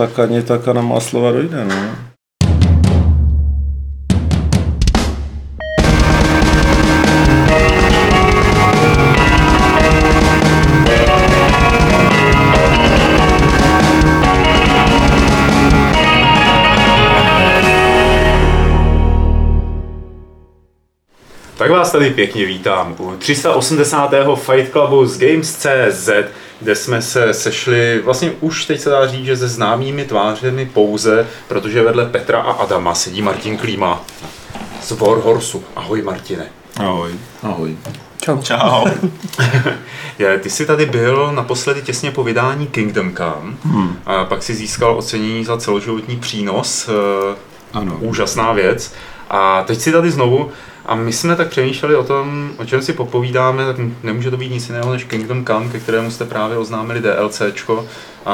[0.00, 1.64] tak ani tak a na má slova dojde.
[1.64, 1.74] No.
[21.58, 24.10] Tak vás tady pěkně vítám u 380.
[24.34, 26.08] Fight Clubu z Games.cz,
[26.60, 31.26] kde jsme se sešli, vlastně už teď se dá říct, že se známými tvářemi pouze,
[31.48, 34.04] protože vedle Petra a Adama sedí Martin Klíma
[34.82, 35.64] z Warhorsu.
[35.76, 36.46] Ahoj Martine.
[36.76, 37.12] Ahoj.
[37.42, 37.76] Ahoj.
[38.22, 38.42] Čau.
[38.42, 38.86] Čau.
[40.18, 43.96] Je, ty jsi tady byl naposledy těsně po vydání Kingdom Come hmm.
[44.06, 46.88] a pak si získal ocenění za celoživotní přínos.
[46.88, 47.36] eh,
[47.72, 47.96] Ano.
[48.00, 48.94] Úžasná věc.
[49.30, 50.50] A teď si tady znovu,
[50.86, 54.50] a my jsme tak přemýšleli o tom, o čem si popovídáme, tak nemůže to být
[54.52, 57.86] nic jiného než Kingdom Come, ke kterému jste právě oznámili DLCčko
[58.26, 58.32] a,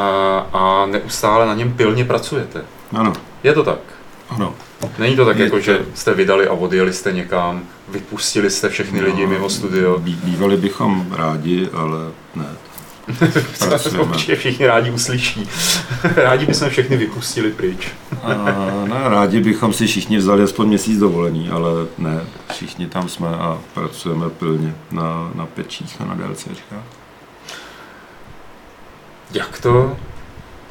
[0.53, 2.65] a neustále na něm pilně pracujete.
[2.97, 3.13] Ano.
[3.43, 3.79] Je to tak?
[4.31, 4.55] Ano.
[4.99, 8.69] Není to tak, Je jako to- že jste vydali a odjeli jste někam, vypustili jste
[8.69, 9.99] všechny lidi mimo studio.
[9.99, 11.99] Bývali bychom rádi, ale
[12.35, 12.47] ne.
[14.01, 15.49] Určitě všichni rádi uslyší.
[16.17, 17.89] rádi bychom všechny vypustili pryč.
[18.23, 18.35] A,
[18.89, 22.21] ne, rádi bychom si všichni vzali aspoň měsíc dovolení, ale ne,
[22.53, 26.85] všichni tam jsme a pracujeme pilně na, na pečích a na DLCčkách.
[29.33, 29.97] Jak to,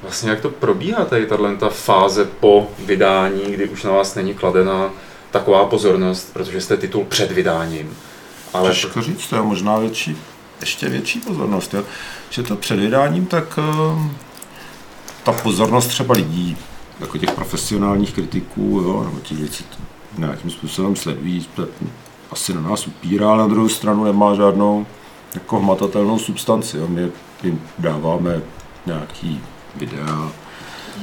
[0.02, 4.34] vlastně jak to probíhá tady tahle ta fáze po vydání, kdy už na vás není
[4.34, 4.90] kladena
[5.32, 7.98] taková pozornost, protože jste titul před vydáním.
[8.54, 10.18] Ale Těžko říct, to je možná větší,
[10.60, 11.74] ještě větší pozornost.
[11.74, 11.84] Jo?
[12.30, 14.10] Že to před vydáním, tak eh,
[15.24, 16.58] ta pozornost třeba lidí,
[17.00, 19.66] jako těch profesionálních kritiků, jo, nebo těch věcí
[20.18, 21.48] nějakým způsobem sledují,
[22.32, 24.86] asi na nás upírá, ale na druhou stranu nemá žádnou
[25.34, 26.78] jako hmatatelnou substanci.
[26.78, 26.88] Jo.
[26.88, 27.12] My
[27.44, 28.42] jim dáváme
[28.86, 29.42] nějaký
[29.76, 30.32] videa,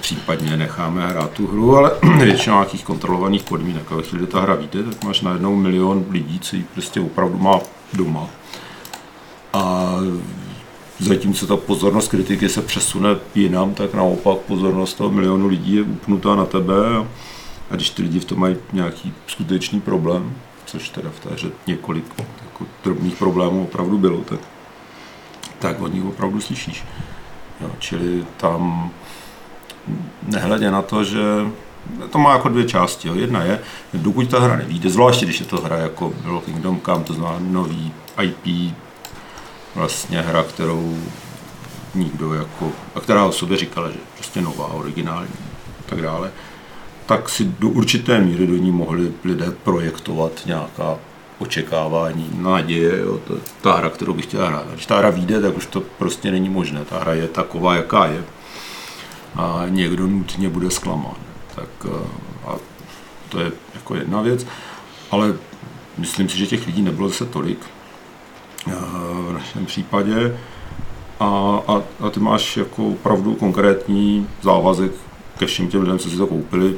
[0.00, 1.90] případně necháme hrát tu hru, ale
[2.24, 3.92] většinou nějakých kontrolovaných podmínek.
[3.92, 7.00] A ve chvíli, kdy ta hra vyjde, tak máš najednou milion lidí, co ji prostě
[7.00, 7.60] opravdu má
[7.92, 8.28] doma.
[9.52, 9.94] A
[10.98, 16.34] zatímco ta pozornost kritiky se přesune jinam, tak naopak pozornost toho milionu lidí je upnutá
[16.34, 16.74] na tebe
[17.70, 20.34] a, když ty lidi v tom mají nějaký skutečný problém,
[20.66, 22.04] což teda v té hře několik
[22.44, 24.40] jako drobných problémů opravdu bylo, tak,
[25.58, 26.84] tak od nich opravdu slyšíš.
[27.60, 28.90] Jo, čili tam
[30.22, 31.22] nehledě na to, že
[32.10, 33.08] to má jako dvě části.
[33.08, 33.14] Jo.
[33.14, 33.60] Jedna je,
[33.94, 37.38] dokud ta hra nevíde, zvláště když je to hra jako bylo Kingdom Come, to znamená
[37.40, 37.92] nový
[38.22, 38.74] IP,
[39.74, 40.98] vlastně hra, kterou
[41.94, 45.34] nikdo jako, a která o sobě říkala, že prostě nová, originální
[45.80, 46.30] a tak dále,
[47.06, 50.98] tak si do určité míry do ní mohli lidé projektovat nějaká
[51.38, 54.66] očekávání, naděje, jo, to, ta hra, kterou bych chtěla hrát.
[54.72, 56.84] Když ta hra vyjde, tak už to prostě není možné.
[56.84, 58.24] Ta hra je taková, jaká je.
[59.36, 61.16] A někdo nutně bude zklamán.
[61.54, 62.06] Tak eh,
[62.46, 62.54] a
[63.28, 64.46] to je jako jedna věc.
[65.10, 65.34] Ale
[65.98, 67.58] myslím si, že těch lidí nebylo zase tolik
[68.66, 70.38] v našem případě.
[71.20, 74.92] A, a, a ty máš jako opravdu konkrétní závazek
[75.38, 76.76] ke všem těm lidem, co si to koupili,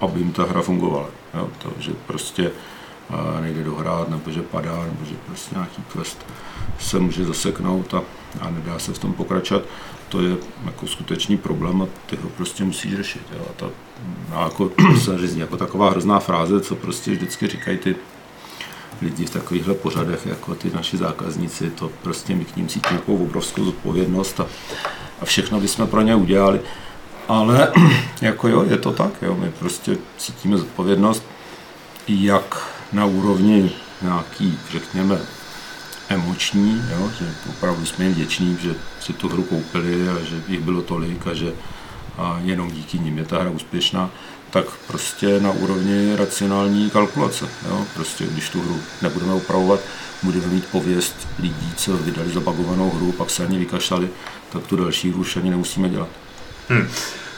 [0.00, 1.08] aby jim ta hra fungovala.
[1.34, 2.50] Jo, to, že prostě
[3.10, 6.26] eh, nejde dohrát, nebo že padá, nebo že prostě nějaký quest
[6.78, 8.02] se může zaseknout a,
[8.40, 9.62] a nedá se v tom pokračovat,
[10.08, 13.22] to je jako skutečný problém a ty ho prostě musíš řešit.
[13.32, 13.46] Jo.
[13.50, 13.66] A, ta,
[14.36, 14.70] a jako,
[15.00, 17.96] se zní jako taková hrozná fráze, co prostě vždycky říkají ty
[19.02, 23.24] lidi v takovýchhle pořadech, jako ty naši zákazníci, to prostě my k ním cítíme takovou
[23.24, 24.46] obrovskou zodpovědnost a,
[25.20, 26.60] a všechno bychom pro ně udělali.
[27.28, 27.72] Ale
[28.20, 31.22] jako jo, je to tak, jo, my prostě cítíme zodpovědnost,
[32.08, 33.70] jak na úrovni
[34.02, 35.18] nějaký, řekněme,
[36.08, 40.60] emoční, jo, že opravdu jsme jim vděční, že si tu hru koupili a že jich
[40.60, 41.52] bylo tolik a že
[42.18, 44.10] a jenom díky nim je ta hra úspěšná,
[44.54, 47.48] tak prostě na úrovni racionální kalkulace.
[47.68, 47.86] Jo?
[47.94, 49.80] Prostě když tu hru nebudeme opravovat,
[50.22, 54.08] budeme mít pověst lidí, co vydali zabagovanou hru, pak se ani vykašlali,
[54.52, 56.08] tak tu další hru už ani nemusíme dělat.
[56.70, 56.88] Hm.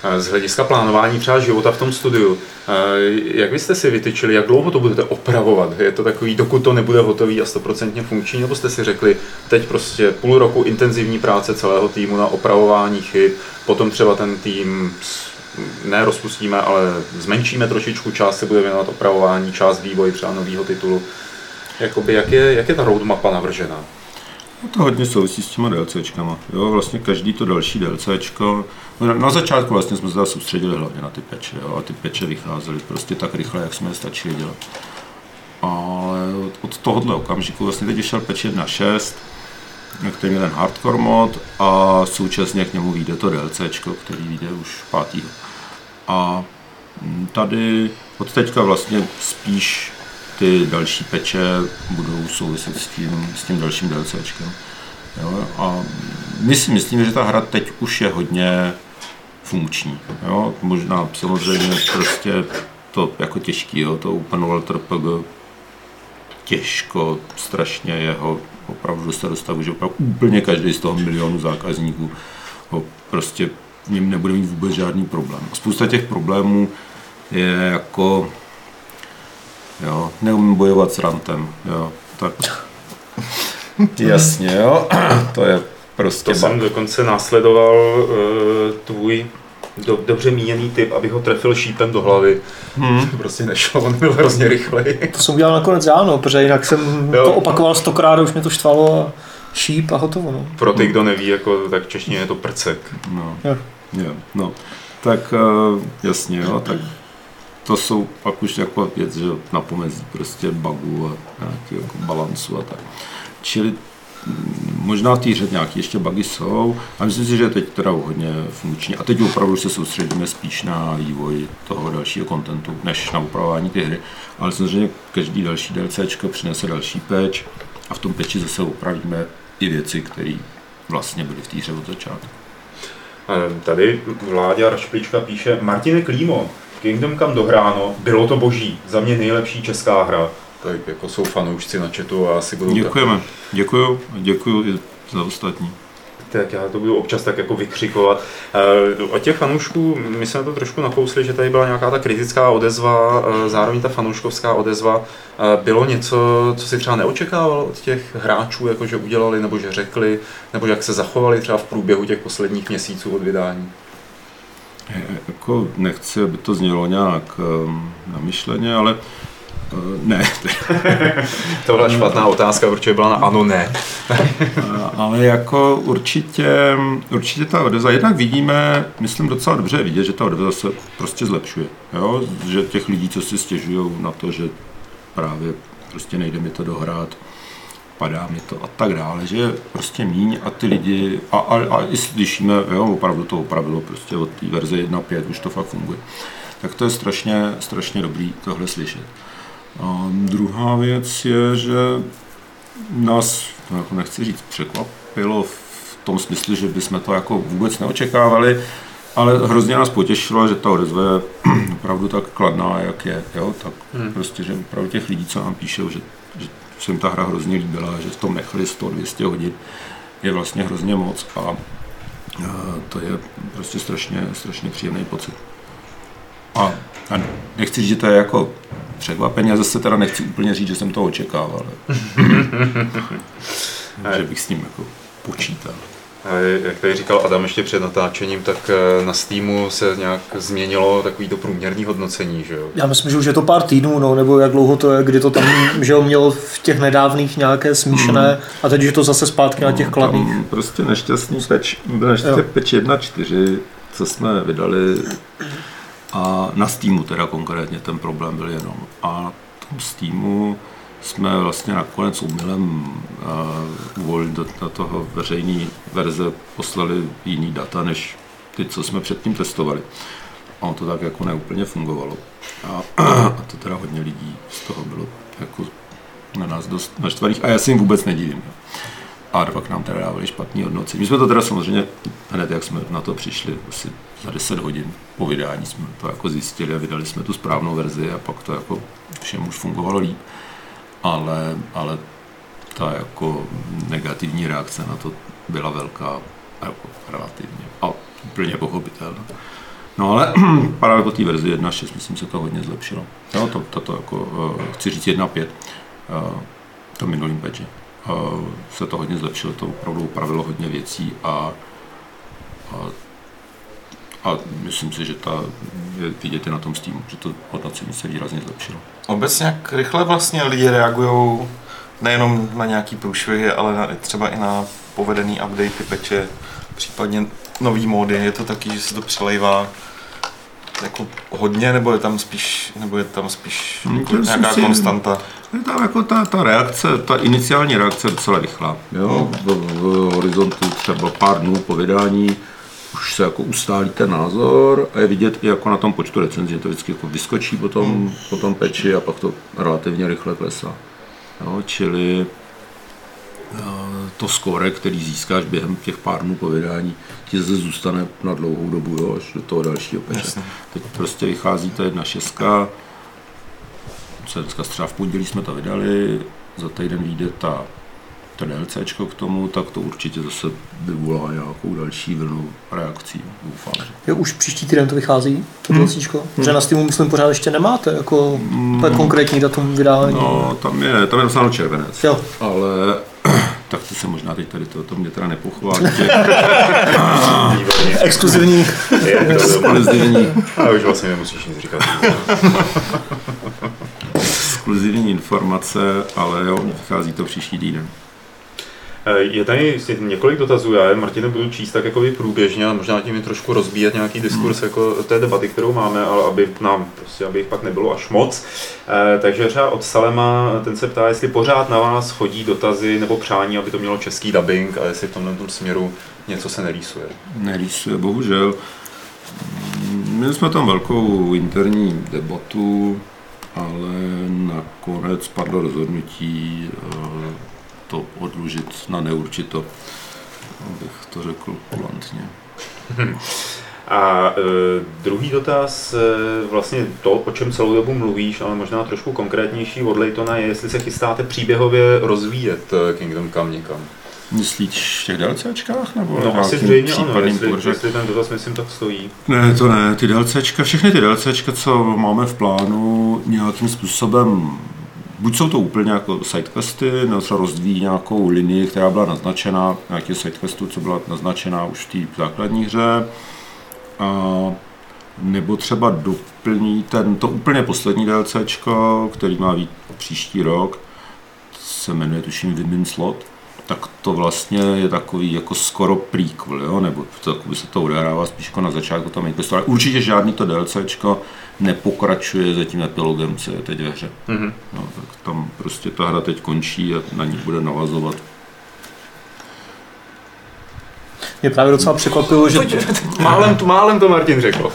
[0.03, 2.39] A Z hlediska plánování třeba života v tom studiu,
[3.25, 5.81] jak byste si vytyčili, jak dlouho to budete opravovat?
[5.81, 9.17] Je to takový, dokud to nebude hotový a stoprocentně funkční, nebo jste si řekli,
[9.49, 13.33] teď prostě půl roku intenzivní práce celého týmu na opravování chyb,
[13.67, 14.95] potom třeba ten tým
[15.85, 16.81] ne rozpustíme, ale
[17.19, 21.03] zmenšíme trošičku, část se bude věnovat opravování, část vývoj třeba nového titulu.
[21.81, 23.85] Jakoby, jak, je, jak je ta roadmapa navržená?
[24.63, 26.39] No to hodně souvisí s těma DLCčkama.
[26.53, 28.65] Jo, vlastně každý to další DLCčko,
[29.01, 31.93] no na, na začátku vlastně jsme se soustředili hlavně na ty peče, jo, a ty
[31.93, 34.57] peče vycházely prostě tak rychle, jak jsme je stačili dělat.
[35.63, 36.19] Ale
[36.61, 39.15] od, tohohle okamžiku, vlastně teď vyšel patch 1.6,
[40.19, 44.69] který je ten hardcore mod a současně k němu vyjde to DLCčko, který vyjde už
[45.13, 45.25] 5.
[46.09, 46.45] A
[47.03, 49.93] mm, tady od teďka vlastně spíš
[50.39, 51.41] ty další peče
[51.91, 54.53] budou souviset s tím, s tím dalším DLCčkem.
[55.23, 55.49] Jo?
[55.59, 55.83] A
[56.41, 58.75] my si myslíme, že ta hra teď už je hodně
[59.43, 59.99] funkční.
[60.27, 60.55] Jo?
[60.63, 62.45] Možná samozřejmě prostě
[62.91, 63.97] to jako těžký, jo?
[63.97, 65.27] to Open World RPG
[66.45, 72.11] těžko, strašně jeho opravdu se dostavu, že opravdu úplně každý z toho milionu zákazníků
[72.71, 73.51] ho prostě
[73.89, 75.41] ním nebude mít vůbec žádný problém.
[75.53, 76.69] Spousta těch problémů
[77.31, 78.29] je jako,
[79.87, 82.33] jo, neumím bojovat s rantem, jo, tak
[83.99, 84.89] jasně, jo,
[85.35, 85.63] to je
[85.97, 88.09] prostě To jsem dokonce následoval uh,
[88.85, 89.27] tvůj
[89.87, 92.41] do, dobře míněný typ, aby ho trefil šípem do hlavy.
[92.77, 93.09] Hmm.
[93.11, 94.99] To prostě nešlo, on byl hrozně rychlej.
[95.13, 97.25] To jsem udělal nakonec já, no, protože jinak jsem Jo.
[97.25, 99.13] to opakoval stokrát a už mě to štvalo a
[99.55, 100.33] šíp a hotovo.
[100.33, 100.47] No.
[100.59, 102.79] Pro ty, kdo neví, jako, tak v češtině je to prcek.
[103.11, 103.57] No, Jo.
[103.93, 104.53] jo, no.
[105.03, 106.77] Tak eh, jasně, jo, tak
[107.65, 112.59] to jsou pak už jako věc, že na pomezí prostě bugů a nějaký jako balancu
[112.59, 112.79] a tak.
[113.43, 113.73] Čili
[114.79, 118.35] možná v té hře nějaké ještě bugy jsou, a myslím si, že teď teda hodně
[118.51, 118.97] funkční.
[118.97, 123.81] A teď opravdu se soustředíme spíš na vývoj toho dalšího kontentu, než na upravování té
[123.81, 123.99] hry.
[124.39, 127.39] Ale samozřejmě každý další DLCčko přinese další patch
[127.91, 129.25] a v tom patchi zase upravíme
[129.61, 130.33] i věci, které
[130.89, 132.29] vlastně byly v té hře od začátku.
[133.65, 134.01] Tady
[134.31, 136.51] Vláďa Rašplička píše Martine Klímo,
[136.83, 140.31] Kingdom Come dohráno, bylo to boží, za mě nejlepší česká hra.
[140.67, 143.21] Tak jako jsou fanoušci na chatu a asi budou Děkujeme.
[143.53, 144.01] Děkuju.
[144.13, 144.79] Děkuju i
[145.13, 145.71] za ostatní.
[146.33, 148.23] tak já to budu občas tak jako vykřikovat.
[148.99, 152.51] Eh, Od těch fanoušků, my jsme to trošku nakousli, že tady byla nějaká ta kritická
[152.51, 155.05] odezva, eh, zároveň ta fanouškovská odezva.
[155.39, 156.19] Eh, Bylo něco,
[156.57, 160.19] co si třeba neočekával od těch hráčů, jako že udělali, nebo že řekli,
[160.53, 163.73] nebo jak se zachovali třeba v průběhu těch posledních měsíců od vydání?
[165.29, 168.97] Jako nechci, aby to znělo nějak um, namyšleně, ale
[170.03, 170.25] ne.
[171.67, 173.73] To byla špatná otázka, určitě byla na ano, ne.
[174.97, 176.77] ale jako určitě,
[177.11, 180.69] určitě ta odezva, jednak vidíme, myslím docela dobře vidět, že ta odezva se
[180.99, 181.67] prostě zlepšuje.
[181.93, 182.23] Jo?
[182.47, 184.49] Že těch lidí, co si stěžují na to, že
[185.15, 185.55] právě
[185.91, 187.17] prostě nejde mi to dohrát,
[187.99, 191.87] padá mi to a tak dále, že prostě míň a ty lidi, a, a, a
[191.91, 195.99] i slyšíme, jo, opravdu to opravilo prostě od té verze 1.5 už to fakt funguje.
[196.61, 199.03] Tak to je strašně, strašně dobrý tohle slyšet.
[199.81, 201.77] A druhá věc je, že
[202.91, 208.61] nás, no jako nechci říct, překvapilo v tom smyslu, že bychom to jako vůbec neočekávali,
[209.17, 211.21] ale hrozně nás potěšilo, že ta odezva je
[211.73, 213.25] opravdu tak kladná, jak je.
[213.35, 213.55] Jo?
[213.63, 214.13] Tak hmm.
[214.13, 216.01] prostě, že opravdu těch lidí, co nám píšou, že,
[216.39, 219.53] že se jim ta hra hrozně líbila, že v tom nechali 100-200 hodin,
[220.23, 221.57] je vlastně hrozně moc a, a
[222.89, 223.19] to je
[223.55, 225.35] prostě strašně, strašně příjemný pocit.
[226.55, 226.73] A,
[227.11, 227.21] a
[227.57, 228.51] nechci říct, že to je jako
[228.99, 231.67] překvapení, a zase teda nechci úplně říct, že jsem to očekával.
[234.17, 234.85] že bych s ním jako
[235.23, 235.75] počítal.
[236.31, 236.35] A
[236.65, 241.29] jak tady říkal Adam ještě před natáčením, tak eh, na Steamu se nějak změnilo takový
[241.29, 242.69] to průměrný hodnocení, že jo?
[242.75, 245.21] Já myslím, že už je to pár týdnů, no, nebo jak dlouho to je, kdy
[245.21, 245.45] to tam
[245.83, 249.65] že jo, mělo v těch nedávných nějaké smíšené a teď už je to zase zpátky
[249.65, 250.29] na těch kladných.
[250.51, 253.59] Prostě nešťastný peč, byl nešťastný peč 1.4,
[253.93, 254.79] co jsme vydali
[256.13, 258.77] a na Steamu teda konkrétně ten problém byl jenom.
[259.03, 259.33] A na
[259.69, 260.59] tom Steamu
[261.01, 262.87] jsme vlastně nakonec umylem
[263.97, 268.17] uh, uvolili do, do toho veřejné verze poslali jiný data, než
[268.57, 269.83] ty, co jsme předtím testovali.
[270.61, 272.17] A ono to tak jako neúplně fungovalo.
[272.65, 275.07] A, a to teda hodně lidí z toho bylo
[275.41, 275.65] jako
[276.39, 278.43] na nás dost naštvaných a já si jim vůbec nedivím.
[278.47, 278.53] Jo.
[279.33, 281.01] A pak nám teda dávali špatný hodnocení.
[281.01, 281.85] My jsme to teda samozřejmě
[282.31, 283.89] hned, jak jsme na to přišli, asi
[284.25, 288.11] za 10 hodin po vydání jsme to jako zjistili a vydali jsme tu správnou verzi
[288.11, 288.79] a pak to jako
[289.21, 290.19] všem už fungovalo líp.
[291.03, 291.99] Ale, ale
[292.75, 293.47] ta jako
[293.89, 295.13] negativní reakce na to
[295.49, 296.21] byla velká
[296.63, 297.91] jako relativně a
[298.25, 299.25] úplně pochopitelná.
[299.99, 300.35] No ale
[300.81, 303.07] právě po té verzi 1.6 myslím se to hodně zlepšilo.
[303.35, 305.47] Jo, to, to, to jako, uh, chci říct 1.5,
[306.25, 306.41] uh,
[306.97, 307.67] to minulým patchi.
[308.09, 308.45] Uh,
[308.77, 311.53] se to hodně zlepšilo, to opravdu upravilo hodně věcí a,
[312.73, 312.77] a,
[314.25, 315.45] a myslím si, že ta
[316.01, 318.79] je vidět i na tom Steamu, že to hodnocení se výrazně zlepšilo.
[319.07, 321.49] Obecně jak rychle vlastně lidi reagují
[322.01, 326.29] nejenom na nějaký průšvihy, ale na, třeba i na povedený updatey, peče,
[326.75, 327.27] případně
[327.61, 328.15] nový módy.
[328.15, 329.67] Je to taky, že se to přelejvá
[330.83, 335.19] jako hodně, nebo je tam spíš, nebo je tam spíš Hmm, jako nějaká si- konstanta?
[335.53, 338.77] Je tam jako ta, ta reakce, ta iniciální reakce je docela rychlá.
[338.93, 339.31] Jo?
[339.45, 339.81] V, v,
[340.15, 342.37] horizontu třeba pár dnů po vydání
[342.95, 346.53] už se jako ustálí ten názor a je vidět i jako na tom počtu recenzí,
[346.55, 350.35] že to vždycky jako vyskočí po tom, po tom peči a pak to relativně rychle
[350.35, 350.73] klesá.
[351.45, 351.63] Jo?
[351.67, 352.27] Čili
[354.17, 356.95] to skore, který získáš během těch pár dnů po vydání,
[357.31, 360.21] ti zde zůstane na dlouhou dobu, jo, až do toho dalšího peče.
[360.25, 360.43] Jasně.
[360.73, 362.69] Teď prostě vychází ta jedna šestka,
[364.27, 366.21] co dneska třeba v pondělí jsme to vydali,
[366.57, 367.65] za týden vyjde ta
[368.37, 370.47] to DLCčko k tomu, tak to určitě zase
[370.81, 373.73] vyvolá nějakou další vlnu reakcí, doufám.
[373.77, 373.93] že.
[374.07, 375.87] Jo, už příští týden to vychází, to hmm.
[375.87, 376.23] DLCčko.
[376.37, 378.41] Protože na Steamu, myslím, pořád ještě nemáte, jako
[378.85, 380.15] je konkrétní datum vydání.
[380.15, 382.69] No, tam je, tam je napsáno červenec, Jo, ale
[383.69, 385.87] tak to se možná teď tady to, to mě teda nepochválí,
[388.01, 388.67] exkluzivní.
[389.29, 391.81] Exkluzivní, A už vlastně nemusíš nic říkat.
[394.67, 395.79] exkluzivní informace,
[396.17, 397.89] ale jo, vychází to příští týden.
[399.07, 403.01] Eh, Je tady několik dotazů, já je Martine budu číst tak jako průběžně a možná
[403.01, 407.25] tím i trošku rozbíjet nějaký diskurs jako té debaty, kterou máme, ale aby nám, prostě,
[407.25, 408.45] aby jich pak nebylo až moc.
[408.89, 413.17] Eh, Takže třeba od Salema, ten se ptá, jestli pořád na vás chodí dotazy nebo
[413.17, 415.93] přání, aby to mělo český dubbing a jestli v tomhle tom směru
[416.29, 417.07] něco se nerýsuje.
[417.37, 418.55] Nerýsuje, bohužel.
[419.93, 423.01] Měli jsme tam velkou interní debatu,
[423.55, 423.95] ale
[424.29, 427.56] nakonec padlo rozhodnutí eh,
[427.87, 429.65] to odlužit na neurčito,
[430.67, 432.21] abych to řekl kulantně.
[433.89, 435.99] A e, druhý dotaz, e,
[436.51, 440.71] vlastně to, o čem celou dobu mluvíš, ale možná trošku konkrétnější od Laytona, je, jestli
[440.71, 443.77] se chystáte příběhově rozvíjet e, Kingdom Come někam.
[444.33, 445.97] Myslíš v těch DLCčkách?
[445.97, 447.73] Nebo No asi zřejmě ano, jestli, površem?
[447.73, 449.11] jestli ten dotaz myslím tak stojí.
[449.29, 454.51] Ne, to ne, ty DLCčka, všechny ty DLCčka, co máme v plánu, nějakým způsobem,
[455.19, 460.15] buď jsou to úplně jako sidequesty, nebo se rozvíjí nějakou linii, která byla naznačena, nějaký
[460.15, 463.09] sidequestů, co byla naznačená už v té základní hře,
[463.99, 464.53] a
[465.19, 470.79] nebo třeba doplní ten, to úplně poslední DLCčko, který má být příští rok,
[471.61, 473.17] se jmenuje tuším Women Slot,
[473.67, 476.81] tak to vlastně je takový jako skoro prequel, jo?
[476.81, 480.47] nebo tak by se to odehrává spíš jako na začátku tam ale určitě žádný to
[480.47, 481.23] DLCčko
[481.61, 484.11] nepokračuje za tím epilogem, co je teď ve hře.
[484.29, 484.53] Mhm.
[484.73, 488.17] No, tak tam prostě ta hra teď končí a na ní bude navazovat.
[491.43, 492.59] Mě právě docela překvapilo, že...
[493.21, 494.73] Málem, to, málem to Martin řekl.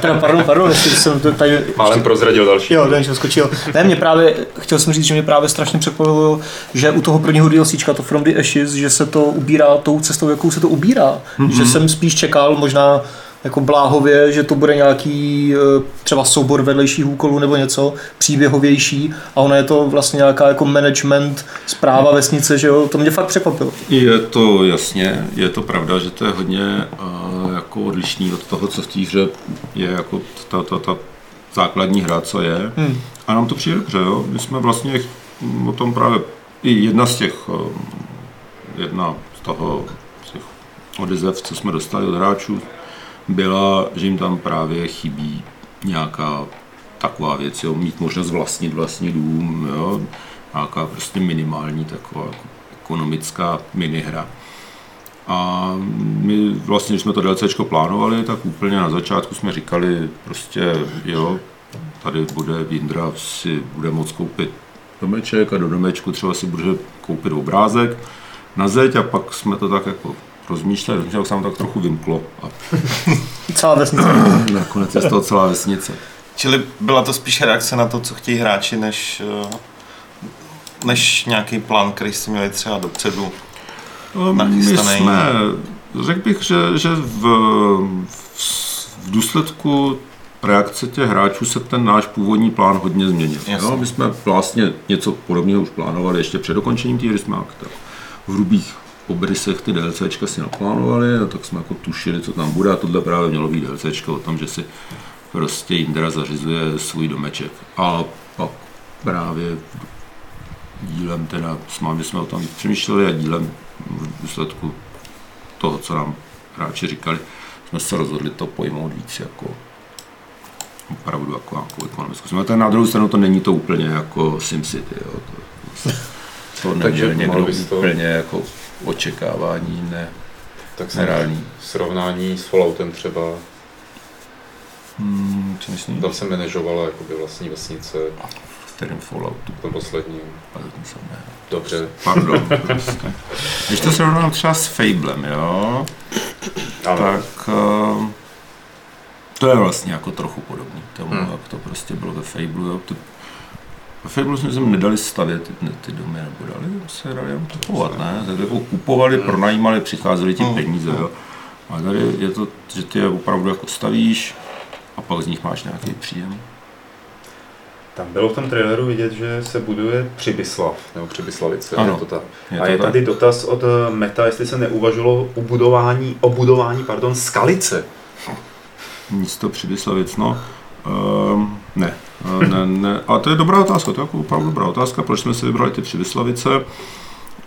[0.00, 1.58] Teda, pardon, pardon, jestli jsem to tady...
[1.76, 2.74] Málem prozradil další.
[2.74, 3.50] Jo, ten skočil.
[3.74, 6.40] Ne, mě právě, chtěl jsem říct, že mě právě strašně překvapilo,
[6.74, 10.28] že u toho prvního DLCčka, to From the Ashes, že se to ubírá tou cestou,
[10.28, 11.18] jakou se to ubírá.
[11.38, 11.50] Mm-hmm.
[11.50, 13.00] Že jsem spíš čekal možná
[13.44, 19.40] jako bláhově, že to bude nějaký eh, třeba soubor vedlejších úkolů nebo něco příběhovější a
[19.40, 23.72] ono je to vlastně nějaká jako management, zpráva vesnice, že jo, to mě fakt překvapilo.
[23.88, 28.66] Je to jasně, je to pravda, že to je hodně uh, jako odlišný od toho,
[28.66, 29.28] co v té hře
[29.74, 30.96] je jako ta, ta, ta
[31.54, 32.72] základní hra, co je.
[32.76, 33.00] Hmm.
[33.26, 34.24] A nám to přijde dobře, jo.
[34.28, 36.20] My jsme vlastně ch- o tom právě,
[36.62, 37.72] i jedna z těch, um,
[38.76, 39.84] jedna z toho,
[40.26, 40.42] z těch
[40.98, 42.60] odezev, co jsme dostali od hráčů,
[43.28, 45.42] byla, že jim tam právě chybí
[45.84, 46.46] nějaká
[46.98, 50.00] taková věc, jo, mít možnost vlastnit vlastní dům, jo,
[50.54, 52.44] nějaká prostě minimální taková jako
[52.82, 54.26] ekonomická minihra.
[55.26, 60.86] A my vlastně, když jsme to DLCčko plánovali, tak úplně na začátku jsme říkali prostě,
[61.04, 61.38] jo,
[62.02, 64.50] tady bude Vindra si bude moct koupit
[65.00, 66.64] domeček a do domečku třeba si bude
[67.00, 67.98] koupit obrázek
[68.56, 70.14] na zeď a pak jsme to tak jako
[70.50, 72.48] rozmýšleli, jak se nám tak trochu vymklo a
[73.54, 74.08] Celá vesnice.
[74.52, 75.92] nakonec je z toho celá vesnice.
[76.36, 79.56] Čili byla to spíš reakce na to, co chtějí hráči, než, eh,
[80.84, 83.32] než nějaký plán, který jste měli třeba dopředu.
[84.14, 84.98] My nachystaný.
[84.98, 85.22] jsme,
[86.04, 87.22] řekl bych, že, že v,
[88.06, 89.98] v, v důsledku
[90.42, 93.40] reakce těch hráčů se ten náš původní plán hodně změnil.
[93.46, 93.68] Jasně.
[93.68, 97.54] Jo, my jsme vlastně něco podobného už plánovali ještě před dokončením té hry, jsme jak
[97.60, 97.70] tak
[98.28, 98.74] v hrubých
[99.10, 103.00] obrysech ty DLCčka si naplánovali, a tak jsme jako tušili, co tam bude a tohle
[103.00, 104.64] právě mělo být DLCčko o tom, že si
[105.32, 107.52] prostě Indra zařizuje svůj domeček.
[107.76, 108.04] A
[108.36, 108.50] pak
[109.02, 109.58] právě
[110.82, 113.50] dílem teda s mámi jsme o tom přemýšleli a dílem
[113.90, 114.74] v důsledku
[115.58, 116.14] toho, co nám
[116.56, 117.18] hráči říkali,
[117.68, 119.46] jsme se rozhodli to pojmout víc jako
[120.90, 122.28] opravdu jako nějakou ekonomickou.
[122.28, 125.20] Jsme to na druhou stranu to není to úplně jako SimCity, jo.
[125.32, 125.92] To,
[126.62, 128.42] to Takže neměl někdo pomalu bys to- úplně jako
[128.84, 130.08] očekávání, ne,
[130.76, 131.46] Tak nereální.
[131.62, 133.20] srovnání s Falloutem třeba,
[134.98, 136.00] Hmm, co myslím?
[136.00, 137.98] tam se manažovala jakoby vlastní vesnice.
[138.76, 139.52] kterém Falloutu.
[139.62, 140.20] To poslední.
[140.54, 141.16] Ale ten jsem ne.
[141.50, 141.88] Dobře.
[142.04, 142.46] Pardon.
[142.66, 143.12] prostě.
[143.68, 145.86] Když to srovnám třeba s Fablem, jo,
[146.86, 146.98] Ano.
[146.98, 148.06] tak uh,
[149.38, 151.28] to je vlastně jako trochu podobný tomu, Hmm.
[151.32, 152.66] jak to prostě bylo ve Fablu.
[152.66, 152.80] Jo.
[152.84, 152.94] To,
[154.04, 157.98] ve Fablu jsme sem nedali stavět ty, ty domy, nebo dali se dali jenom kupovat,
[157.98, 158.22] ne?
[158.26, 160.54] Tak jako kupovali, pronajímali, přicházeli ti Hmm.
[160.54, 161.10] peníze, jo.
[161.70, 164.34] A tady je to, že ty je opravdu jako stavíš
[164.96, 166.34] a pak z nich máš nějaký příjem.
[167.94, 171.92] Tam bylo v tom traileru vidět, že se buduje Přibyslav, nebo Přibyslavice, Ano.
[171.92, 172.22] je to tak.
[172.50, 172.86] Je a to je tak?
[172.86, 177.84] tady dotaz od eh, Meta, jestli se neuvažovalo o budování, o budování pardon, skalice.
[179.10, 180.38] Místo Přibyslavic, no.
[180.86, 181.94] Um, ne,
[182.42, 183.00] eh, ne, ne.
[183.08, 185.82] A to je dobrá otázka, to je opravdu dobrá otázka, proč jsme si vybrali ty
[185.82, 186.48] Přibyslavice.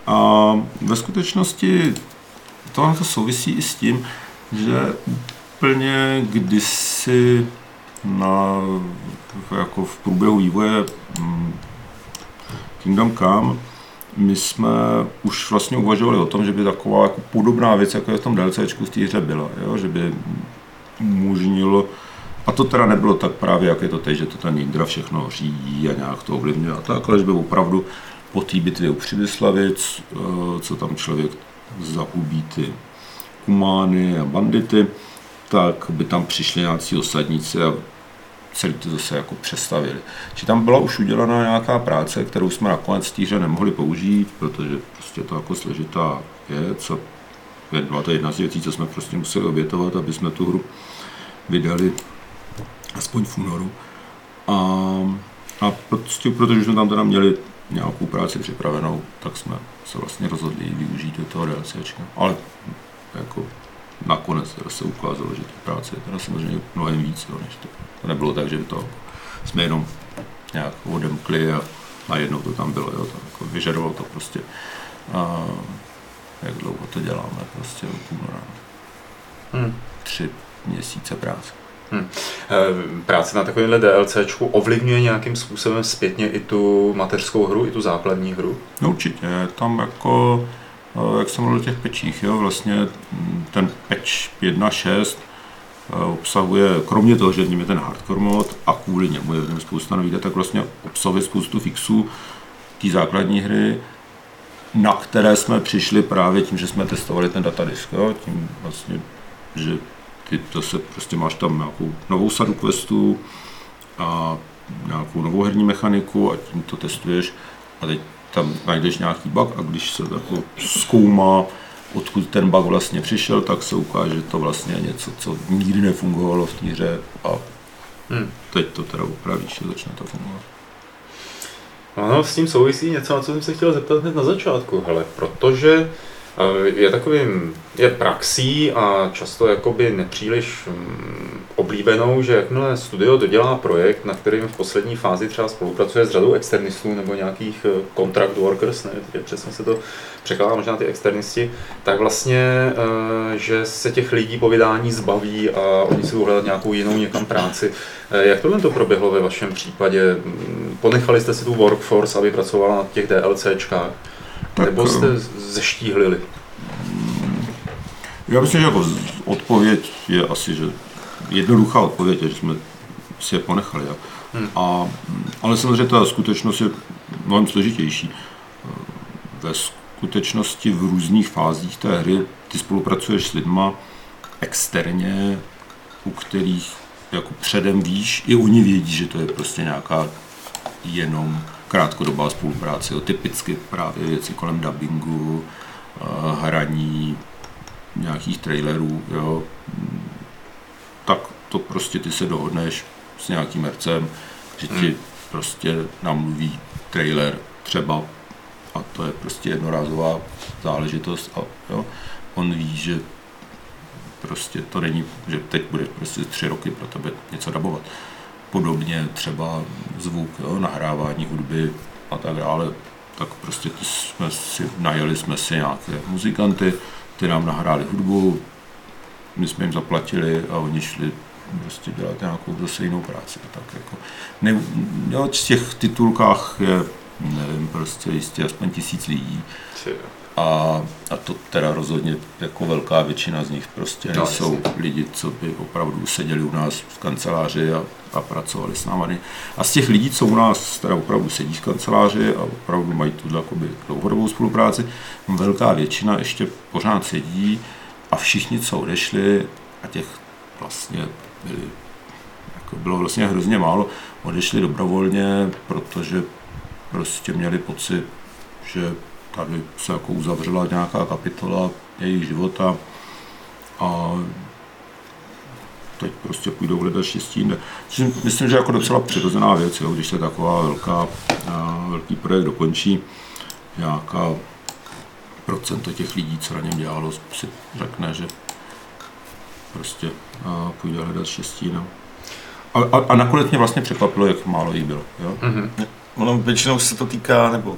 [0.06, 0.50] A
[0.80, 1.94] ve skutečnosti
[2.72, 4.06] to, to souvisí i s tím,
[4.52, 4.92] že
[5.56, 7.46] úplně kdysi
[8.04, 8.60] na,
[9.58, 10.84] jako v průběhu vývoje
[11.20, 11.54] mm,
[12.82, 13.56] Kingdom Come
[14.16, 14.68] my jsme
[15.22, 18.34] už vlastně uvažovali o tom, že by taková jako podobná věc, jako je v tom
[18.34, 19.76] DLCčku v té hře byla, jo?
[19.76, 20.14] že by
[21.00, 21.86] umožnilo,
[22.46, 25.30] a to teda nebylo tak právě, jak je to teď, že to ten Indra všechno
[25.30, 27.84] řídí a nějak to ovlivňuje a tak, ale že by opravdu
[28.32, 30.16] po té bitvě u Přibyslavic, eh,
[30.60, 31.30] co tam člověk
[31.80, 32.72] zahubí ty
[33.44, 34.86] kumány a bandity,
[35.48, 37.74] tak by tam přišli nějací osadníci a
[38.52, 39.96] celý to zase jako přestavili.
[40.34, 44.78] Či tam byla už udělaná nějaká práce, kterou jsme nakonec té hře nemohli použít, protože
[44.96, 46.22] prostě to jako složitá
[46.76, 46.98] co
[47.72, 50.60] je- byla to jedna z věcí, co jsme prostě museli obětovat, aby jsme tu hru
[51.48, 51.92] vydali
[52.94, 53.72] aspoň v únoru.
[54.48, 54.54] A,
[55.60, 57.36] a prostě, protože jsme tam teda měli
[57.70, 62.02] nějakou práci připravenou, tak jsme se vlastně rozhodli využít do toho DLCčka.
[62.16, 62.36] Ale
[63.14, 63.46] jako
[64.06, 67.68] nakonec teda se ukázalo, že té práce je teda samozřejmě mnohem víc, jo, než to.
[68.02, 68.88] To nebylo tak, že by to
[69.44, 69.86] jsme jenom
[70.54, 71.60] nějak odemkli a
[72.08, 74.40] najednou to tam bylo, jo, to jako vyžadovalo to prostě.
[75.12, 75.44] A
[76.42, 78.40] jak dlouho to děláme, prostě od února.
[79.52, 79.76] Hmm.
[80.02, 80.30] Tři
[80.66, 81.63] měsíce práce.
[82.00, 82.54] Eh,
[83.06, 88.34] Práce na takovémhle DLCčku ovlivňuje nějakým způsobem zpětně i tu mateřskou hru, i tu základní
[88.34, 88.58] hru?
[88.80, 90.44] No určitě, tam jako,
[90.96, 92.88] eh, jak jsem mluvil o těch pečích, jo, vlastně
[93.50, 95.18] ten peč 1.6
[95.90, 99.40] eh, obsahuje, kromě toho, že v něm je ten hardcore mod a kvůli němu je
[99.40, 102.06] v něm spousta nových, tak vlastně obsahuje spoustu fixů
[102.82, 103.78] té základní hry,
[104.74, 109.00] na které jsme přišli právě tím, že jsme testovali ten datadisk, jo, tím vlastně,
[109.54, 109.76] že
[110.30, 113.18] ty to se prostě máš tam nějakou novou sadu questů
[113.98, 114.38] a
[114.86, 117.32] nějakou novou herní mechaniku a tím to testuješ
[117.80, 118.00] a teď
[118.34, 121.44] tam najdeš nějaký bug a když se jako zkoumá,
[121.94, 125.80] odkud ten bug vlastně přišel, tak se ukáže, že to vlastně je něco, co nikdy
[125.80, 127.28] nefungovalo v té hře a
[128.10, 128.30] Hmm.
[128.52, 130.42] teď to teda upravíš a začne to fungovat.
[131.96, 135.04] Ano, s tím souvisí něco, na co jsem se chtěl zeptat hned na začátku, hele,
[135.16, 135.90] protože
[136.64, 144.04] je takovým, je praxí a často jakoby nepříliš mm, oblíbenou, že jakmile studio dodělá projekt,
[144.04, 148.84] na kterým v poslední fázi třeba spolupracuje s řadou externistů nebo nějakých eh, contract workers,
[148.84, 149.78] ne, teď přesně se to
[150.24, 151.50] překládá možná ty externisti,
[151.82, 152.72] tak vlastně,
[153.34, 156.96] eh, že se těch lidí po vydání zbaví a oni si budou hledat nějakou jinou
[156.96, 157.72] někam práci.
[158.10, 160.14] Eh, Jak tohle to proběhlo ve vašem případě?
[160.24, 163.90] Mm, Ponechali jste si tu workforce, aby pracovala na těch DLCčkách?
[164.54, 166.20] Tak, Nebo eh, jste zeštíhlili?
[168.28, 168.86] Já myslím, že jako
[169.24, 170.64] odpověď je asi, že
[171.30, 172.54] jednoduchá odpověď je, že jsme
[173.20, 173.84] si je ponechali.
[173.86, 173.96] Jo.
[174.32, 174.48] Hmm.
[174.56, 174.88] A,
[175.42, 176.70] ale samozřejmě ta skutečnost je
[177.26, 178.10] mnohem složitější.
[179.42, 183.74] Ve skutečnosti v různých fázích té hry ty spolupracuješ s lidma
[184.40, 185.38] externě,
[186.04, 186.72] u kterých
[187.12, 190.08] jako předem víš, i oni vědí, že to je prostě nějaká
[190.84, 193.00] jenom krátkodobá spolupráce, jo.
[193.00, 195.44] typicky právě věci kolem dubbingu,
[195.96, 196.04] eh,
[196.40, 197.18] hraní,
[197.96, 199.42] nějakých trailerů, jo,
[201.04, 202.84] tak to prostě ty se dohodneš
[203.18, 204.08] s nějakým hercem,
[204.58, 204.94] že ti Hmm.
[205.30, 206.58] prostě namluví
[206.90, 208.02] trailer třeba
[208.74, 210.20] a to je prostě jednorázová
[210.62, 211.86] záležitost a jo,
[212.34, 212.98] on ví, že
[214.22, 217.82] prostě to není, že teď bude prostě tři roky pro tebe něco dabovat.
[218.54, 219.62] Podobně třeba
[219.98, 221.72] zvuk, jo, nahrávání hudby
[222.10, 222.72] a tak dále,
[223.18, 226.74] tak prostě jsme si, najeli jsme si nějaké muzikanty,
[227.16, 228.40] ty nám nahráli hudbu,
[229.36, 231.12] my jsme jim zaplatili a oni šli
[231.62, 233.40] prostě dělat nějakou zase jinou práci.
[233.50, 233.96] Tak jako,
[234.42, 234.60] ne,
[235.08, 236.82] jo, v těch titulkách je,
[237.20, 239.42] nevím, prostě jistě aspoň tisíc lidí.
[240.36, 244.82] A, a to teda rozhodně jako velká většina z nich prostě No, nejsou jasně.
[244.82, 249.18] lidi, co by opravdu seděli u nás v kanceláři a, a pracovali s námi.
[249.56, 253.12] A z těch lidí, co u nás teda opravdu sedí v kanceláři a opravdu mají
[253.12, 254.86] tu jakoby dlouhodobou spolupráci,
[255.28, 257.60] velká většina ještě pořád sedí
[258.10, 259.46] a všichni, co odešli,
[259.82, 260.06] a těch
[260.60, 261.08] vlastně
[261.44, 261.62] byli,
[262.54, 263.86] jako bylo vlastně hrozně málo,
[264.22, 266.22] odešli dobrovolně, protože
[266.90, 268.04] prostě měli pocit,
[268.66, 268.94] že
[269.36, 272.76] tady se jako uzavřela nějaká kapitola jejich života
[273.80, 274.12] a
[275.98, 277.58] teď prostě půjdou hledat štěstí jinde.
[278.24, 281.08] Myslím, že jako docela přirozená věc, jo, když se taková velká,
[281.48, 282.98] a, velký projekt dokončí,
[283.78, 284.34] nějaká
[285.46, 288.26] procento těch lidí, co na něm dělalo, si řekne, že
[289.72, 290.10] prostě
[290.44, 291.70] a, půjde hledat štěstí.
[291.72, 291.86] No.
[292.74, 295.02] A, a, a nakonec mě vlastně překvapilo, jak málo jich bylo.
[295.22, 295.38] Jo?
[295.42, 295.70] Mhm.
[296.16, 297.76] Ono většinou se to týká, nebo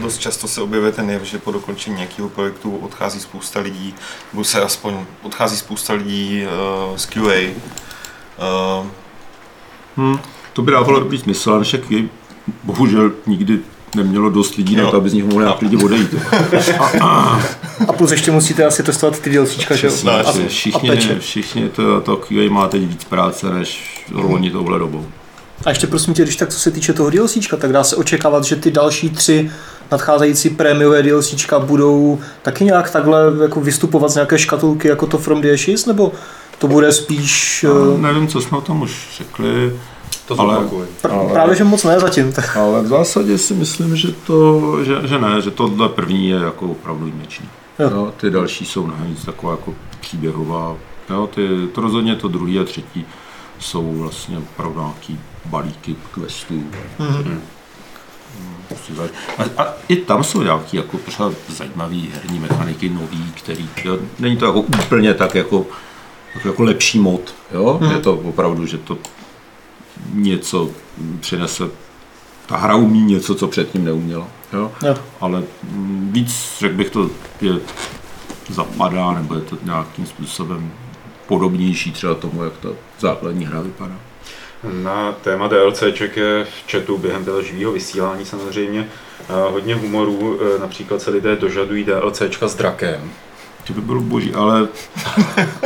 [0.00, 3.94] dost často se objevuje ten jev, že po dokončení nějakého projektu odchází spousta lidí,
[4.32, 6.44] nebo se aspoň odchází spousta lidí
[6.90, 7.54] uh, z QA.
[8.80, 8.86] Uh,
[9.96, 10.18] Hmm.
[10.52, 12.04] To by dávalo dobrý smysl, ale však je,
[12.64, 13.58] bohužel nikdy
[13.96, 14.90] nemělo dost lidí na Jo.
[14.90, 16.14] to, aby z nich mohli nějak lidi odejít.
[17.88, 19.92] A plus ještě musíte asi testovat ty DLCčka, že jo?
[20.10, 21.18] A, a všichni, peče.
[21.18, 25.06] všichni to, to QA má teď víc práce, než loni touhle dobou.
[25.64, 28.44] A ještě prosím tě, když tak co se týče toho DLCčka, tak dá se očekávat,
[28.44, 29.50] že ty další tři
[29.90, 35.40] nadcházející prémiové DLCčka budou taky nějak takhle jako vystupovat z nějaké škatulky jako to From
[35.40, 36.12] the Ashes, nebo
[36.58, 37.64] to bude spíš...
[37.68, 39.72] eh, Nevím, co jsme o tom už řekli,
[40.28, 40.86] To Ale- pr-
[41.20, 42.32] ale- Právě, že moc ne zatím.
[42.32, 46.36] tak- ale v zásadě si myslím, že to, že, že ne, že tohle první je
[46.36, 47.48] jako opravdu výjimečný.
[47.78, 47.90] Jo.
[47.94, 50.76] Jo, ty další jsou navíc taková jako příběhová.
[51.10, 53.06] Jo, ty, to rozhodně to druhý a třetí
[53.58, 56.54] jsou vlastně opravdu nějaký balíky questů.
[56.98, 57.14] Mhm.
[57.14, 57.30] Prostě
[58.94, 63.98] zač- A, a, i tam jsou nějaký jako pořád zajímavý herní mechaniky nový, který, jo,
[64.18, 65.66] není to jako úplně tak jako,
[66.34, 67.78] jako, jako lepší mod, jo?
[67.82, 67.90] Mhm.
[67.92, 68.98] je to opravdu, že to
[70.12, 70.70] něco
[71.20, 71.64] přinese,
[72.46, 74.72] ta hra umí něco, co předtím neuměla, jo?
[74.86, 74.94] Jo.
[75.20, 75.42] ale
[76.10, 77.52] víc, řekl bych, to je
[78.48, 80.72] zapadá, nebo je to nějakým způsobem
[81.26, 82.68] podobnější třeba tomu, jak ta
[83.00, 83.94] základní hra vypadá.
[84.72, 88.88] Na téma DLCček je v chatu během toho živého vysílání samozřejmě
[89.50, 93.10] hodně humoru, eh, například se lidé dožadují DLCčka s drakem.
[93.66, 94.68] To by bylo boží, ale,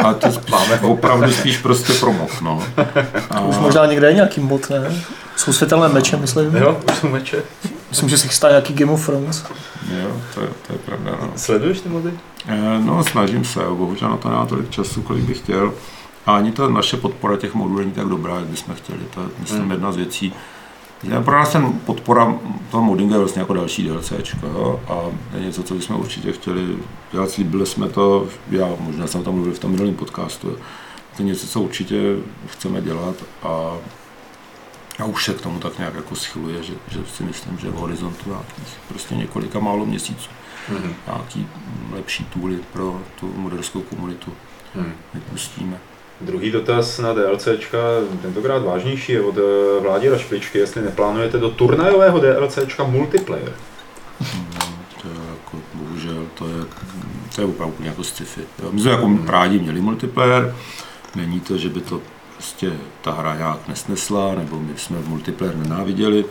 [0.05, 2.63] ale to spíš, opravdu spíš prostě promov, no.
[3.31, 5.03] A, Už možná někde je nějaký mod, ne?
[5.37, 6.57] Jsou světelné meče, myslím.
[6.57, 7.43] Jo, už jsou meče.
[7.91, 9.45] Myslím, že se chystá nějaký Game of Thrones.
[10.03, 11.33] jo, to, je, to je pravda, no.
[11.37, 12.11] Sleduješ ty mody?
[12.49, 15.73] Eh, No, snažím se, bohužel na to nemám tolik času, kolik bych chtěl.
[16.27, 18.99] A ani ta naše podpora těch modů není tak dobrá, jak bychom chtěli.
[19.15, 19.71] To je, myslím, Hmm.
[19.71, 20.33] jedna z věcí.
[21.25, 22.35] Pro nás ten podpora
[22.71, 24.81] toho moddingu je vlastně jako další DLCčko, jo?
[24.89, 24.95] a
[25.37, 26.77] je něco, co bychom určitě chtěli
[27.13, 27.31] dělat.
[27.31, 30.57] Slíbili jsme to, já možná jsem tam mluvil v tom minulém podcastu, jo.
[31.17, 33.73] to je něco, co určitě chceme dělat a
[34.99, 37.75] a už se k tomu tak nějak jako schyluje, že, že si myslím, že v
[37.75, 40.31] horizontu nějakých prostě několika málo měsíců
[40.69, 40.93] Mhm.
[41.07, 41.47] nějaký
[41.93, 44.33] lepší tooly pro tu moderskou komunitu
[44.75, 44.93] Hmm.
[45.15, 45.79] vypustíme.
[46.21, 47.79] Druhý dotaz na DLCčka,
[48.23, 53.53] tentokrát vážnější, je od eh, Vládi Rašpičky, jestli neplánujete do turnajového DLCčka multiplayer.
[54.21, 56.65] No, to je jako, bohužel, to je,
[57.35, 58.41] to je opravdu úplně jako sci-fi.
[58.71, 60.57] My jsme jako rádi měli multiplayer,
[61.15, 62.01] není to, že by to
[62.35, 66.25] prostě ta hra nějak nesnesla, nebo my jsme multiplayer nenáviděli,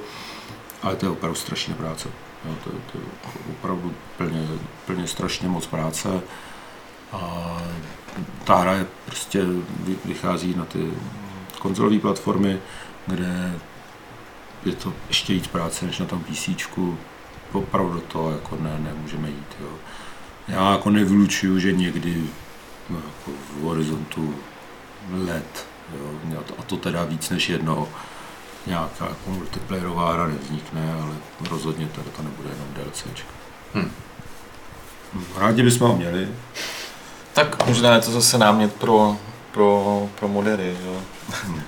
[0.82, 2.10] ale to je opravdu strašně práce.
[2.45, 3.04] Jo, to, to je
[3.52, 4.47] opravdu plně,
[4.86, 6.21] plně strašně moc práce.
[7.12, 7.62] A
[8.43, 9.43] ta hra je prostě
[9.79, 10.91] vy- vychází na ty
[11.60, 12.60] konzolové platformy,
[13.08, 13.53] kde
[14.65, 16.49] je to ještě víc práce než na tom PC.
[17.51, 19.55] Opravdu do toho jako ne, nemůžeme jít.
[19.62, 19.69] Jo.
[20.47, 22.23] Já jako nevylučuju, že někdy
[22.89, 24.36] no, jako v horizontu
[25.12, 27.88] let, jo, a to teda víc než jedno,
[28.67, 31.15] nějaká jako multiplayerová hra nevznikne, ale
[31.49, 33.29] rozhodně tady to nebude jenom DLCčka.
[33.73, 33.91] Hm.
[35.38, 36.27] Rádi bychom ho měli,
[37.33, 39.17] tak možná je to zase námět pro,
[39.51, 40.93] pro, pro modery, jo.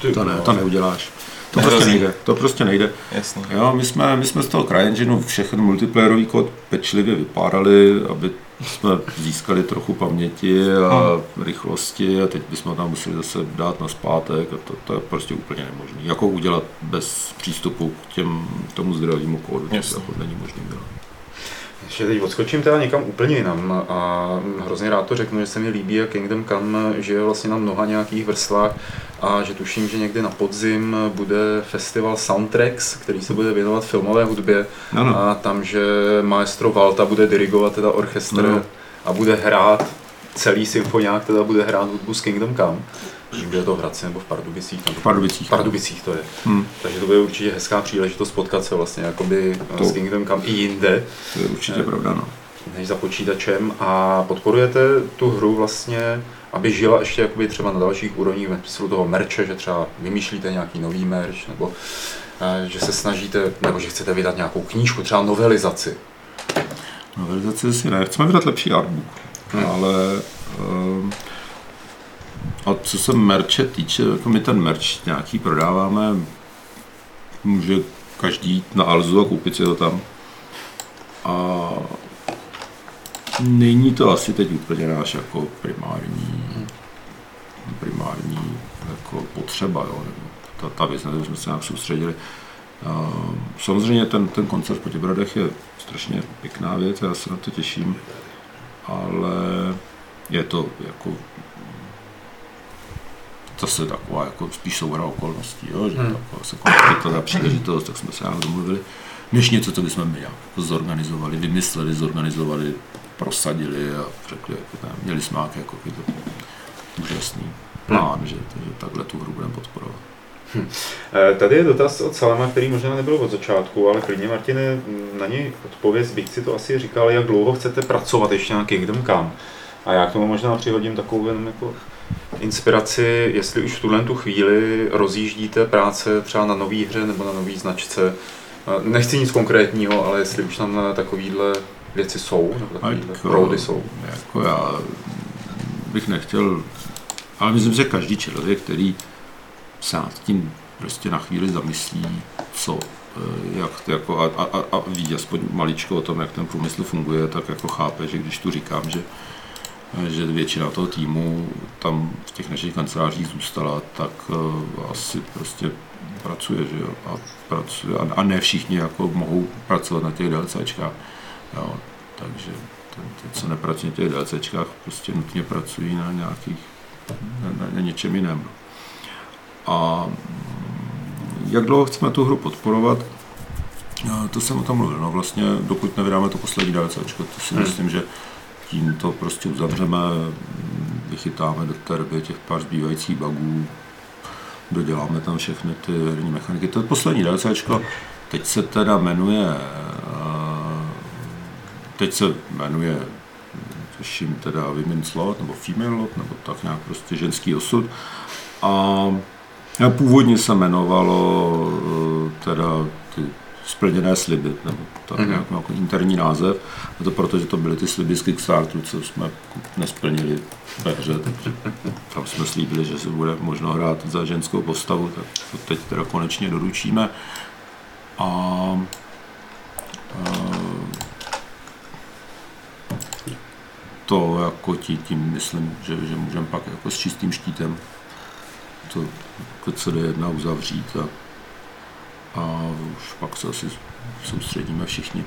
[0.02, 1.10] Ty to, ne, to neuděláš.
[1.52, 1.78] To Nehrozí.
[1.78, 2.14] prostě nejde.
[2.24, 2.92] To prostě nejde.
[3.12, 3.42] Jasně.
[3.50, 8.32] Jo, my jsme, my jsme z toho CryEngineu všechny multiplayerový kód pečlivě vypárali, aby
[8.66, 14.54] jsme získali trochu paměti a rychlosti a teď bychom tam museli zase dát na zpátek
[14.54, 15.98] a to, to je prostě úplně nemožné.
[16.04, 21.01] Jako udělat bez přístupu k těm, tomu zdravému kódu, to jako není možné dělat.
[21.86, 24.30] Ještě teď odskočím teda někam úplně jinam a
[24.66, 27.86] hrozně rád to řeknu, že se mi líbí, jak Kingdom Come žije vlastně na mnoha
[27.86, 28.72] nějakých vrstvách
[29.22, 34.24] a že tuším, že někdy na podzim bude festival Soundtracks, který se bude věnovat filmové
[34.24, 34.66] hudbě
[34.98, 35.18] Ano.
[35.18, 35.82] a tam, že
[36.22, 38.62] maestro Valta bude dirigovat teda orchestr Ano.
[39.06, 39.86] a bude hrát
[40.36, 42.78] celý symfoniák, teda bude hrát hudbu z Kingdom Come.
[43.52, 44.86] Je to v Hradci nebo v Pardubicích?
[44.86, 45.48] Nebo V Pardubicích.
[45.48, 46.20] V Pardubicích to je.
[46.46, 50.44] Hm, Takže to bude určitě hezká příležitost potkat se vlastně jakoby To- s Kingdom Come
[50.46, 52.28] i jinde to je určitě pravda, no.
[52.78, 54.80] než za počítačem a podporujete
[55.16, 59.46] tu hru vlastně, aby žila ještě jakoby třeba na dalších úrovních ve smyslu toho merče,
[59.46, 61.72] že třeba vymýšlíte nějaký nový merch, nebo
[62.42, 65.98] eh, že se snažíte, nebo že chcete vydat nějakou knížku, třeba novelizaci.
[67.18, 69.06] Novelizaci si ne, chceme vydat lepší artbook,
[69.54, 69.66] Hmm.
[69.66, 70.22] ale
[70.60, 71.12] um,
[72.66, 76.16] a co se merče týče, jako my ten merch nějaký prodáváme,
[77.44, 77.76] může
[78.20, 80.02] každý jít na Alzu a koupit si to tam.
[81.26, 81.70] A
[83.40, 86.68] není to asi teď úplně náš jako primární,
[87.80, 88.58] primární
[88.90, 90.28] jako potřeba, jo, nebo
[90.62, 92.16] ta, ta věc, na jsme se nějak soustředili.
[93.60, 97.96] Samozřejmě ten, ten koncert v Potěbradech je strašně pěkná věc, já se na to těším,
[98.88, 99.30] ale
[100.30, 101.10] je to jako
[103.62, 106.08] zase taková jako spíš souhra okolností, jo, že Hmm.
[106.08, 108.80] taková se konkrétně ta příležitost, tak jsme se nějak domluvili,
[109.32, 112.74] než něco, co bychom my nějak jako zorganizovali, vymysleli, zorganizovali,
[113.18, 116.02] prosadili a řekli, jako, ne, měli jsme nějaký jako, jako
[117.02, 117.44] úžasný
[117.88, 119.96] plán, že, že takhle tu hru budeme podporovat.
[121.14, 124.82] Eh, Tady je dotaz od Salama, který možná nebyl od začátku, ale klidně Martine,
[125.20, 129.04] na něj odpověz, bych si to asi říkal, jak dlouho chcete pracovat ještě na Kingdom
[129.06, 129.32] Come.
[129.86, 131.74] A já k tomu možná přihodím takovou jenom jako
[132.40, 137.34] inspiraci, jestli už v tuhle tu chvíli rozjíždíte práce třeba na nový hře nebo na
[137.34, 138.16] nový značce.
[138.84, 141.54] Nechci nic konkrétního, ale jestli už tam takovýhle
[141.96, 143.84] věci jsou, nebo takovýhle Tak, proudy jsou.
[144.12, 144.72] Jako já
[145.88, 146.64] bych nechtěl,
[147.40, 148.96] ale myslím, že každý člověk, který
[149.82, 152.22] se nad tím prostě na chvíli zamyslí,
[152.54, 152.80] co,
[153.18, 157.28] eh, jak, jako a, a- a ví aspoň maličko o tom, jak ten průmysl funguje,
[157.28, 159.00] tak jako chápe, že když tu říkám, že
[160.10, 161.50] že většina toho týmu
[161.80, 165.72] tam v těch našich kancelářích zůstala, tak uh, asi prostě
[166.24, 167.16] pracuje, že jo, a,
[167.48, 170.92] pracuje, a, a ne všichni jako mohou pracovat na těch DLCčkách,
[171.58, 171.74] jo,
[172.16, 172.52] takže
[172.96, 176.60] ten, ten, co nepracuje na těch DLCčkách, prostě nutně pracují na nějakých,
[177.44, 178.44] na, na, na něčem jiném.
[179.66, 182.98] A mm, jak dlouho chceme tu hru podporovat,
[184.06, 184.98] No, to jsem o tom mluvil.
[185.00, 187.64] No vlastně, dokud nevydáme to poslední DLCčko, to si Hmm.
[187.64, 188.04] myslím, že
[188.72, 189.98] tím to prostě uzavřeme,
[191.10, 193.66] vychytáme do té doby těch pár zbývajících bugů,
[194.72, 196.68] doděláme tam všechny ty herní mechaniky.
[196.68, 197.82] To poslední DLCčko
[198.30, 200.90] teď se teda jmenuje, eh,
[201.98, 203.00] teď se jmenuje,
[203.98, 207.86] tuším teda Women's Lot, nebo Female Lot, nebo tak nějak prostě ženský osud.
[208.62, 209.06] A
[209.86, 211.72] a původně se jmenovalo
[212.28, 213.22] eh, teda ty
[213.72, 215.30] splněné sliby, nebo tak Mhm.
[215.30, 216.58] nějak jako interní název.
[217.00, 219.30] A to proto, že to byly ty sliby z Kickstarteru, co jsme
[219.78, 220.40] nesplnili
[220.84, 221.54] ve hře, takže
[222.14, 226.04] tam jsme slíbili, že se bude možno hrát za ženskou postavu, tak to teď teda
[226.04, 227.10] konečně doručíme.
[228.18, 228.82] A, a
[234.06, 237.78] to jako tí, tím myslím, že, že můžeme pak jako s čistým štítem
[238.94, 239.02] to
[239.58, 241.06] jako CD1 uzavřít a,
[242.36, 243.66] a už pak se asi
[244.24, 245.24] soustředíme všichni.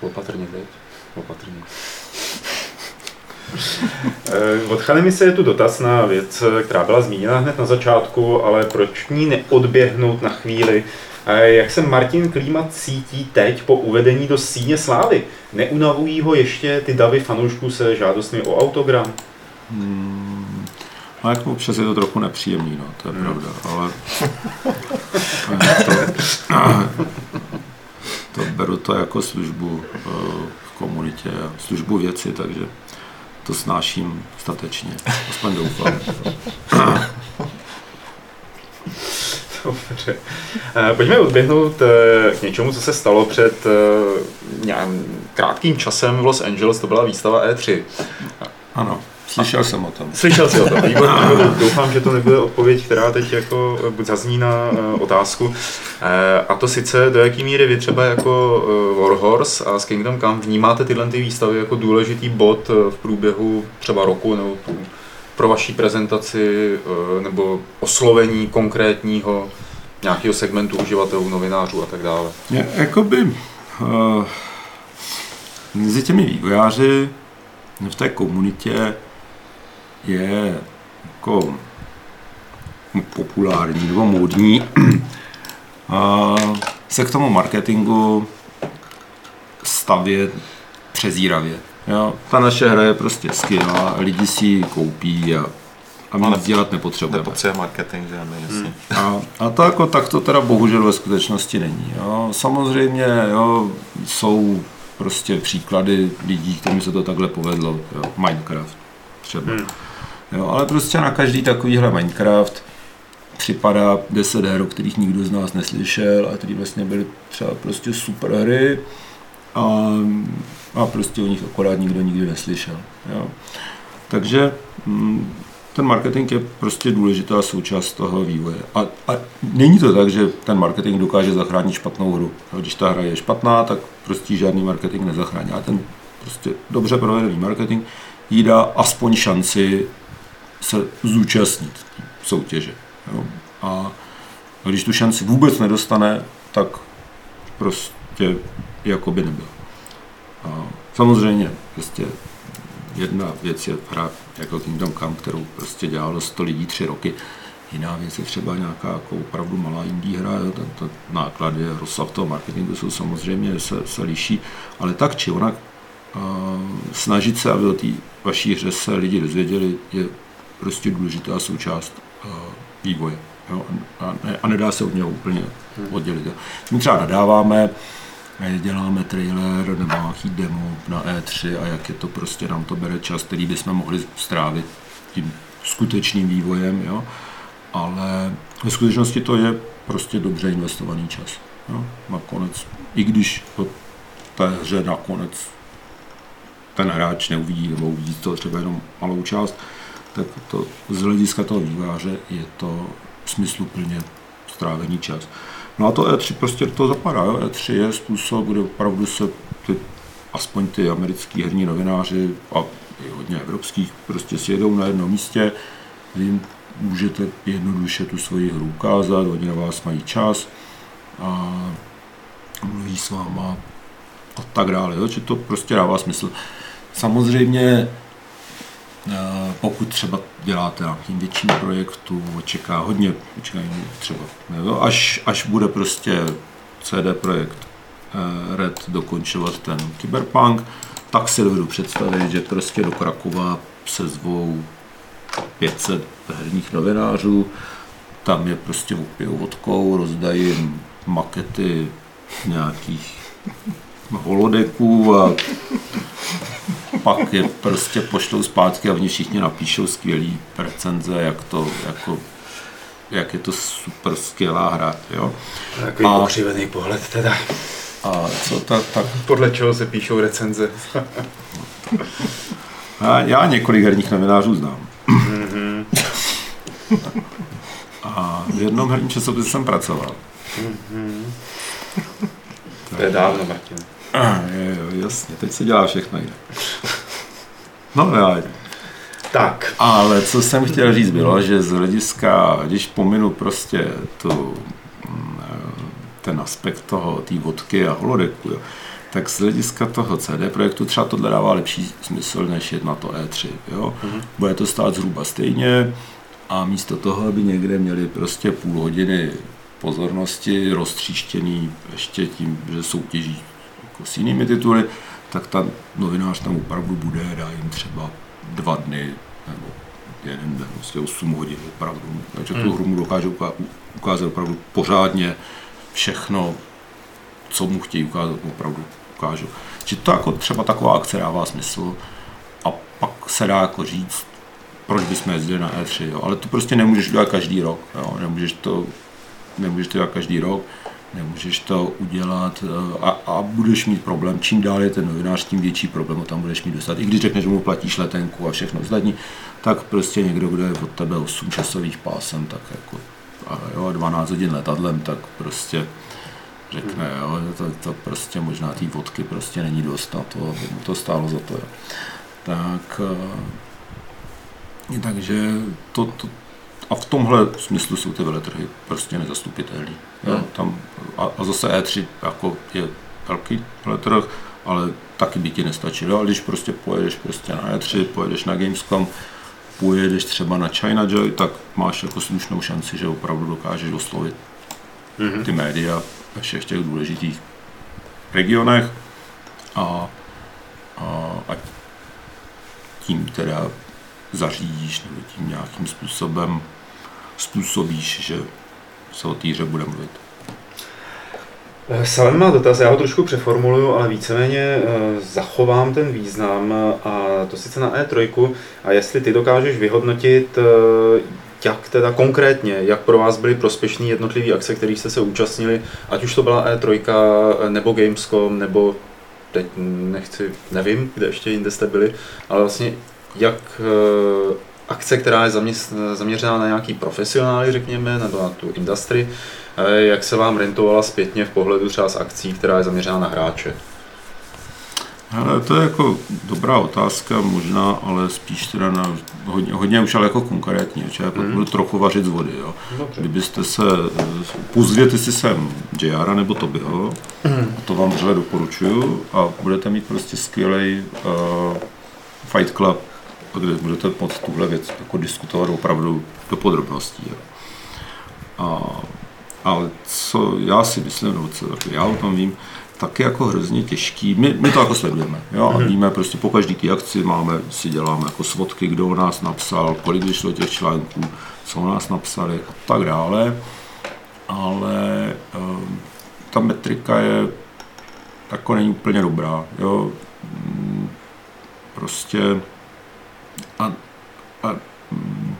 [0.00, 0.64] Opatrně teď.
[1.14, 1.56] Opatrně.
[4.32, 8.64] Eh, Od Chanemise je tu dotaz na věc, která byla zmíněna hned na začátku, ale
[8.64, 10.84] proč ní neodběhnout na chvíli?
[11.26, 15.24] Eh, Jak se Martin Klíma cítí teď po uvedení do síně slávy?
[15.52, 19.12] Neunavují ho ještě ty davy fanoušků se žádostmi o autogram?
[19.70, 20.41] Hmm,
[21.22, 23.24] a jako občas je to trochu nepříjemný, no, to je Hmm.
[23.24, 23.90] pravda, ale
[25.84, 25.92] to,
[28.32, 29.98] to beru to jako službu eh,
[30.68, 32.60] v komunitě službu věci, takže
[33.46, 34.90] to snáším statečně,
[35.30, 35.92] aspoň doufám.
[39.64, 40.16] Dobře.
[40.76, 43.64] Eh, Pojďme odběhnout eh, k něčemu, co se stalo před
[44.64, 47.82] nějakým krátkým časem v Los Angeles, to byla výstava E E3.
[48.74, 49.00] Ano,
[49.32, 50.10] slyšel jsem o tom.
[50.14, 51.14] Slyšel jsi o tom, výborně.
[51.60, 55.54] Doufám, že to nebude odpověď, která teď jako eh, zazní na eh, otázku.
[56.02, 58.64] Eh, A to sice, do jaký míry vy třeba jako
[59.00, 64.04] Warhorse a s Kingdom Come vnímáte tyhle ty výstavy jako důležitý bod v průběhu třeba
[64.04, 64.56] roku nebo
[65.36, 66.78] pro vaší prezentaci
[67.22, 69.48] nebo oslovení konkrétního
[70.02, 72.30] nějakého segmentu uživatelů, novinářů a tak dále.
[72.50, 73.22] Je, jakoby,
[73.80, 74.24] uh,
[75.74, 77.08] mezi těmi vývojáři
[77.90, 78.94] v té komunitě
[80.04, 80.60] je
[81.04, 81.54] jako
[83.16, 84.62] populární nebo módní
[85.88, 86.34] a
[86.88, 88.26] se k tomu marketingu
[89.62, 90.34] stavět
[90.92, 91.56] přezíravě.
[91.88, 95.46] Jo, ta naše hra je prostě skvělá, lidi si ji koupí a,
[96.12, 97.18] a my nic dělat nepotřebujeme.
[97.18, 98.74] Nepotřebuje marketing žádný, jasně.
[98.96, 101.94] A, a to, jako, tak to teda bohužel ve skutečnosti není.
[101.96, 102.28] Jo.
[102.32, 103.70] Samozřejmě jo,
[104.06, 104.62] jsou
[104.98, 107.80] prostě příklady lidí, kterým se to takhle povedlo.
[107.94, 108.02] Jo.
[108.16, 108.76] Minecraft
[109.22, 109.52] třeba.
[109.52, 109.66] Hmm.
[110.32, 112.62] Jo, ale prostě na každý takovýhle Minecraft
[113.36, 117.94] připadá 10 her, o kterých nikdo z nás neslyšel a který vlastně byly třeba prostě
[117.94, 118.80] super hry
[119.54, 119.88] a,
[120.74, 122.76] a prostě o nich akorát nikdo nikdy neslyšel.
[123.14, 123.26] Jo.
[124.08, 124.52] Takže
[124.86, 125.32] mm,
[125.72, 128.56] ten marketing je prostě důležitá součást toho vývoje.
[128.74, 129.12] A, a
[129.52, 132.30] není to tak, že ten marketing dokáže zachránit špatnou hru.
[132.52, 135.50] Když ta hra je špatná, tak prostě žádný marketing nezachrání.
[135.50, 135.80] A ten
[136.20, 137.84] prostě dobře provedený marketing
[138.30, 139.86] jí dá aspoň šanci
[140.62, 141.86] se zúčastnit
[142.24, 142.74] soutěže.
[143.12, 143.24] Jo.
[143.62, 143.92] A
[144.64, 146.66] když tu šanci vůbec nedostane, tak
[147.58, 148.36] prostě
[148.84, 149.46] jako by nebyl.
[150.44, 152.04] A samozřejmě prostě
[152.96, 157.14] jedna věc je hra jako Kingdom Come, kterou prostě dělalo 100 lidí tři roky.
[157.72, 162.10] Jiná věc je třeba nějaká jako opravdu malá indie hra, jo, ten, ten náklady, rozsah
[162.10, 164.40] toho marketingu jsou samozřejmě, se, se liší,
[164.80, 165.54] ale tak či onak
[166.14, 166.22] uh,
[166.92, 167.86] snažit se, aby o té
[168.24, 170.06] vaší hře se lidi dozvěděli, je
[170.62, 171.92] prostě důležitá součást
[172.24, 172.30] uh,
[172.84, 173.18] vývoje.
[173.50, 173.66] Jo,
[174.00, 175.42] a, ne, a nedá se od něho úplně
[175.90, 176.26] oddělit.
[176.26, 176.32] Jo.
[176.70, 177.70] My třeba nadáváme,
[178.40, 182.76] eh, děláme trailer nebo nějaký demo na E3 a jak je to prostě, nám to
[182.76, 184.66] bere čas, který bychom mohli strávit
[185.14, 185.32] tím
[185.64, 187.04] skutečným vývojem, jo.
[187.72, 189.54] ale ve skutečnosti to je
[189.86, 191.40] prostě dobře investovaný čas.
[191.68, 191.84] Jo.
[192.08, 193.66] Nakonec, i když po
[194.34, 195.48] té hře nakonec
[196.74, 199.54] ten hráč neuvidí nebo uvidí to třeba jenom malou část,
[200.14, 202.86] tak to z hlediska toho výváře je to
[203.24, 204.02] smysluplně
[204.46, 205.28] strávený čas.
[205.78, 207.24] No a to E3 prostě toho zapadá.
[207.24, 207.40] Jo?
[207.42, 209.28] E3 je způsob, kde opravdu se
[209.66, 209.76] ty,
[210.32, 212.64] aspoň ty americký herní novináři a
[213.06, 215.52] i hodně evropských prostě sjedou na jednom místě,
[216.14, 216.40] vy
[216.80, 220.48] můžete jednoduše tu svoji hru ukázat, oni na vás mají čas
[221.18, 221.62] a
[222.64, 223.56] mluví s váma
[224.36, 225.06] a tak dále, jo?
[225.06, 226.30] že to prostě dává smysl.
[226.92, 227.88] Samozřejmě
[229.60, 233.58] pokud třeba děláte nějakým větším projektu, očeká hodně, očeká
[233.98, 234.20] třeba,
[234.80, 236.26] až, až bude prostě
[236.82, 237.58] CD projekt
[238.14, 240.64] eh, Red dokončovat ten Cyberpunk,
[241.10, 244.64] tak si dovedu představit, že prostě do Krakova se zvou
[245.58, 247.46] 500 herních novinářů,
[248.22, 250.70] tam je prostě opijou vodkou, rozdají
[251.06, 251.88] makety
[252.46, 253.18] nějakých
[254.12, 255.32] holodeků a
[257.02, 262.18] pak je prostě pošlou zpátky a oni všichni napíšou skvělý recenze, jak to, jako,
[263.10, 265.34] jak je to super skvělá hra, jo.
[265.80, 267.34] Takový A- pokřivený pohled teda.
[268.04, 270.70] A co ta, tak, Podle čeho se píšou recenze.
[273.00, 274.86] já, já několik herních novinářů znám.
[278.02, 280.14] A v jednom herním časopise jsem pracoval.
[282.96, 283.76] To je dávno, Martin.
[284.14, 286.36] Jo, jasně, teď se dělá všechno jinak.
[287.94, 288.42] No já,
[289.32, 293.88] Tak, Ale co jsem chtěl říct bylo, že z hlediska, když pominu prostě
[294.22, 294.54] tu,
[296.20, 298.58] ten aspekt toho, té vodky a holodeku, jo,
[299.12, 303.08] tak z hlediska toho CD projektu třeba tohle dává lepší smysl, než jet na to
[303.08, 303.48] E3.
[303.72, 303.94] Jo?
[304.04, 304.22] Mm-hmm.
[304.38, 305.94] Bude to stát zhruba stejně
[306.48, 309.30] a místo toho, aby někde měli prostě půl hodiny
[309.80, 313.42] pozornosti roztříštěný ještě tím, že soutěží
[314.02, 314.84] jako s jinými tituly,
[315.30, 318.10] tak ta novinář tam opravdu bude, dá jim třeba
[318.44, 319.10] dva dny
[319.48, 319.66] nebo
[320.24, 322.22] jeden den, prostě 8 hodin opravdu.
[322.34, 323.52] Takže tu hru mu dokáže uká-
[323.96, 325.34] ukázat opravdu pořádně
[325.92, 326.54] všechno,
[327.50, 328.84] co mu chtějí ukázat, mu opravdu
[329.18, 329.46] ukážu.
[329.84, 331.94] Že to jako třeba taková akce dává smysl
[332.64, 334.26] a pak se dá jako říct,
[334.86, 336.20] proč bychom jezdili na E3, jo?
[336.22, 338.16] ale to prostě nemůžeš dělat každý rok, jo?
[338.20, 338.84] Nemůžeš, to,
[339.58, 340.62] nemůžeš to dělat každý rok,
[341.14, 344.40] nemůžeš to udělat eh, a, a budeš mít problém.
[344.40, 346.98] Čím dál je ten novinář, tím větší problém ho tam budeš mít dostat.
[346.98, 349.14] I když řekneš, že mu platíš letenku a všechno ostatní,
[349.60, 352.96] tak prostě někdo, kdo je od tebe 8 časových pásem, tak jako
[353.46, 355.86] a jo, 12 hodin letadlem, tak prostě
[356.70, 360.80] řekne, jo, to, to prostě možná té vodky prostě není dost na to, aby mu
[360.86, 361.54] to stálo za to.
[361.54, 361.60] Jo.
[362.42, 363.00] Tak,
[364.94, 365.52] eh, takže
[365.92, 366.28] to, to,
[366.90, 369.96] a v tomhle smyslu jsou ty veletrhy prostě nezastupitelný.
[370.24, 370.44] Jo, Hmm.
[370.52, 370.78] tam,
[371.22, 372.88] a, a zase E3 jako je
[373.28, 374.24] velký veletrh,
[374.64, 376.16] ale taky by ti nestačilo.
[376.16, 379.06] Ale když prostě pojedeš prostě na E3, pojedeš na Gamescom,
[379.80, 384.36] pojedeš třeba na China Joy, tak máš jako slušnou šanci, že opravdu dokážeš oslovit
[385.18, 385.44] Mhm.
[385.44, 386.02] ty média
[386.36, 387.40] ve všech těch důležitých
[388.34, 388.90] regionech
[389.74, 390.08] a,
[390.98, 391.04] a,
[391.48, 391.56] a
[393.06, 393.66] tím teda
[394.32, 396.62] zařídíš nebo tím nějakým způsobem
[397.36, 398.38] způsobíš, že
[399.12, 400.10] se o té hře bude mluvit.
[401.94, 406.74] Eh, Salem má dotaz, já ho trošku přeformuluju, ale víceméně eh, zachovám ten význam
[407.04, 408.50] a to sice na E3
[408.84, 411.20] a jestli ty dokážeš vyhodnotit, eh,
[411.64, 416.24] jak teda konkrétně, jak pro vás byly prospěšné jednotlivé akce, kterých jste se účastnili, ať
[416.24, 417.00] už to byla E3
[417.68, 418.96] nebo Gamescom, nebo
[419.52, 422.14] teď nechci, nevím, kde ještě jinde jste byli,
[422.48, 422.94] ale vlastně
[423.36, 424.54] jak eh,
[424.88, 425.50] akce, která je
[426.14, 429.34] zaměřená na nějaký profesionály, řekněme, nebo na tu industry, eh,
[429.98, 433.74] jak se vám rentovala zpětně v pohledu třeba z akcí, která je zaměřená na hráče?
[435.28, 439.16] Hele, to je jako dobrá otázka, možná, ale spíš teda na
[439.46, 441.52] hodně, hodně už ale jako konkrétní, že já pak Mhm.
[441.52, 442.74] budu trochu vařit z vody, jo.
[442.98, 443.20] Dobře.
[443.20, 443.82] Kdybyste se,
[444.74, 445.70] pozvěte si sem
[446.02, 447.12] JR nebo Tobyho,
[447.78, 451.76] a to vám vřele doporučuju a budete mít prostě skvělý uh,
[452.46, 452.98] Fight Club,
[453.54, 457.22] kde budete moc tuhle věc jako diskutovat opravdu do podrobností.
[457.30, 457.36] Jo.
[458.58, 458.80] A,
[459.64, 462.56] ale co já si myslím, nebo co jako já o tom vím,
[462.98, 464.34] tak je jako hrozně těžký.
[464.34, 465.40] My, my to jako sledujeme.
[465.52, 465.72] Jo?
[465.74, 469.42] A víme, prostě po každý té akci máme, si děláme jako svodky, kdo o nás
[469.42, 471.20] napsal, kolik vyšlo těch článků,
[471.64, 473.56] co o nás napsali a tak dále.
[474.48, 475.98] Ale um,
[476.50, 477.48] ta metrika je
[478.52, 479.64] jako není úplně dobrá.
[479.78, 480.10] Jo?
[480.44, 481.10] Mm,
[481.94, 482.60] Prostě
[483.78, 483.92] a,
[484.62, 484.74] a
[485.10, 485.56] mm,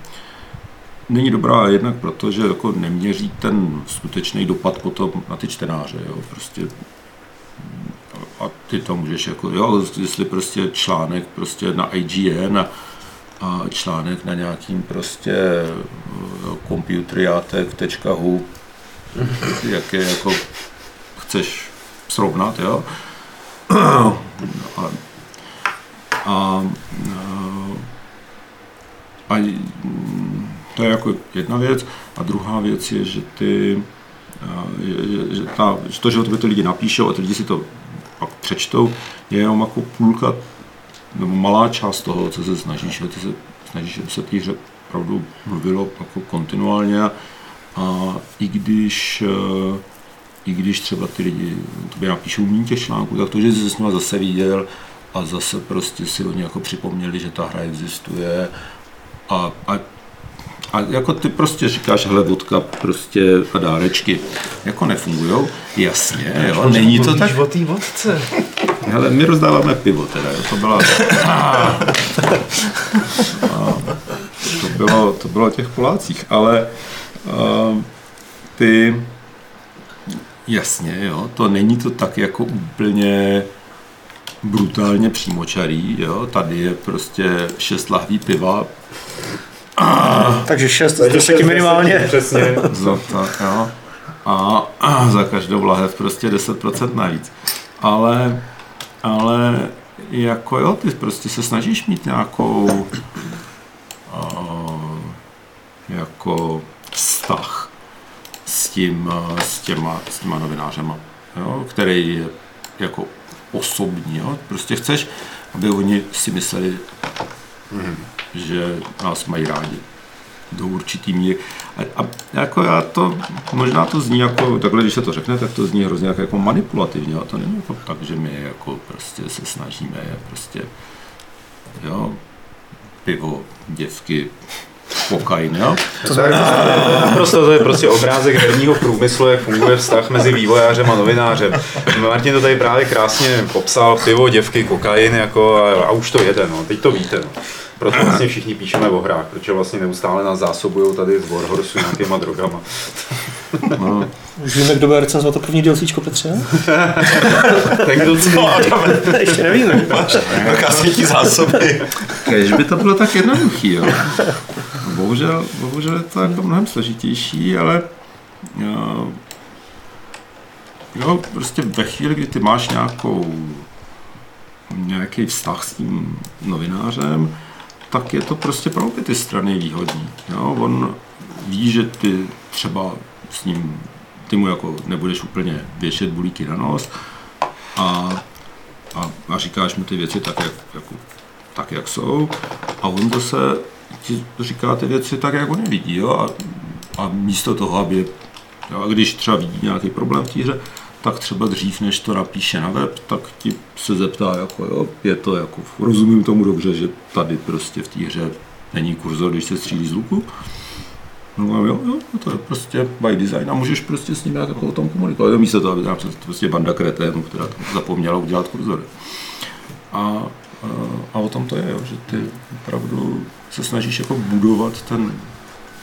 [1.13, 5.99] není dobrá jednak proto, že jako neměří ten skutečný dopad potom na ty čtenáře.
[6.07, 6.15] Jo?
[6.31, 6.63] Prostě
[8.41, 12.67] a ty to můžeš jako, jo, jestli prostě článek prostě na IGN a,
[13.41, 15.35] a článek na nějakým prostě
[16.69, 18.47] computeriatek.hu,
[19.69, 20.33] jak je jako
[21.19, 21.71] chceš
[22.09, 22.85] srovnat, jo.
[24.77, 24.87] A,
[26.27, 26.65] a,
[29.29, 30.32] a mm,
[30.77, 31.87] to je jako jedna věc.
[32.16, 33.83] A druhá věc je, že ty
[34.81, 37.45] že, že, ta, že to, že o tobě to lidi napíšou a ty lidi si
[37.45, 37.61] to
[38.18, 38.93] pak přečtou,
[39.31, 40.35] je jenom jako půlka
[41.14, 42.99] nebo malá část toho, co se snažíš.
[42.99, 43.29] že Ty se
[43.70, 44.37] snažíš, aby se té
[44.89, 47.12] opravdu mluvilo jako kontinuálně a,
[47.77, 49.79] a i když eh,
[50.45, 51.57] i když třeba ty lidi
[51.93, 54.66] tobě napíšou méně těch článků, tak to, že jsi s nimi zase viděl
[55.14, 58.49] a zase prostě si oni jako připomněli, že ta hra existuje
[59.29, 59.79] a, a
[60.73, 63.20] a jako ty prostě říkáš, hele, vodka prostě
[63.55, 64.20] a dárečky,
[64.64, 68.23] jako nefungujou, jasně, jo, není to tak, o té vodce.
[68.87, 70.79] hele, my rozdáváme pivo teda, jo, to byla,
[71.29, 71.79] a,
[74.61, 76.66] to bylo, to bylo o těch Polácích, ale
[78.57, 79.03] ty,
[80.49, 83.43] jasně, jo, to není to tak jako úplně
[84.43, 88.66] brutálně přímočarý, jo, tady je prostě šest lahví piva,
[90.47, 92.05] Takže 6 z 10 minimálně.
[92.09, 92.55] Přesně.
[92.72, 93.68] za tak, jo.
[94.26, 97.33] A, a za každou lahev prostě 10% navíc.
[97.83, 98.43] Ale,
[99.03, 99.68] ale
[100.11, 102.87] jako jo, ty prostě se snažíš mít nějakou
[104.14, 104.99] uh,
[105.89, 107.70] jako vztah
[108.47, 109.12] s tím,
[109.43, 110.97] s těma, s těma novinářema,
[111.37, 112.26] jo, který je
[112.78, 113.05] jako
[113.53, 114.39] osobní, jo.
[114.49, 115.09] Prostě chceš,
[115.55, 116.78] aby oni si mysleli,
[118.35, 119.76] že nás mají rádi
[120.53, 121.39] do určitý míry.
[121.76, 123.18] A, a jako já to,
[123.53, 126.39] možná to zní jako, takhle když se to řekne, tak to zní hrozně jako, jako
[126.39, 130.62] manipulativně, a to není jako tak, že my jako prostě se snažíme je prostě,
[131.85, 132.12] jo,
[133.05, 134.30] pivo, děvky,
[135.09, 135.76] kokain, jo.
[136.07, 140.95] To znamená, Prostě to je prostě obrázek herního průmyslu, jak funguje vztah mezi vývojářem a
[140.95, 141.53] novinářem.
[142.01, 146.47] Martin to tady právě krásně popsal, pivo, děvky, kokain, jako, a, a už to jede,
[146.51, 146.64] no.
[146.64, 147.16] teď to víte.
[147.16, 147.43] No.
[147.83, 152.18] Proto vlastně všichni píšeme o hrách, protože vlastně neustále nás zásobují tady z Warhorsu nějakýma
[152.18, 152.61] drogama.
[153.78, 154.09] No,
[154.45, 156.28] už víme, kdo bude recenzovat to první DLCčko Petře?
[157.87, 158.51] Ten, kdo co?
[159.18, 159.87] Ještě nevíme.
[160.51, 161.83] Dokáže ti zásoby.
[162.24, 163.87] Kež by to bylo tak jednoduchý, jo.
[164.95, 167.83] Bohužel, bohužel je to jako mnohem složitější, ale
[168.59, 169.09] jo,
[170.95, 173.35] jo, prostě ve chvíli, kdy ty máš nějakou
[174.76, 177.37] nějaký vztah s tím novinářem,
[177.93, 180.09] tak je to prostě pro obě ty strany výhodný.
[180.28, 180.57] Jo?
[180.61, 180.95] On
[181.47, 182.93] ví, že ty třeba
[183.30, 183.80] s ním,
[184.28, 186.88] ty mu jako nebudeš úplně věšet bulíky na nos
[187.76, 188.11] a,
[188.95, 190.95] a a říkáš mu ty věci tak, jak, jako,
[191.55, 192.28] tak, jak jsou
[192.82, 193.36] a on zase
[194.03, 195.97] ti říká ty věci tak, jak on je vidí.
[195.97, 196.11] Jo?
[196.11, 196.26] A,
[197.03, 198.07] a místo toho, aby,
[198.84, 200.61] a když třeba vidí nějaký problém v té hře,
[201.03, 205.16] tak třeba dřív, než to napíše na web, tak ti se zeptá, jako jo, je
[205.16, 208.30] to jako, rozumím tomu dobře, že tady prostě v té hře
[208.74, 210.24] není kurzor, když se střílí z luku.
[211.38, 214.48] No a jo, jo, to je prostě by design a můžeš prostě s ním nějak
[214.48, 215.38] jako o tom komunikovat.
[215.38, 218.82] Místo toho, aby tam prostě banda kreténů, která tam zapomněla udělat kurzory.
[219.92, 220.22] A, a,
[221.14, 222.24] a o tom to je, jo, že ty
[222.57, 225.12] opravdu se snažíš jako budovat ten,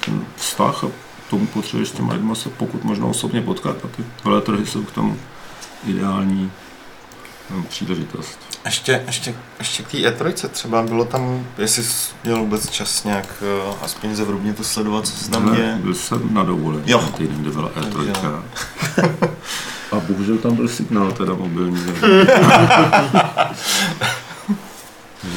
[0.05, 0.87] ten vztah a
[1.29, 4.91] tomu potřebuješ s těma lidma se pokud možno osobně potkat a ty veletrhy jsou k
[4.91, 5.17] tomu
[5.87, 6.51] ideální
[7.49, 8.39] no, příležitost.
[8.65, 13.43] Ještě, ještě, ještě k té E3 třeba bylo tam, jestli jsi měl vůbec čas nějak
[13.67, 15.77] uh, aspoň zevrubně to sledovat, co se tam děje?
[15.81, 17.01] Byl jsem na dovolení, Jo.
[17.01, 18.41] na týden, kde byla Takže E3.
[19.91, 21.85] A bohužel tam byl signál teda mobilní.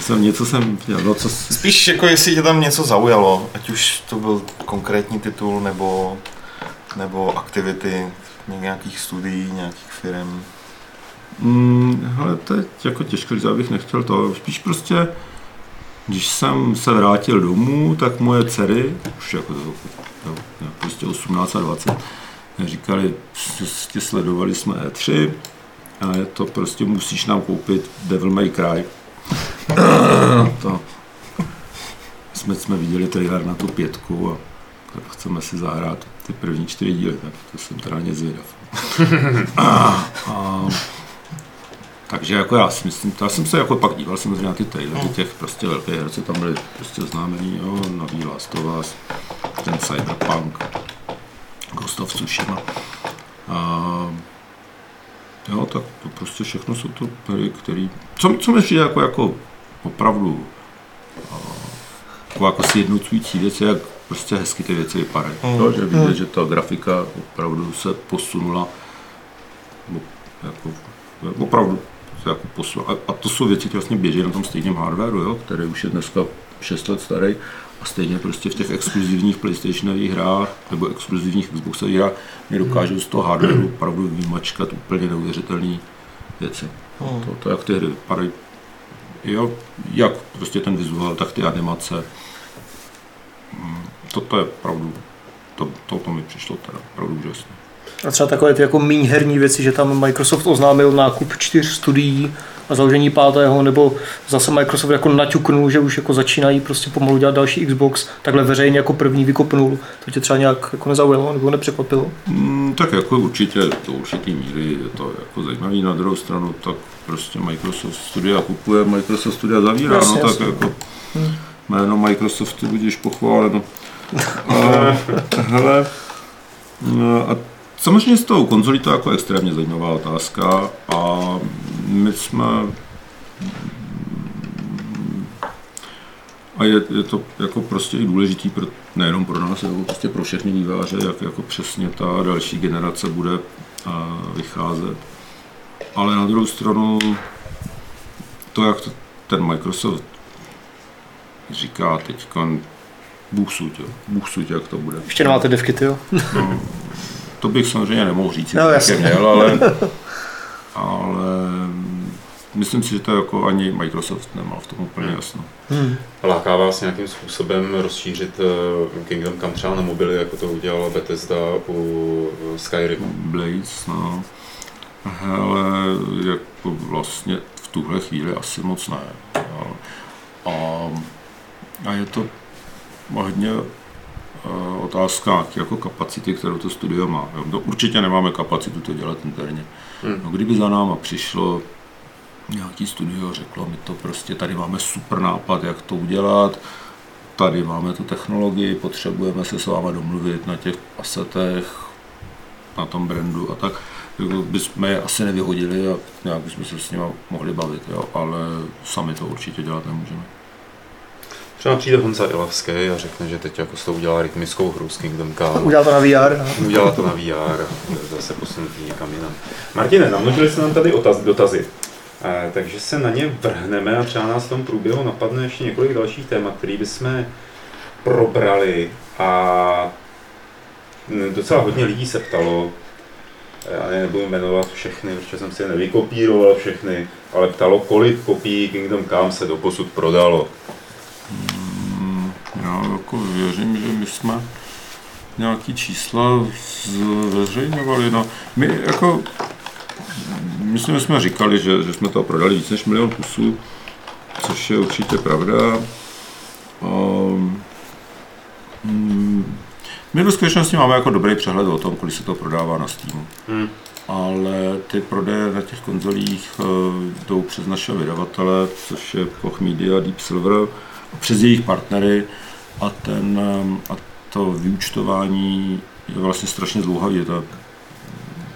[0.00, 4.16] Jsem něco jsem, no co, Spíš jako jestli tě tam něco zaujalo, ať už to
[4.16, 6.18] byl konkrétní titul nebo,
[6.96, 8.06] nebo aktivity
[8.48, 10.42] nějakých studií, nějakých firm.
[11.38, 14.34] Mm, hele, to je jako těžko, říct, abych nechtěl to.
[14.34, 15.08] Spíš prostě,
[16.06, 19.54] když jsem se vrátil domů, tak moje dcery, už jako
[20.60, 21.98] nějak prostě 18 a 20,
[22.58, 23.14] říkali,
[23.58, 25.30] prostě sledovali jsme E3
[26.00, 28.84] a je to prostě musíš nám koupit Devil May Cry.
[30.62, 30.80] To.
[32.32, 34.36] Jsme, jsme viděli trailer na tu pětku a
[35.12, 38.44] chceme si zahrát ty první čtyři díly, tak to jsem teda nic zvědav.
[39.56, 40.68] a, a,
[42.06, 45.08] takže jako já si myslím, já jsem se jako pak díval samozřejmě na ty trailery
[45.08, 48.94] těch prostě velkých her, co tam byly prostě oznámený, jo, nový Last of Us,
[49.64, 50.64] ten Cyberpunk,
[51.72, 52.58] Ghost of Tsushima.
[53.48, 54.14] A,
[55.48, 59.34] jo, tak to prostě všechno jsou to hry, který, co, co mi přijde jako, jako
[59.82, 60.46] opravdu
[62.30, 63.78] jako, jako sjednocující věc, jak
[64.08, 65.34] prostě hezky ty věci vypadají.
[65.44, 65.50] Mm.
[65.54, 68.68] Jo, že vidět, že ta grafika opravdu se posunula
[69.96, 70.00] o-
[70.46, 70.70] jako,
[71.38, 71.78] opravdu
[72.22, 72.92] se jako posunula.
[72.92, 75.84] A, a to jsou věci, které vlastně běží na tom stejném hardwareu, jo, který už
[75.84, 76.24] je dneska
[76.60, 77.36] 6 let starý
[77.80, 82.12] a stejně prostě v těch exkluzivních PlayStationových hrách nebo exkluzivních Xboxových hrách
[82.50, 85.78] mi dokážou z toho hardwareu opravdu vymačkat úplně neuvěřitelné
[86.40, 86.68] věci.
[87.00, 87.20] Hmm.
[87.20, 88.30] To, to, jak ty hry vypadají,
[89.24, 89.52] jo,
[89.94, 92.04] jak prostě ten vizuál, tak ty animace,
[93.58, 94.94] Mm, to, to je opravdu,
[95.54, 97.61] to, to, to mi přišlo teda opravdu úžasné.
[98.08, 102.34] A třeba takové ty jako méně herní věci, že tam Microsoft oznámil nákup čtyř studií
[102.68, 103.94] a založení pátého, nebo
[104.28, 108.76] zase Microsoft jako naťuknul, že už jako začínají prostě pomalu dělat další Xbox, takhle veřejně
[108.76, 109.78] jako první vykopnul.
[110.04, 112.10] To tě třeba nějak jako nezaujalo nebo nepřekvapilo?
[112.26, 115.82] Mm, tak jako určitě do určitý míry je to jako zajímavý.
[115.82, 116.74] Na druhou stranu tak
[117.06, 120.46] prostě Microsoft studia kupuje, Microsoft studia zavírá, Jasně, no tak jasně.
[120.46, 120.74] jako
[121.68, 123.62] jméno Microsoftu budeš pochváleno.
[124.48, 124.96] A,
[125.48, 125.86] hele,
[126.82, 127.36] no a
[127.82, 131.18] samozřejmě s tou konzolí to je jako extrémně zajímavá otázka a
[131.86, 132.46] my jsme
[136.58, 138.66] a je, je to jako prostě i důležitý pro,
[138.96, 143.38] nejenom pro nás, ale prostě pro všechny výváře, jak jako přesně ta další generace bude
[143.86, 144.96] a, vycházet.
[145.94, 146.98] Ale na druhou stranu
[148.52, 148.90] to, jak to,
[149.26, 150.04] ten Microsoft
[151.50, 152.28] říká teď,
[153.32, 153.86] Bůh jo.
[154.08, 154.98] Bůh suď, jak to bude.
[155.04, 155.98] Ještě nemáte devky, ty jo?
[156.34, 156.60] No,
[157.42, 158.94] to bych samozřejmě nemohl říct, No, jak jasně.
[158.94, 159.58] je měl, ale,
[160.74, 161.22] ale
[162.54, 165.44] myslím si, že to jako ani Microsoft nemá v tom úplně jasno.
[165.70, 165.96] Hmm.
[166.22, 171.36] Láká vás nějakým způsobem rozšířit eh, Kingdom Come třeba na mobily, jako to udělala Bethesda
[171.68, 173.12] u eh, Skyrimu?
[173.16, 174.22] Blades, no.
[175.04, 175.68] Hele,
[176.30, 178.98] jako vlastně v tuhle chvíli asi moc ne.
[180.46, 180.50] A,
[181.86, 182.26] a je to
[183.14, 183.50] hodně
[184.80, 187.28] otázka jako kapacity, kterou to studio má.
[187.34, 187.44] Jo.
[187.50, 189.64] No, určitě nemáme kapacitu to dělat interně.
[190.02, 190.20] Hmm.
[190.24, 191.62] No, kdyby za náma přišlo
[192.48, 196.58] nějaký studio a řeklo, my to prostě, tady máme super nápad, jak to udělat,
[197.36, 201.86] tady máme tu technologii, potřebujeme se s váma domluvit na těch asetech,
[202.78, 203.72] na tom brandu a tak,
[204.18, 208.38] jako bychom je asi nevyhodili a nějak bychom se s nimi mohli bavit, jo, ale
[208.84, 210.22] sami to určitě dělat nemůžeme.
[211.62, 214.98] Třeba přijde Honza Ilavský a řekne, že teď jako s tou udělá rytmickou hru s
[214.98, 215.60] Kingdom Come.
[215.60, 216.64] Udělal to na VR.
[216.66, 219.34] Udělá to na VR a zase posunutý někam jinam.
[219.74, 221.66] Martine, namnožili se nám tady otaz, dotazy.
[222.24, 225.94] Eh, takže se na ně vrhneme a třeba nás v tom průběhu napadne ještě několik
[225.94, 227.26] dalších témat, které bychom
[228.04, 229.92] probrali a
[231.08, 232.70] mm, docela hodně lidí se ptalo,
[233.70, 239.04] já nebudu jmenovat všechny, protože jsem si je nevykopíroval všechny, ale ptalo, kolik kopií Kingdom
[239.04, 240.48] Come se doposud prodalo.
[242.62, 244.42] Já jako věřím, že my jsme
[245.38, 246.46] nějaký čísla
[247.30, 248.10] zveřejňovali.
[248.10, 248.26] No,
[248.56, 249.22] my jako,
[250.58, 253.56] myslím, že jsme říkali, že, že jsme to prodali víc než milion kusů,
[254.46, 255.54] což je určitě pravda.
[256.80, 257.62] Um,
[258.84, 259.58] mm,
[260.14, 263.26] my ve skutečnosti máme jako dobrý přehled o tom, kolik se to prodává na Steamu.
[263.48, 263.68] Hmm.
[264.08, 266.66] Ale ty prodeje na těch konzolích uh,
[267.28, 270.68] jdou přes naše vydavatele, což je Koch Media, Deep Silver,
[271.20, 272.24] přes jejich partnery
[272.80, 273.96] a, ten, um, a
[274.32, 277.24] to vyúčtování je vlastně strašně dlouhavý.
[277.24, 277.44] To,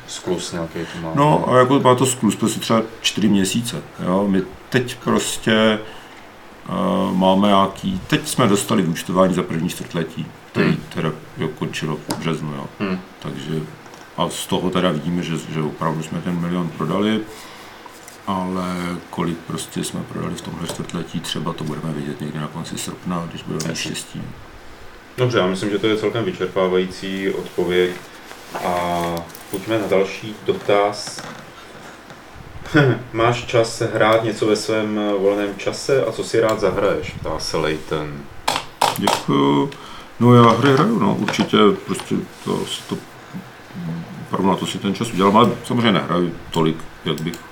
[0.07, 1.12] Sklus nějaký to má.
[1.14, 3.82] no a jako má to sklus prostě třeba čtyři měsíce.
[4.07, 4.24] Jo?
[4.28, 5.78] My teď prostě
[6.68, 10.80] uh, máme nějaký, teď jsme dostali vyúčtování za první čtvrtletí, který Hmm.
[10.94, 12.54] teda jo, končilo v březnu.
[12.54, 12.64] Jo?
[12.80, 12.98] Hmm.
[13.18, 13.61] Takže
[14.16, 17.20] a z toho teda vidíme, že, že opravdu jsme ten milion prodali,
[18.26, 22.78] ale kolik prostě jsme prodali v tomhle čtvrtletí, třeba to budeme vidět někdy na konci
[22.78, 24.22] srpna, když budeme mít štěstí.
[25.18, 27.90] Dobře, já myslím, že to je celkem vyčerpávající odpověď.
[28.64, 29.14] A
[29.50, 31.22] pojďme na další dotaz.
[33.12, 37.10] Máš čas hrát něco ve svém volném čase a co si rád zahraješ?
[37.10, 38.20] Ptá se Leighton.
[38.98, 39.70] Děkuju.
[40.20, 41.56] No já hry hraju, no určitě
[41.86, 42.14] prostě
[42.44, 42.96] to, to
[44.26, 47.45] opravdu na to si ten čas udělám, ale samozřejmě nehraju tolik, jak bych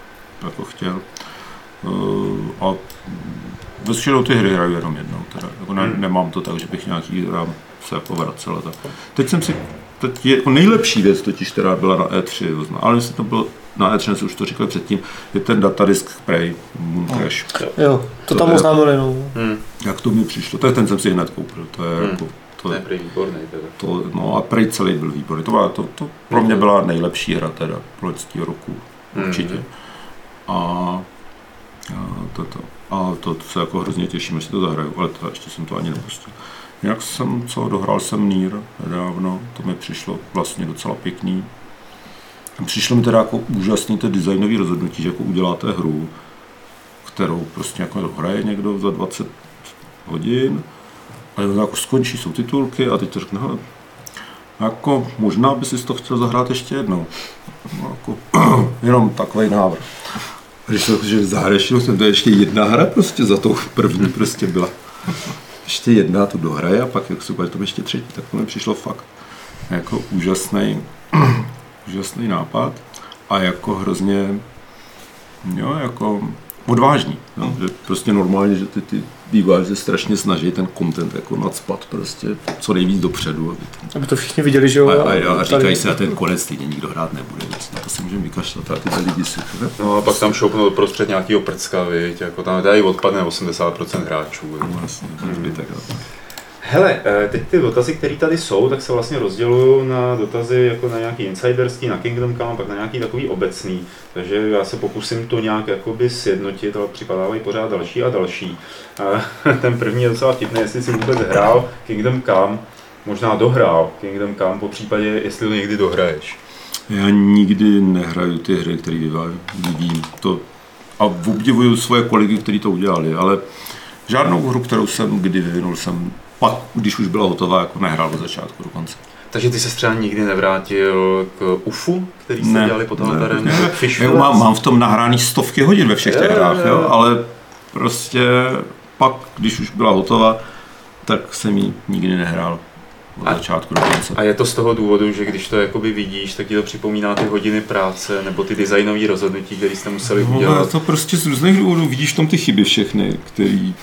[0.45, 1.01] jako chtěl.
[1.83, 2.75] Uh, a
[3.87, 5.49] většinou ty hry hraju jenom jednou, teda.
[5.61, 6.01] Jako ne, Hmm.
[6.01, 7.55] nemám to tak, že bych nějaký hrám
[7.89, 8.63] se jako vracel.
[8.65, 8.75] Tak.
[9.15, 9.57] Teď jsem si,
[9.99, 13.47] teď je jako nejlepší věc totiž, která byla na E3, ozna- ale jestli to bylo
[13.77, 14.99] na E3, jsem už to říkal předtím,
[15.35, 17.45] je ten datadisk Prey, Moon Crash.
[17.79, 19.13] Jo, to To tam oznámili, no.
[19.35, 22.11] Hmm, Jak to mi přišlo, to je ten jsem si hned koupil, to je Hmm.
[22.11, 23.63] jako, to, to je prý výborný teda.
[23.77, 25.45] to, no a Prey celý byl výborný.
[25.45, 28.77] To, byla, to, to pro mě byla nejlepší hra teda loňského roku,
[29.27, 29.55] určitě.
[29.55, 29.65] Mhm.
[30.49, 31.03] A, a,
[32.33, 35.29] to, to, a to, to se jako hrozně těším, že si to zahraju, ale to
[35.29, 36.33] ještě jsem to ani nepustil.
[36.83, 38.53] Jinak jsem, co dohrál jsem Nír
[38.87, 41.45] nedávno, to mi přišlo vlastně docela pěkný.
[42.65, 46.09] Přišlo mi teda jako úžasný to designový rozhodnutí, že jako uděláte hru,
[47.05, 49.27] kterou prostě jako dohraje někdo za 20
[50.07, 50.63] hodin,
[51.37, 53.59] a jako skončí, jsou titulky a teď to řekne, hele,
[54.61, 57.07] jako možná by si to chtěl zahrát ještě jednou.
[57.83, 58.19] No, jako,
[58.83, 59.85] jenom takový návrh.
[60.67, 64.47] Když jsem že zahrešil jsem, to je ještě jedna hra prostě za tou první prostě
[64.47, 64.69] byla.
[65.65, 68.75] Ještě jedna tu dohraje a pak jak super, to ještě třetí, tak to mi přišlo
[68.75, 69.05] fakt
[69.71, 70.83] jako úžasný,
[71.89, 72.73] úžasný nápad
[73.31, 74.41] a jako hrozně,
[75.55, 76.29] jo, jako
[76.67, 77.17] odvážný.
[77.37, 79.03] No, že prostě normálně, že ty, ty
[79.33, 82.29] vývojáři se strašně snaží ten content jako nadspat prostě
[82.61, 83.51] co nejvíc dopředu.
[83.51, 84.89] Aby ten, Aby to všichni viděli, že jo.
[84.89, 87.91] a, a, a tady- říkají se, a ten konec stejně nikdo hrát nebude, na to
[87.91, 91.41] se můžeme vykašlat a ty lidi si to, No a pak tam šoupnou prostřed nějakého
[91.41, 92.21] prcka, viď?
[92.21, 94.47] Jako tam tady odpadne 80% hráčů.
[94.61, 95.69] no, vlastně, ten zbytek.
[96.67, 100.89] Hele, eh, teď ty dotazy, které tady jsou, tak se vlastně rozdělují na dotazy jako
[100.89, 103.87] na nějaký insiderský, na Kingdom Come, pak na nějaký takový obecný.
[104.15, 108.59] Takže já se pokusím to nějak jakoby sjednotit, ale připadávají pořád další a další.
[109.47, 112.59] Eh, Ten první je docela vtipný, jestli si vůbec hrál Kingdom Come,
[113.07, 116.39] možná dohrál Kingdom Come, po případě, jestli to někdy dohraješ.
[116.91, 119.11] Já nikdy nehraju ty hry, které
[119.55, 120.03] vyvíjím.
[120.21, 120.41] To,
[120.99, 123.39] a obdivuju svoje kolegy, kteří to udělali, ale
[124.07, 128.21] žádnou hru, kterou jsem kdy vyvinul, jsem pak, když už byla hotová, jako nehrál od
[128.21, 128.97] začátku do konce.
[129.31, 133.45] Takže ty se třeba nikdy nevrátil k UFu, který jste Ne, dělali pod ne, Altarem,
[133.45, 133.71] ne.
[133.99, 134.19] Wheels?
[134.19, 137.25] mám, mám v tom nahraný stovky hodin ve všech těch Jo, hrách, jo, jo, ale
[137.73, 138.21] prostě
[138.99, 140.39] pak, když už byla hotová,
[141.05, 142.59] tak jsem ji nikdy nehrál
[143.23, 144.15] od A- začátku do konce.
[144.17, 147.15] A je to z toho důvodu, že když to jakoby vidíš, tak ti to připomíná
[147.15, 150.71] ty hodiny práce nebo ty designové rozhodnutí, které jste museli No, udělat.
[150.71, 153.75] to prostě z různých důvodů vidíš v tom ty chyby všechny, který,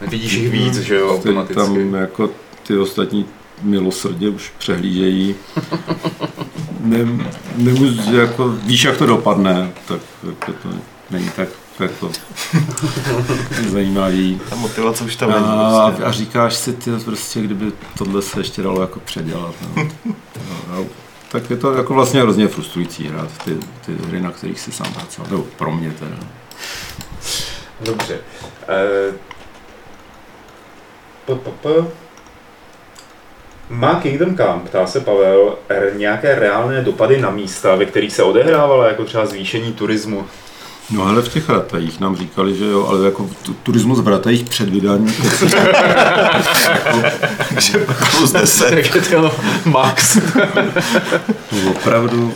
[0.00, 1.54] Vidíš jich víc, že jo, automaticky.
[1.54, 2.30] tam jako
[2.66, 3.26] ty ostatní
[3.62, 5.34] milosrdně už přehlížejí.
[6.80, 6.98] Ne,
[7.56, 10.68] nemůžu, jako, víš, jak to dopadne, tak jako to
[11.10, 11.48] není tak
[11.80, 12.10] jako
[13.68, 14.40] zajímavý.
[14.50, 15.44] Ta motivace už tam není.
[15.46, 16.04] A, Prostě.
[16.04, 19.54] a říkáš si, ty, prostě, kdyby tohle se ještě dalo jako předělat.
[19.76, 19.88] No.
[20.70, 20.86] No,
[21.30, 24.92] tak je to jako vlastně hrozně frustrující hrát ty, ty hry, na kterých si sám
[24.94, 25.30] pracoval.
[25.30, 26.16] Nebo pro mě teda.
[27.84, 28.20] Dobře.
[28.68, 29.12] Eh,
[31.28, 31.84] p, p, p.
[33.70, 35.58] Má Kingdom Come, ptá se Pavel,
[35.96, 40.26] nějaké reálné dopady na místa, ve kterých se odehrávala, jako třeba zvýšení turismu?
[40.90, 44.44] No ale v těch ratajích nám říkali, že jo, ale jako tu- turismus v ratajích
[44.44, 45.14] před vydáním
[47.48, 47.78] Takže
[48.10, 48.70] plus 10.
[48.70, 49.34] Takže to
[49.64, 50.18] max.
[51.50, 52.32] to opravdu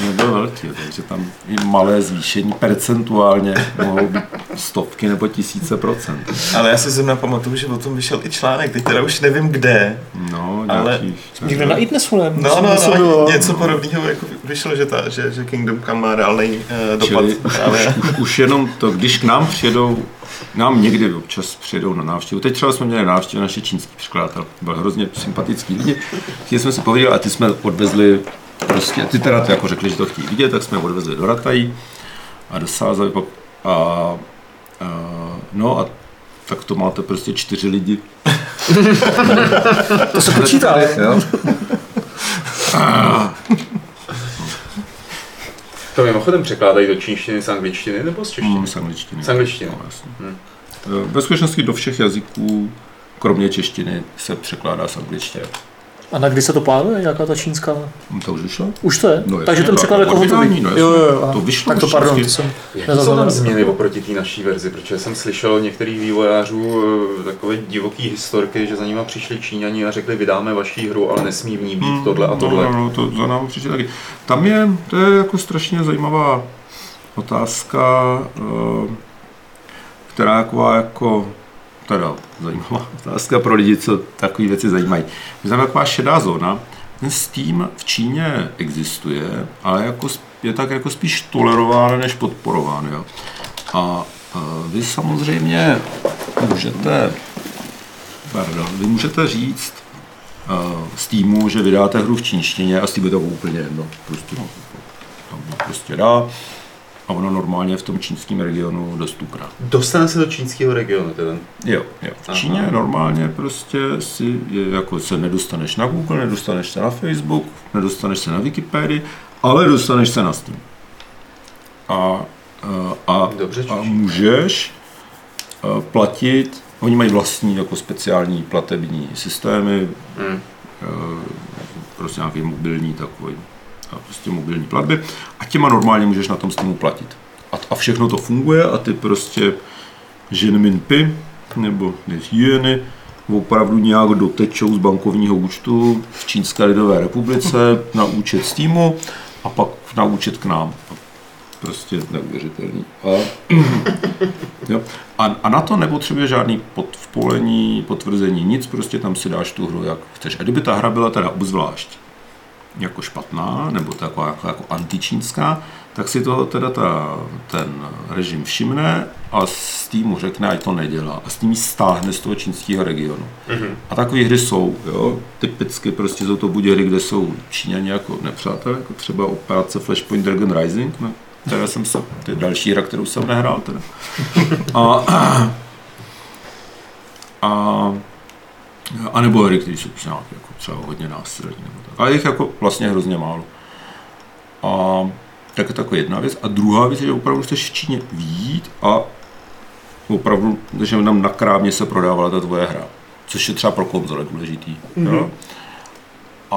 [0.00, 3.54] nebyl velký, takže tam i malé zvýšení percentuálně
[3.84, 4.22] mohou být
[4.54, 6.32] stovky nebo tisíce procent.
[6.56, 9.48] Ale já si zrovna pamatuju, že o tom vyšel i článek, teď teda už nevím
[9.48, 9.98] kde.
[10.30, 11.00] No, Ale.
[11.42, 12.32] Někde na iDnesu, ne?
[12.36, 16.14] No, no, Něco no, něco podobného jako vyšlo, že, ta, že, že Kingdom Come má
[16.14, 16.62] reálný uh,
[16.98, 17.06] dopad.
[17.06, 17.94] Čili právě.
[18.02, 20.04] už, už jenom to, když k nám přijedou,
[20.54, 22.40] nám někdy občas přijedou na návštěvu.
[22.40, 25.96] Teď třeba jsme měli návštěvu naše čínský překladatel, byl hrozně sympatický lidi.
[26.46, 28.20] Chtěli jsme si pověděli, a ty jsme odvezli,
[28.66, 31.74] prostě, ty teda to jako řekli, že to chtějí vidět, tak jsme odvezli do Ratají
[32.50, 33.04] a do Sáza
[33.64, 34.16] a, a,
[35.52, 35.86] no a
[36.46, 37.98] tak to máte prostě čtyři lidi.
[40.12, 40.74] To se počítá.
[40.96, 41.20] Jo?
[45.96, 48.58] To mimochodem překládají do čínštiny z angličtiny nebo z češtiny?
[48.58, 49.22] Mm, z angličtiny.
[49.22, 49.70] Z angličtiny.
[49.70, 50.10] No, jasně.
[50.20, 50.36] Hmm.
[50.86, 52.72] Ve skutečnosti do všech jazyků,
[53.18, 55.44] kromě češtiny, se překládá z angličtiny.
[56.12, 57.74] A na kdy se to plánuje, jaká ta čínská?
[58.10, 58.68] Hm, To už vyšlo?
[58.82, 59.22] Už to je?
[59.26, 60.60] No, jasně, Takže ten překlad jako hotový.
[60.60, 61.30] no, jo, jo, jo.
[61.32, 64.70] To vyšlo Tak to pardon, to jsem Jaký jsou tam změny oproti té naší verzi?
[64.70, 66.84] Protože jsem slyšel od některých vývojářů
[67.20, 71.24] eh, takové divoký historky, že za nima přišli Číňani a řekli, vydáme vaší hru, ale
[71.24, 72.64] nesmí v ní být tohle a tohle.
[72.64, 73.88] No, no, no, to za námi přišli taky.
[74.26, 76.42] Tam je, to je jako strašně zajímavá
[77.14, 78.94] otázka, eh,
[80.14, 80.76] která je taková
[81.92, 85.04] teda zajímavá otázka pro lidi, co takové věci zajímají.
[85.44, 86.58] Je tam taková šedá zóna,
[87.00, 90.08] ten Steam v Číně existuje, ale jako,
[90.42, 92.88] je tak jako spíš tolerován, než podporován.
[92.92, 93.04] Jo.
[93.74, 95.78] A eh, vy samozřejmě
[96.48, 97.12] můžete,
[98.32, 99.74] pardon, vy můžete říct,
[100.96, 103.86] z týmu, že vydáte hru v čínštině a s tím je to úplně jedno.
[104.06, 104.46] Prostě, no,
[105.30, 106.26] to prostě dá
[107.08, 109.48] a ono normálně v tom čínském regionu dostupná.
[109.60, 111.32] Dostane se do čínského regionu teda.
[111.64, 112.10] Jo, jo.
[112.22, 112.38] V Aha.
[112.38, 114.40] Číně normálně prostě si,
[114.70, 117.44] jako se nedostaneš na Google, nedostaneš se na Facebook,
[117.74, 119.02] nedostaneš se na Wikipedii,
[119.42, 120.58] ale dostaneš se na Steam.
[121.88, 122.20] A,
[122.62, 124.72] eh, a, Dobře, a můžeš
[125.64, 129.88] eh, platit, oni mají vlastní jako speciální platební systémy,
[130.18, 130.40] Hmm.
[130.82, 130.86] eh,
[131.96, 133.51] prostě nějaký mobilní takový, a
[133.96, 135.02] prostě mobilní platby
[135.40, 137.16] a těma normálně můžeš na tom Steamu platit.
[137.52, 139.52] A, a všechno to funguje a ty prostě
[140.30, 141.14] Jinminpi
[141.56, 141.94] nebo
[142.32, 142.80] jeny
[143.28, 147.56] opravdu nějak dotečou z bankovního účtu v Čínské lidové republice
[147.94, 148.96] na účet Steamu
[149.44, 150.74] a pak na účet k nám.
[151.60, 152.84] Prostě neuvěřitelný.
[153.04, 153.08] A,
[154.68, 154.80] jo.
[155.18, 159.84] a, a na to nepotřebuje žádný podvolení, potvrzení, nic, prostě tam si dáš tu hru,
[159.84, 160.36] jak chceš.
[160.40, 162.01] A kdyby ta hra byla teda obzvlášť
[162.78, 165.62] jako špatná, nebo taková jako, jako antičínská,
[165.92, 167.18] tak si to teda ta,
[167.50, 167.74] ten
[168.10, 171.22] režim všimne a s týmu řekne, ať to nedělá.
[171.24, 173.24] A s tím stáhne z toho čínského regionu.
[173.48, 173.76] Mhm.
[173.90, 178.18] A takové hry jsou, jo, typicky prostě jsou to buď hry, kde jsou Číňani jako
[178.22, 181.12] nepřátelé, jako třeba operace Flashpoint Dragon Rising, no,
[181.46, 183.80] které jsem se, to je další hra, kterou jsem nehrál teda.
[184.74, 185.50] A, a,
[187.42, 187.94] a
[189.20, 191.56] nebo hry, které jsou nějak jako třeba hodně násilní.
[191.62, 191.94] Nebo tak.
[192.00, 193.44] Ale jich jako vlastně hrozně málo.
[194.62, 195.02] A
[195.54, 196.38] tak je taková jedna věc.
[196.42, 199.00] A druhá věc je, že opravdu chceš v Číně výjít a
[200.08, 202.84] opravdu, že nám na krámě se prodávala ta tvoje hra.
[203.26, 204.76] Což je třeba pro konzole důležitý.
[204.96, 205.14] Mm-hmm.
[205.14, 205.30] Jo?
[206.50, 206.56] A,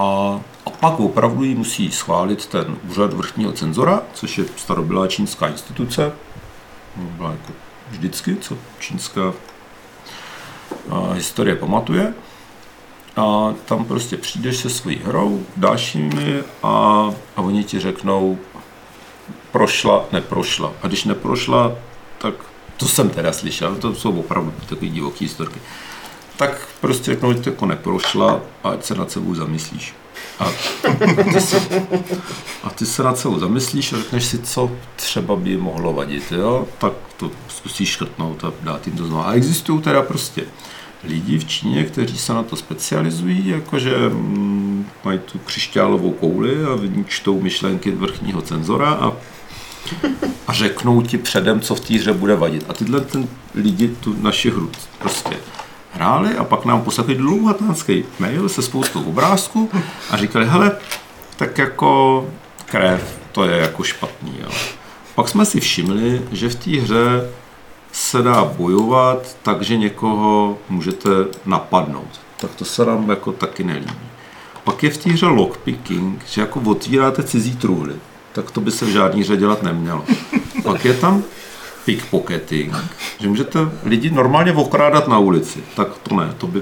[0.65, 6.11] a pak opravdu ji musí schválit ten úřad vrchního cenzora, což je starobylá čínská instituce.
[6.95, 7.53] Byla jako
[7.89, 9.33] vždycky, co čínská
[10.89, 12.13] a, historie pamatuje.
[13.15, 15.45] A tam prostě přijdeš se svojí hrou,
[15.93, 16.69] ji a,
[17.35, 18.37] a oni ti řeknou,
[19.51, 20.73] prošla, neprošla.
[20.81, 21.71] A když neprošla,
[22.17, 22.33] tak
[22.77, 25.59] to jsem teda slyšel, to jsou opravdu takové divoké historky.
[26.37, 29.93] Tak prostě řeknou, že to jako neprošla a ať se nad sebou zamyslíš.
[30.39, 30.47] A,
[31.33, 31.61] ty se,
[32.63, 36.67] a ty se nad sebou zamyslíš a řekneš si, co třeba by mohlo vadit, jo?
[36.77, 39.25] tak to zkusíš škrtnout a dát jim to znovu.
[39.25, 40.43] A existují teda prostě
[41.07, 46.75] lidi v Číně, kteří se na to specializují, jakože mm, mají tu křišťálovou kouli a
[46.75, 49.13] v ní čtou myšlenky vrchního cenzora a,
[50.47, 52.65] a řeknou ti předem, co v té hře bude vadit.
[52.69, 55.37] A tyhle ten lidi tu naši hru prostě
[55.93, 59.69] hráli a pak nám poslali dlouhatánský mail se spoustou obrázků
[60.09, 60.77] a říkali, hele,
[61.35, 62.25] tak jako
[62.65, 64.33] krev, to je jako špatný.
[64.39, 64.49] Jo.
[65.15, 67.29] Pak jsme si všimli, že v té hře
[67.95, 71.09] se dá bojovat tak, že někoho můžete
[71.45, 72.19] napadnout.
[72.37, 73.93] Tak to se nám jako taky nelíbí.
[74.63, 77.93] Pak je v té hře lockpicking, že jako otvíráte cizí truhly.
[78.33, 80.03] Tak to by se v žádný hře dělat nemělo.
[80.63, 81.23] Pak je tam
[81.85, 82.73] pickpocketing,
[83.19, 85.63] že můžete lidi normálně okrádat na ulici.
[85.75, 86.61] Tak to ne, to by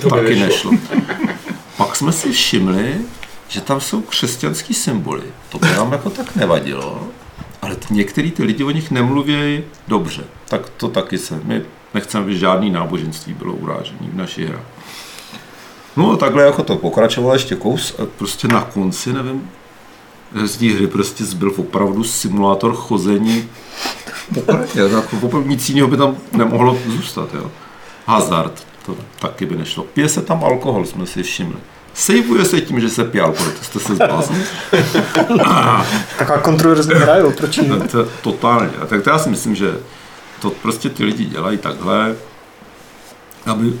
[0.00, 0.70] To by taky nešlo.
[0.72, 0.98] nešlo.
[1.76, 2.94] Pak jsme si všimli,
[3.48, 5.22] že tam jsou křesťanský symboly.
[5.48, 7.02] To by nám jako tak nevadilo,
[7.68, 10.24] ale některý ty lidi o nich nemluví dobře.
[10.48, 11.40] Tak to taky se.
[11.44, 11.62] My
[11.94, 14.58] nechceme, aby žádný náboženství bylo urážený v naší hře.
[15.96, 19.50] No a takhle jako to pokračovalo ještě kous a prostě na konci, nevím,
[20.44, 23.48] z té hry prostě zbyl opravdu simulátor chození
[24.34, 24.52] po
[25.22, 27.50] jako nic jiného by tam nemohlo zůstat, jo.
[28.06, 29.84] Hazard, to taky by nešlo.
[29.84, 31.56] Pije se tam alkohol, jsme si všimli.
[31.98, 34.44] Sejvuje se tím, že se alkohol, to jste se zbláznili.
[36.18, 37.80] Taková kontroverzní hra, jo, proč ne?
[37.80, 38.70] To, totálně.
[38.82, 39.78] A tak to já si myslím, že
[40.42, 42.16] to prostě ty lidi dělají takhle,
[43.46, 43.72] aby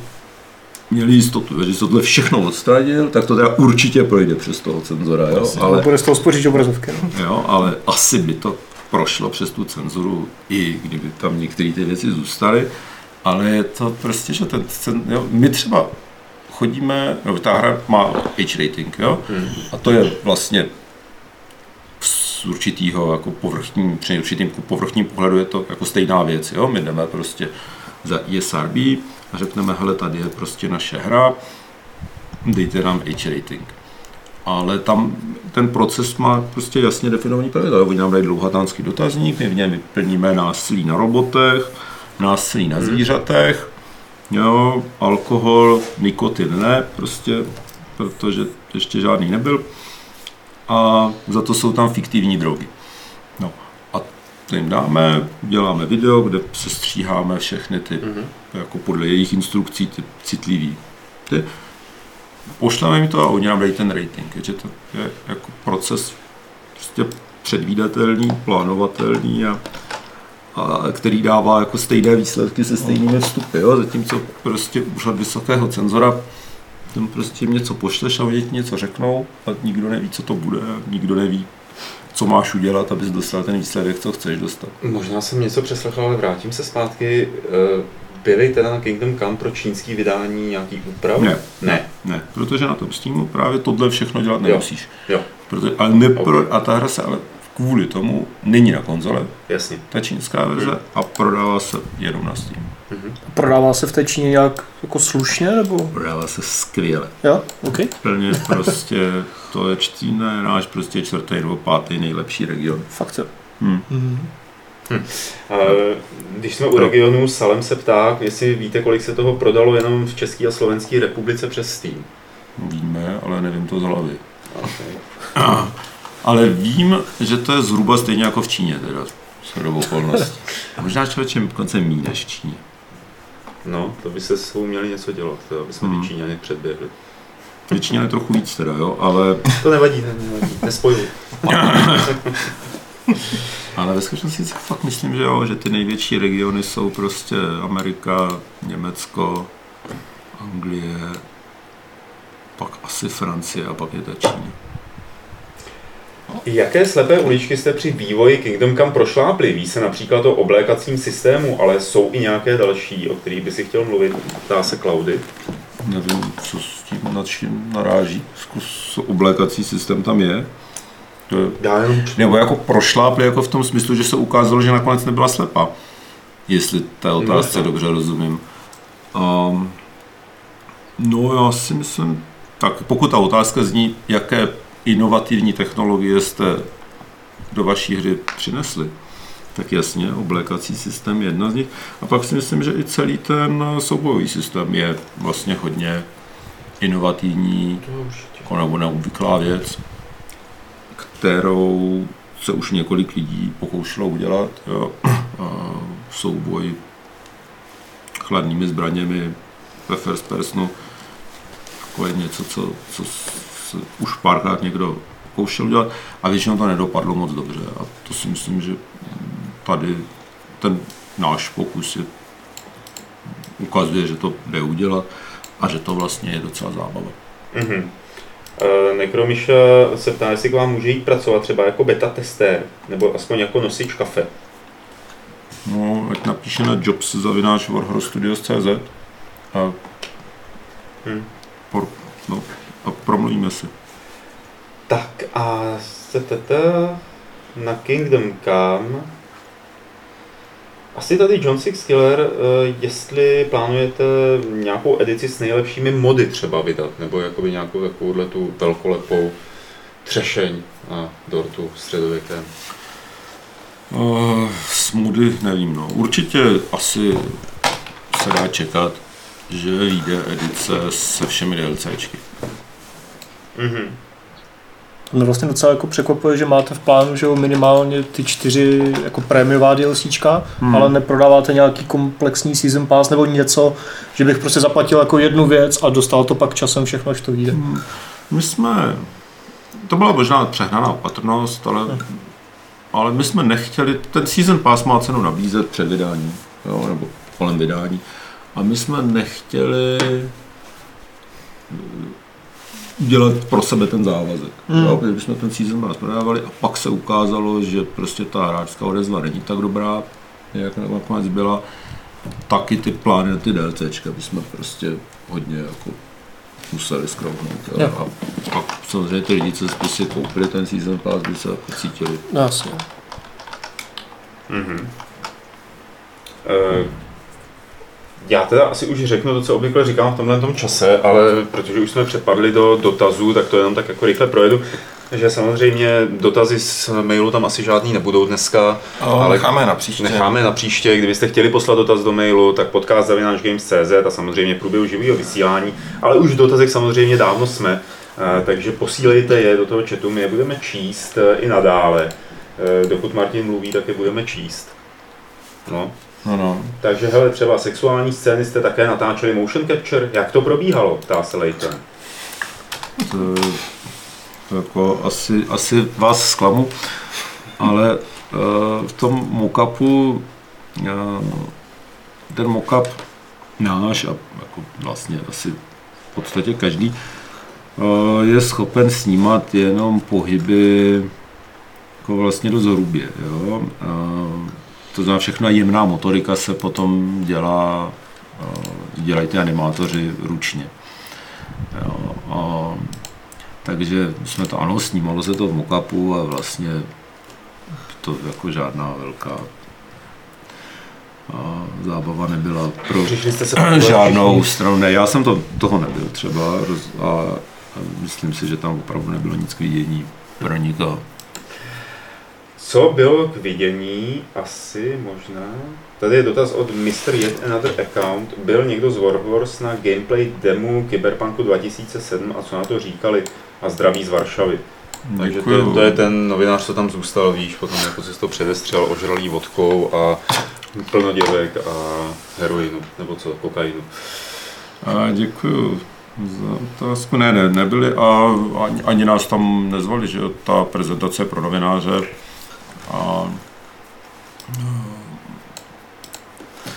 [0.90, 5.28] měli jistotu, že se tohle všechno odstranil, tak to teda určitě projde přes toho cenzora,
[5.28, 5.52] jo?
[5.60, 6.90] Ale Ale, bude z toho spořit obrazovky.
[7.02, 7.24] No.
[7.24, 8.56] jo, ale asi by to
[8.90, 12.68] prošlo přes tu cenzuru, i kdyby tam některé ty věci zůstaly,
[13.24, 15.86] ale je to prostě, že ten, cen, jo, my třeba
[16.58, 18.04] chodíme, no, ta hra má
[18.38, 19.18] age rating, jo,
[19.72, 20.66] a to je vlastně
[22.00, 26.80] z určitýho jako povrchní, při určitým povrchním pohledu je to jako stejná věc, jo, my
[26.80, 27.48] jdeme prostě
[28.04, 28.76] za ESRB
[29.32, 31.32] a řekneme, hele, tady je prostě naše hra,
[32.46, 33.74] dejte nám age rating.
[34.44, 35.16] Ale tam
[35.52, 37.82] ten proces má prostě jasně definovaný pravidla.
[37.82, 41.72] Oni nám dají dlouhatánský dotazník, my v něm vyplníme násilí na robotech,
[42.20, 43.68] násilí na zvířatech,
[44.30, 47.44] jo, alkohol, nikotin ne, prostě,
[47.96, 48.42] protože
[48.74, 49.64] ještě žádný nebyl.
[50.68, 52.68] A za to jsou tam fiktivní drogy.
[53.40, 53.52] No
[53.92, 54.00] a
[54.46, 58.00] to jim dáme, děláme video, kde se stříháme všechny ty,
[58.54, 60.76] jako podle jejich instrukcí, ty citlivý.
[61.28, 61.44] Ty,
[62.58, 66.14] pošleme jim to a oni nám dají ten rating, že to je jako proces
[66.74, 67.06] prostě
[67.42, 69.60] předvídatelný, plánovatelný a,
[70.58, 73.76] a který dává jako stejné výsledky se stejnými vstupy, jo?
[73.76, 76.20] zatímco prostě úřad vysokého cenzora
[76.94, 80.34] ten prostě jim něco pošleš a oni ti něco řeknou a nikdo neví, co to
[80.34, 80.58] bude,
[80.90, 81.46] nikdo neví,
[82.14, 84.70] co máš udělat, abys dostal ten výsledek, co chceš dostat.
[84.82, 87.28] Možná jsem něco přeslechl, ale vrátím se zpátky.
[87.48, 87.82] Eh,
[88.24, 91.20] Byly teda na Kingdom Come pro čínský vydání nějaký úprav?
[91.20, 91.36] Ne.
[91.62, 91.88] Ne.
[92.04, 94.88] Ne, protože na tom Steamu právě tohle všechno dělat nemusíš.
[95.08, 97.18] Jo, Protože, ale nepro, a ta hra se ale
[97.58, 99.78] kvůli tomu není na konzole, jasně.
[99.88, 102.66] ta čínská verze, a prodává se jenom na Steam.
[103.34, 105.78] Prodává se v té Číně nějak jako slušně, nebo?
[105.88, 107.08] Prodává se skvěle.
[107.24, 107.78] Jo, OK.
[108.02, 108.96] Plně prostě,
[109.52, 112.82] to je čtíne, náš prostě čtvrtý nebo pátý nejlepší region.
[112.88, 113.24] Fakt jo.
[113.60, 114.18] Hm.
[114.90, 115.94] Eh,
[116.36, 116.84] Když jsme u No.
[116.84, 121.00] regionu, Salem se ptá, jestli víte, kolik se toho prodalo jenom v České a Slovenské
[121.00, 122.04] republice přes Steam.
[122.58, 124.12] Víme, ale nevím to z hlavy.
[124.54, 124.94] Okay.
[126.24, 129.04] Ale vím, že to je zhruba stejně jako v Číně teda,
[129.44, 130.38] s okolností.
[130.80, 132.54] Možná člověče dokonce méně než v Číně.
[133.66, 136.02] No, to by se s měli něco dělat, to, aby jsme Hmm.
[136.02, 136.86] ty Číňany předběhli.
[137.80, 141.08] Číně je trochu víc teda, jo, ale, To nevadí, ne, nevadí, nespojuj.
[143.76, 148.40] ale ve skutečnosti si fakt myslím, že jo, že ty největší regiony jsou prostě Amerika,
[148.66, 149.46] Německo,
[150.40, 150.98] Anglie,
[152.56, 154.52] pak asi Francie a pak je ta Čína.
[156.46, 159.52] Jaké slepé uličky jste při vývoji Kingdom Come prošlápli?
[159.52, 163.64] Ví se například o oblékacím systému, ale jsou i nějaké další, o kterých by si
[163.64, 164.16] chtěl mluvit?
[164.46, 165.20] Ptá se Klaudy.
[165.86, 168.22] Nevím, co s tím nad čím naráží.
[168.36, 170.46] Zkus, oblékací systém tam je.
[172.18, 175.68] Nebo jako prošlápli jako v tom smyslu, že se ukázalo, že nakonec nebyla slepá.
[176.48, 178.40] Jestli té otázce dobře rozumím.
[179.14, 179.72] Um,
[180.98, 182.24] no já si myslím,
[182.58, 184.48] tak pokud ta otázka zní, jaké
[184.92, 186.44] inovativní technologie jste
[187.52, 188.90] do vaší hry přinesli,
[189.54, 191.66] tak jasně, oblékací systém je jedna z nich.
[192.02, 196.04] A pak si myslím, že i celý ten soubojový systém je vlastně hodně
[196.80, 198.26] inovativní, určitě.
[198.40, 199.78] jako nebo neobvyklá věc,
[200.96, 202.08] kterou
[202.42, 204.50] se už několik lidí pokoušelo udělat.
[204.66, 204.92] Jo.
[205.38, 205.70] A
[206.10, 206.74] souboj
[208.20, 209.34] chladnými zbraněmi
[209.88, 210.70] ve first personu
[211.80, 213.04] jako je něco, co, co
[213.98, 215.88] už párkrát někdo pokoušel udělat
[216.22, 217.60] a většinou to nedopadlo moc dobře.
[217.80, 218.72] A to si myslím, že
[219.66, 219.96] tady
[220.58, 220.80] ten
[221.18, 222.02] náš pokus je,
[223.58, 225.04] ukazuje, že to jde udělat
[225.60, 227.10] a že to vlastně je docela zábava.
[227.54, 227.90] Mhm.
[228.62, 229.52] Uh, Nekromiša
[229.96, 233.60] se ptá, jestli k vám může jít pracovat třeba jako beta testér, nebo aspoň jako
[233.60, 234.26] nosič kafe.
[235.66, 238.66] No, ať napíše na jobs zavináč warhorstudios.cz
[239.54, 239.72] a,
[241.06, 241.24] Hm.
[241.70, 241.88] por,
[242.28, 242.42] no,
[242.88, 243.66] a promluvíme si.
[244.86, 245.76] Tak a
[246.28, 246.98] tata,
[247.56, 249.18] na Kingdom Come
[250.96, 254.04] Asi tady John Six Killer, eh, jestli plánujete
[254.52, 259.30] nějakou edici s nejlepšími mody třeba vydat, nebo jakoby nějakou takovouhle tu velkolepou
[260.04, 262.44] třešeň na dortu středověkém.
[263.90, 265.88] Uh, smudy nevím, no.
[265.94, 267.18] Určitě asi
[268.22, 268.92] se dá čekat,
[269.50, 272.18] že vyjde edice se všemi DLCčky.
[273.58, 273.96] Mhm.
[275.12, 279.74] Mě vlastně docela jako překvapuje, že máte v plánu, že minimálně ty čtyři jako prémiová
[279.74, 280.76] DLCčka, hmm.
[280.76, 283.76] ale neprodáváte nějaký komplexní season pass nebo něco,
[284.14, 287.32] že bych prostě zaplatil jako jednu věc a dostal to pak časem všechno, až to
[287.32, 287.52] vyjde.
[287.52, 287.80] Hmm.
[288.30, 288.96] My jsme,
[289.88, 292.20] to byla možná přehnaná opatrnost, ale, hmm.
[292.92, 296.34] ale my jsme nechtěli, ten season pass má cenu nabízet před vydáním,
[296.66, 297.06] jo, nebo
[297.38, 298.00] kolem vydání.
[298.54, 299.98] A my jsme nechtěli
[302.98, 304.52] dělat pro sebe ten závazek.
[304.68, 304.84] Mm.
[304.84, 308.84] Jo, protože jsme ten season pass prodávali a pak se ukázalo, že prostě ta hráčská
[308.84, 310.02] odezva není tak dobrá,
[310.54, 311.62] jak nakonec byla.
[312.48, 314.96] Taky ty plány na ty DLCčka bychom prostě
[315.28, 315.90] hodně jako
[316.72, 317.60] museli skrouhnout.
[317.78, 317.92] Jo.
[317.98, 318.06] A
[318.50, 322.18] pak samozřejmě ty lidi, co prostě koupili ten season pass, by se jako cítili.
[322.32, 322.72] Jasně.
[324.50, 324.86] Mm-hmm.
[326.80, 326.86] Uh,
[328.28, 331.20] já teda asi už řeknu to, co obvykle říkám v tomhle tom čase, ale
[331.50, 334.60] protože už jsme přepadli do dotazů, tak to jenom tak jako rychle projedu.
[335.12, 338.80] Že samozřejmě dotazy z mailu tam asi žádný nebudou dneska.
[339.00, 340.02] O, ale necháme na příště.
[340.02, 340.96] Necháme na příště.
[340.96, 343.10] Kdybyste chtěli poslat dotaz do mailu, tak podcast
[343.42, 345.74] games.cz a samozřejmě průběhu živého vysílání.
[346.02, 347.82] Ale už v dotazech samozřejmě dávno jsme,
[348.18, 352.08] eh, takže posílejte je do toho chatu, my je budeme číst eh, i nadále.
[352.58, 354.68] Eh, dokud Martin mluví, tak je budeme číst.
[355.70, 355.92] No,
[356.28, 356.60] No, no.
[356.80, 360.10] takže hele, třeba sexuální scény jste také natáčeli motion capture.
[360.12, 361.74] Jak to probíhalo, ptá se Leighton.
[363.10, 363.34] To,
[364.48, 366.68] to jako asi, asi vás zklamu,
[367.58, 370.22] ale uh, v tom mockupu
[370.80, 370.88] uh,
[372.34, 372.88] ten mockup
[373.60, 374.08] náš a
[374.40, 376.94] jako vlastně asi v podstatě každý
[377.76, 377.84] uh,
[378.22, 381.02] je schopen snímat jenom pohyby
[382.00, 383.08] jako vlastně do zorubě.
[383.26, 383.62] Jo?
[383.82, 384.37] Uh,
[384.98, 387.92] to znamená, všechna jemná motorika se potom dělá,
[388.96, 390.66] dělají ty animátoři ručně.
[391.84, 392.74] Jo, a,
[393.62, 396.82] takže jsme to, ano, snímalo se to v mockupu a vlastně
[398.00, 399.38] to jako žádná velká
[401.32, 404.76] a zábava nebyla pro Přišli jste se žádnou stranu.
[404.76, 406.42] Ne, já jsem to, toho nebyl třeba
[407.00, 410.06] a, a myslím si, že tam opravdu nebylo nic k vidění
[410.38, 410.98] pro nikoho.
[412.68, 414.22] Co bylo k vidění?
[414.34, 415.46] Asi možná.
[416.00, 417.14] Tady je dotaz od Mr.
[417.14, 418.34] Yet Another Account.
[418.44, 423.24] Byl někdo z Warhorse na gameplay demo Cyberpunku 2007 a co na to říkali?
[423.62, 424.58] A zdraví z Varšavy.
[425.18, 428.28] Takže to, je- to je ten novinář, co tam zůstal, víš, potom jako si to
[428.28, 430.20] předestřel ožralý vodkou a
[430.90, 431.96] plno děvek a
[432.38, 433.80] heroinu, nebo co, kokainu.
[434.86, 435.80] A děkuju
[436.26, 437.16] za otázku.
[437.16, 441.90] Ne, ne, nebyli a ani, ani nás tam nezvali, že ta prezentace pro novináře.
[442.90, 443.30] A
[444.62, 444.84] no,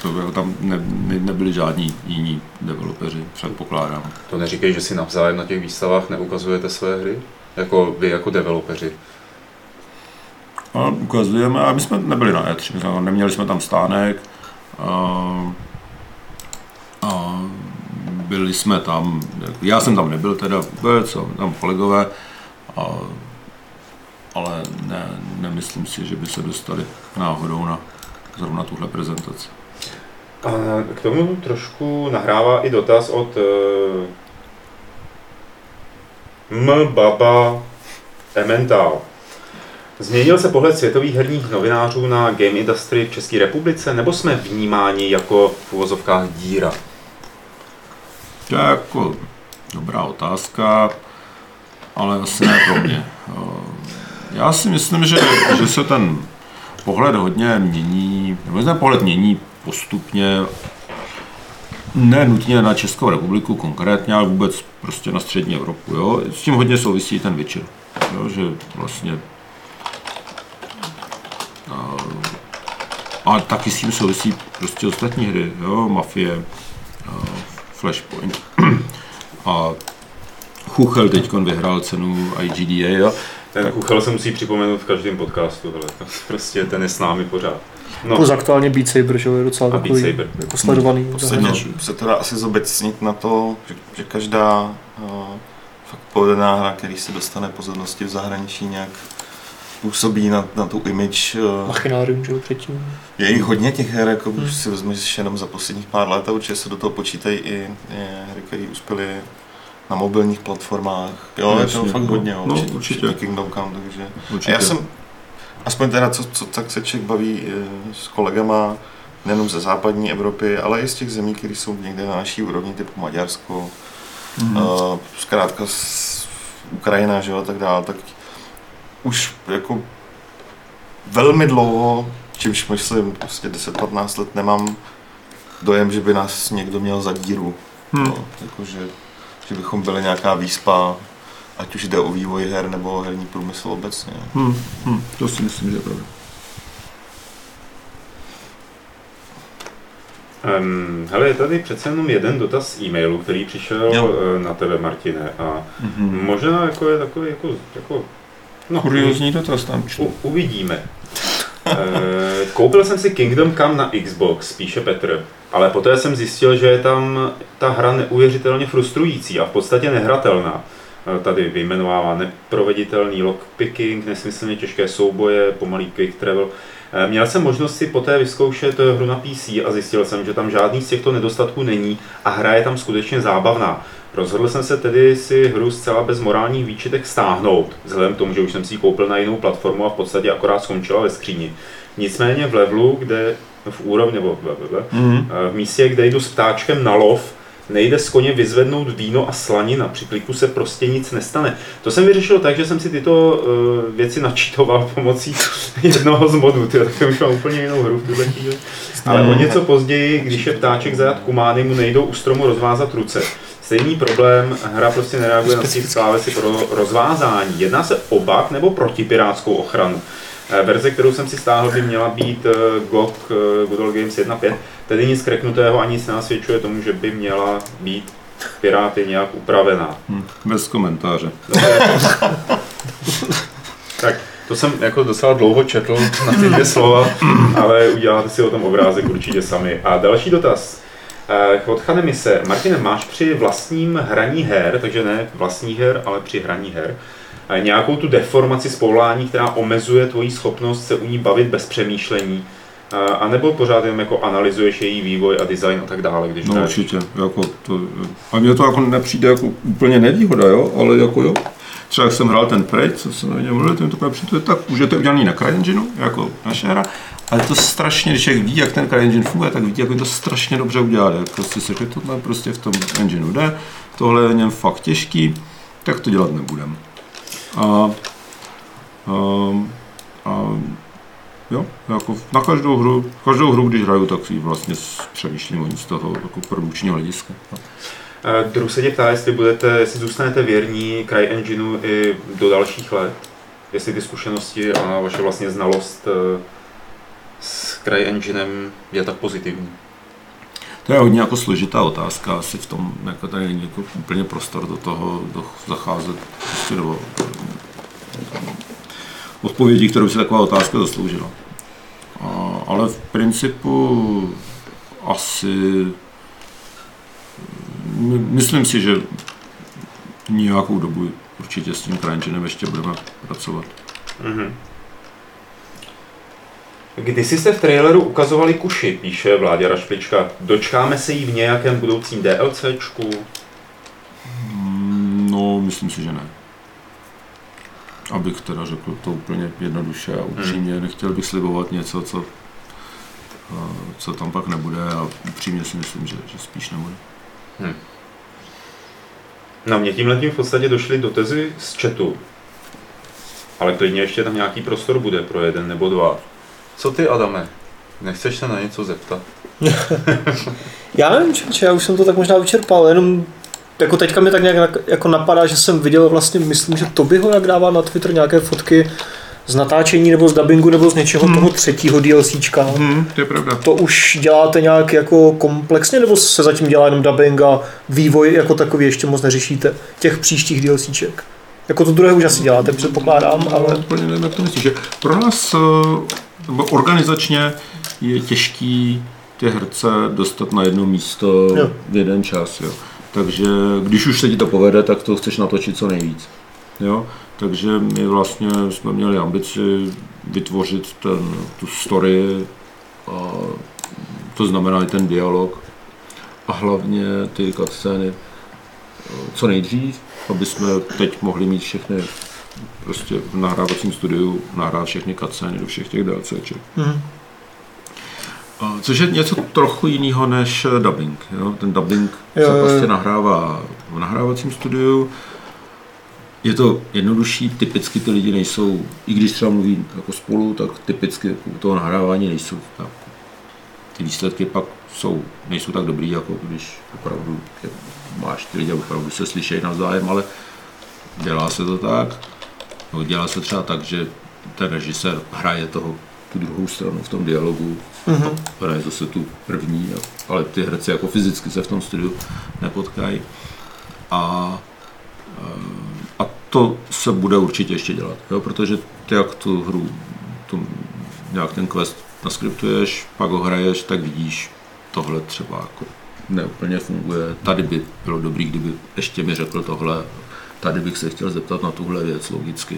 [0.02, 4.04] to jako tam ne, ne, nebyli žádní jiní developeři, předpokládám.
[4.30, 7.20] To neříkej, že si navzájem na těch výstavách neukazujete své hry?
[7.56, 8.92] Jako vy jako developeři.
[10.74, 14.18] A ukazujeme, a my jsme nebyli na E3, my jsme, neměli jsme tam stánek.
[14.80, 15.54] A,
[17.02, 17.42] a
[18.32, 19.22] byli jsme tam,
[19.62, 22.08] já jsem tam nebyl teda vůbec, tam kolegové,
[22.78, 22.86] a,
[24.36, 26.86] ale ne, nemyslím si, že by se dostali
[27.18, 27.80] náhodou na
[28.38, 29.50] zrovna tuhle prezentaci.
[30.44, 30.52] A
[30.96, 34.06] k tomu trošku nahrává i dotaz od uh,
[36.50, 36.88] M.
[36.88, 37.64] Baba
[38.36, 39.02] Emmental.
[40.00, 45.10] Změnil se pohled světových herních novinářů na game industry v České republice, nebo jsme vnímáni
[45.10, 46.72] jako v uvozovkách díra?
[48.48, 49.16] To je jako
[49.74, 50.90] dobrá otázka,
[51.96, 53.06] ale asi ne pro mě.
[54.34, 55.18] Já si myslím, že,
[55.58, 56.18] že se ten
[56.86, 60.40] pohled hodně mění, nebo ten pohled mění postupně,
[61.96, 65.96] ne nutně na Českou republiku konkrétně, ale vůbec prostě na střední Evropu.
[65.96, 66.22] Jo?
[66.32, 67.64] S tím hodně souvisí ten Witcher,
[68.14, 68.30] jo?
[68.30, 68.42] že
[68.76, 69.20] vlastně
[71.72, 71.98] a,
[73.26, 75.90] a taky s tím souvisí prostě ostatní hry, jo?
[75.90, 76.46] Mafie,
[77.10, 77.12] a
[77.74, 78.42] Flashpoint
[79.46, 79.70] a
[80.70, 83.14] Chuchel teď vyhrál cenu IGDA, jo?
[83.54, 85.84] Ten Kuchel se musí připomenout v každém podcastu, hele.
[85.98, 87.58] To prostě ten je s námi pořád.
[88.04, 90.28] No, Plus aktuálně Beat Saber, že je docela takový Saber.
[90.40, 91.06] jako sledovaný.
[91.12, 91.74] Posledně zahraničí.
[91.80, 94.62] se to dá asi zobecnit na to, že, že každá
[95.04, 95.10] uh,
[95.86, 98.90] fakt povedená hra, který se dostane pozornosti v zahraničí nějak
[99.82, 101.36] působí na, na tu image.
[101.36, 102.86] eh, Machinárium, že jo, předtím.
[103.18, 104.40] Je jich hodně těch her, jako Hmm.
[104.40, 107.54] když si vezmeš jenom za posledních pár let a určitě se do toho počítají i,
[107.94, 109.08] i hry, které uspěly
[109.92, 111.12] na mobilních platformách.
[111.38, 112.08] Jo, je to Jasně, fakt no.
[112.08, 112.80] hodně, jo, No, určitě.
[112.80, 114.08] včetně Kingdom Come, takže...
[114.34, 114.52] Určitě.
[114.52, 114.78] A já jsem,
[115.66, 118.76] aspoň teda, co, co tak se člověk baví eh, s kolegama,
[119.26, 122.74] nejenom ze západní Evropy, ale i z těch zemí, které jsou někde na naší úrovni,
[122.74, 123.70] typu Maďarsko,
[124.38, 124.58] Mhm.
[124.58, 126.28] uh, zkrátka z
[126.72, 127.96] Ukrajina, že jo, a tak dále, tak
[129.04, 129.80] už jako
[131.08, 134.76] velmi dlouho, čímž myslím prostě 10-15 let, nemám
[135.62, 137.54] dojem, že by nás někdo měl za díru.
[137.94, 138.04] Hmm.
[138.04, 138.66] No, jako,
[139.48, 140.96] že, bychom byli nějaká výspa,
[141.58, 144.14] ať už jde o vývoj her nebo herní průmysl obecně.
[144.34, 144.56] Hmm.
[144.86, 145.04] Hmm.
[145.20, 146.04] To si myslím, že je pravda.
[150.60, 154.14] Um, hele, je tady přece jenom jeden dotaz z e-mailu, který přišel Jo.
[154.36, 155.30] eh, na tebe, Martine.
[155.40, 156.26] A Mhm.
[156.26, 158.06] možná jako je takový jako, jako
[158.70, 160.04] no, Kuriozní dotaz tam čtu.
[160.04, 160.84] U, uvidíme.
[161.72, 166.68] Eh, Koupil jsem si Kingdom Come na Xbox, píše Petr, ale poté jsem zjistil, že
[166.68, 170.64] je tam ta hra neuvěřitelně frustrující a v podstatě nehratelná.
[171.16, 176.48] Eh, Tady vyjmenovává neproveditelný lockpicking, nesmyslně těžké souboje, pomalý quick travel.
[176.94, 180.52] Eh, Měl jsem možnost si poté vyzkoušet hru na PC a zjistil jsem, že tam
[180.52, 183.86] žádný z těchto nedostatků není a hra je tam skutečně zábavná.
[184.16, 188.42] Rozhodl jsem se tedy si hru zcela bez morálních výčitek stáhnout, vzhledem k tomu, že
[188.42, 191.54] už jsem si ji koupil na jinou platformu a v podstatě akorát skončila ve skříni.
[191.98, 193.36] Nicméně v levelu, kde
[193.70, 194.40] v úrovni, nebo
[194.92, 195.28] Mhm.
[195.52, 197.34] v místě, kde jdu s ptáčkem na lov,
[197.70, 201.58] nejde z koně vyzvednout víno a slanina, při kliku se prostě nic nestane.
[201.84, 203.44] To jsem vyřešil tak, že jsem si tyto
[203.88, 205.36] uh, věci načítoval pomocí
[205.84, 208.58] jednoho z modů, tyjo, tak už mám úplně jinou hru v tuhle chvíli.
[209.06, 213.22] Ale o něco později, když je ptáček zajat kumány, mu nejdou u stromu rozvázat ruce.
[213.72, 217.60] Stejný problém, hra prostě nereaguje na ty klávesy pro rozvázání.
[217.60, 220.02] Jedná se o bug nebo protipirátskou ochranu.
[220.50, 222.52] Eh, Verze, kterou jsem si stáhl, by měla být eh,
[222.90, 224.56] GOG eh, Good Old Games 1.5,
[224.88, 228.14] tedy nic kreknutého ani nic nenasvědčuje tomu, že by měla být
[228.62, 229.98] Piráty nějak upravená.
[230.10, 230.24] Hm.
[230.46, 231.32] Bez komentáře.
[234.02, 234.16] Tak
[234.48, 237.10] to jsem jako docela dlouho četl na ty dvě slova,
[237.56, 239.82] ale uděláte si o tom obrázek určitě sami.
[239.84, 240.82] A další dotaz.
[241.32, 242.42] Eh, Od Chanemise.
[242.48, 246.96] Martine, máš při vlastním hraní her, takže ne vlastních her, ale při hraní her,
[247.50, 251.66] eh, nějakou tu deformaci z povolání, která omezuje tvoji schopnost se u ní bavit bez
[251.66, 252.44] přemýšlení,
[252.94, 256.46] Eh, a nebo pořád jenom jako analyzuješ její vývoj a design a tak dále, když
[256.46, 256.70] No hraješ?
[256.78, 257.00] určitě.
[257.24, 257.80] Jako to,
[258.32, 261.34] a mně to jako nepřijde jako úplně nevýhoda, jo, ale jako jo.
[261.92, 264.80] Třeba jak jsem hrál ten Prey, co jsem o něm mluvil, to přijde, tak už
[264.80, 266.84] je to udělaný na CryEngineu, jako naše hra,
[267.32, 270.06] ale to strašně, když člověk ví, jak ten CryEngine funguje, tak vidí, jak je to
[270.06, 271.12] strašně dobře udělá.
[271.12, 273.58] Jak prostě se řekne, tohle prostě v tom engineu jde,
[273.98, 275.36] tohle je něm fakt těžký,
[275.84, 276.78] tak to dělat nebudem.
[277.58, 277.92] A,
[279.08, 279.14] a,
[280.26, 280.58] a
[281.52, 284.76] Jo, jako na každou hru, každou hru, když hraju, tak si vlastně
[285.14, 287.34] přemýšlím o z toho jako produkčního hlediska.
[288.24, 293.14] Eh, Druh se tě ptá, jestli, budete, jestli zůstanete věrní CryEngineu i do dalších let,
[293.74, 296.42] jestli ty zkušenosti a vaše vlastně znalost eh,
[297.40, 299.70] s CryEnginem je tak pozitivní.
[300.84, 304.68] To je hodně jako složitá otázka, asi v tom jako tady není jako úplně prostor
[304.68, 307.00] do toho do, zacházet prostě do
[309.42, 311.30] odpovědí, kterou si taková otázka zasloužila.
[312.22, 314.36] A, ale v principu
[315.06, 315.86] asi
[317.94, 318.96] my- myslím si, že
[320.30, 322.94] nějakou dobu určitě s tím CryEnginem ještě budeme
[323.28, 323.66] pracovat.
[324.24, 324.54] Mhm.
[326.96, 330.30] Kdysi jste v traileru ukazovali kuši, píše Vládě Rašplička.
[330.42, 333.10] Dočkáme se jí v nějakém budoucím DLCčku?
[334.54, 336.24] Mm, No, myslím si, že ne.
[338.12, 342.26] Abych teda řekl to úplně jednoduše a upřímně, nechtěl bych slibovat něco, co,
[343.58, 346.96] a, co tam pak nebude a upřímně si myslím, že, že spíš nebude.
[349.66, 352.18] Na mě tímhle tím v podstatě došly dotezy z chatu.
[353.60, 356.20] Ale klidně ještě tam nějaký prostor bude pro jeden nebo dva.
[356.78, 357.48] Co ty, Adame?
[358.02, 359.22] Nechceš se na něco zeptat?
[360.96, 363.26] Já nevím, člověče, já už jsem to tak možná vyčerpal, jenom
[363.80, 367.18] jako teďka mi tak nějak jako napadá, že jsem viděl vlastně, myslím, že to by
[367.18, 368.92] ho jak dává na Twitter nějaké fotky
[369.52, 371.36] z natáčení nebo z dubbingu nebo z něčeho Hmm.
[371.36, 372.64] toho třetího DLCčka.
[372.64, 373.56] Hmm, to je pravda.
[373.56, 377.60] To už děláte nějak jako komplexně, nebo se zatím dělá jenom dubbing a
[377.90, 381.24] vývoj jako takový ještě moc neřešíte těch příštích DLCček?
[381.70, 384.74] Jako to druhé už asi děláte, předpokládám, ale Ale úplně nevím, jak to myslíš, že
[385.02, 387.54] pro nás eh, organizačně
[388.02, 389.04] je těžký
[389.38, 391.70] ty herce dostat na jedno místo Jo.
[391.90, 392.62] v jeden čas.
[392.62, 392.72] Jo.
[393.14, 393.46] Takže
[393.84, 396.30] když už se ti to povede, tak to chceš natočit co nejvíc.
[396.80, 397.06] Jo?
[397.42, 399.94] Takže my vlastně jsme měli ambici
[400.24, 402.48] vytvořit ten, tu story,
[403.08, 403.32] a
[404.34, 405.60] to znamená i ten dialog
[406.48, 408.14] a hlavně ty cutscény
[409.34, 410.00] co nejdřív,
[410.30, 412.04] aby jsme teď mohli mít všechny
[412.84, 416.58] prostě v nahrávacím studiu nahrát všechny cutscény do všech těch DLCček.
[418.60, 421.26] A Což je něco trochu jiného než dubbing.
[421.40, 421.54] Jo?
[421.60, 423.62] Ten dubbing Jo, se prostě nahrává
[423.92, 425.10] v nahrávacím studiu.
[426.44, 431.28] Je to jednodušší, typicky ty lidi nejsou, i když třeba mluví jako spolu, tak typicky
[431.28, 432.58] jako u toho nahrávání nejsou.
[432.78, 432.88] Tak
[433.98, 434.64] ty výsledky pak
[434.96, 437.70] jsou, nejsou tak dobrý, jako když opravdu je,
[438.20, 440.24] máš ty lidi, opravdu se slyšejí navzájem, ale
[441.18, 442.08] dělá se to tak.
[442.94, 444.08] No, dělá se třeba tak, že
[444.56, 445.96] ten režisér hraje toho,
[446.34, 447.78] tu druhou stranu v tom dialogu,
[448.08, 448.30] Mhm.
[448.62, 449.90] hraje zase tu první,
[450.30, 452.14] ale ty herci jako fyzicky se v tom studiu
[452.62, 453.22] nepotkají.
[454.12, 454.60] A,
[456.20, 458.40] a to se bude určitě ještě dělat, jo?
[458.40, 459.90] protože ty jak tu hru,
[460.46, 460.68] tu,
[461.32, 464.52] nějak ten quest naskriptuješ, pak ho hraješ, tak vidíš,
[464.92, 465.86] tohle třeba jako
[466.30, 467.36] neúplně funguje.
[467.44, 470.04] Tady by bylo dobrý, kdyby ještě mi řekl tohle,
[470.60, 472.78] tady bych se chtěl zeptat na tuhle věc logicky,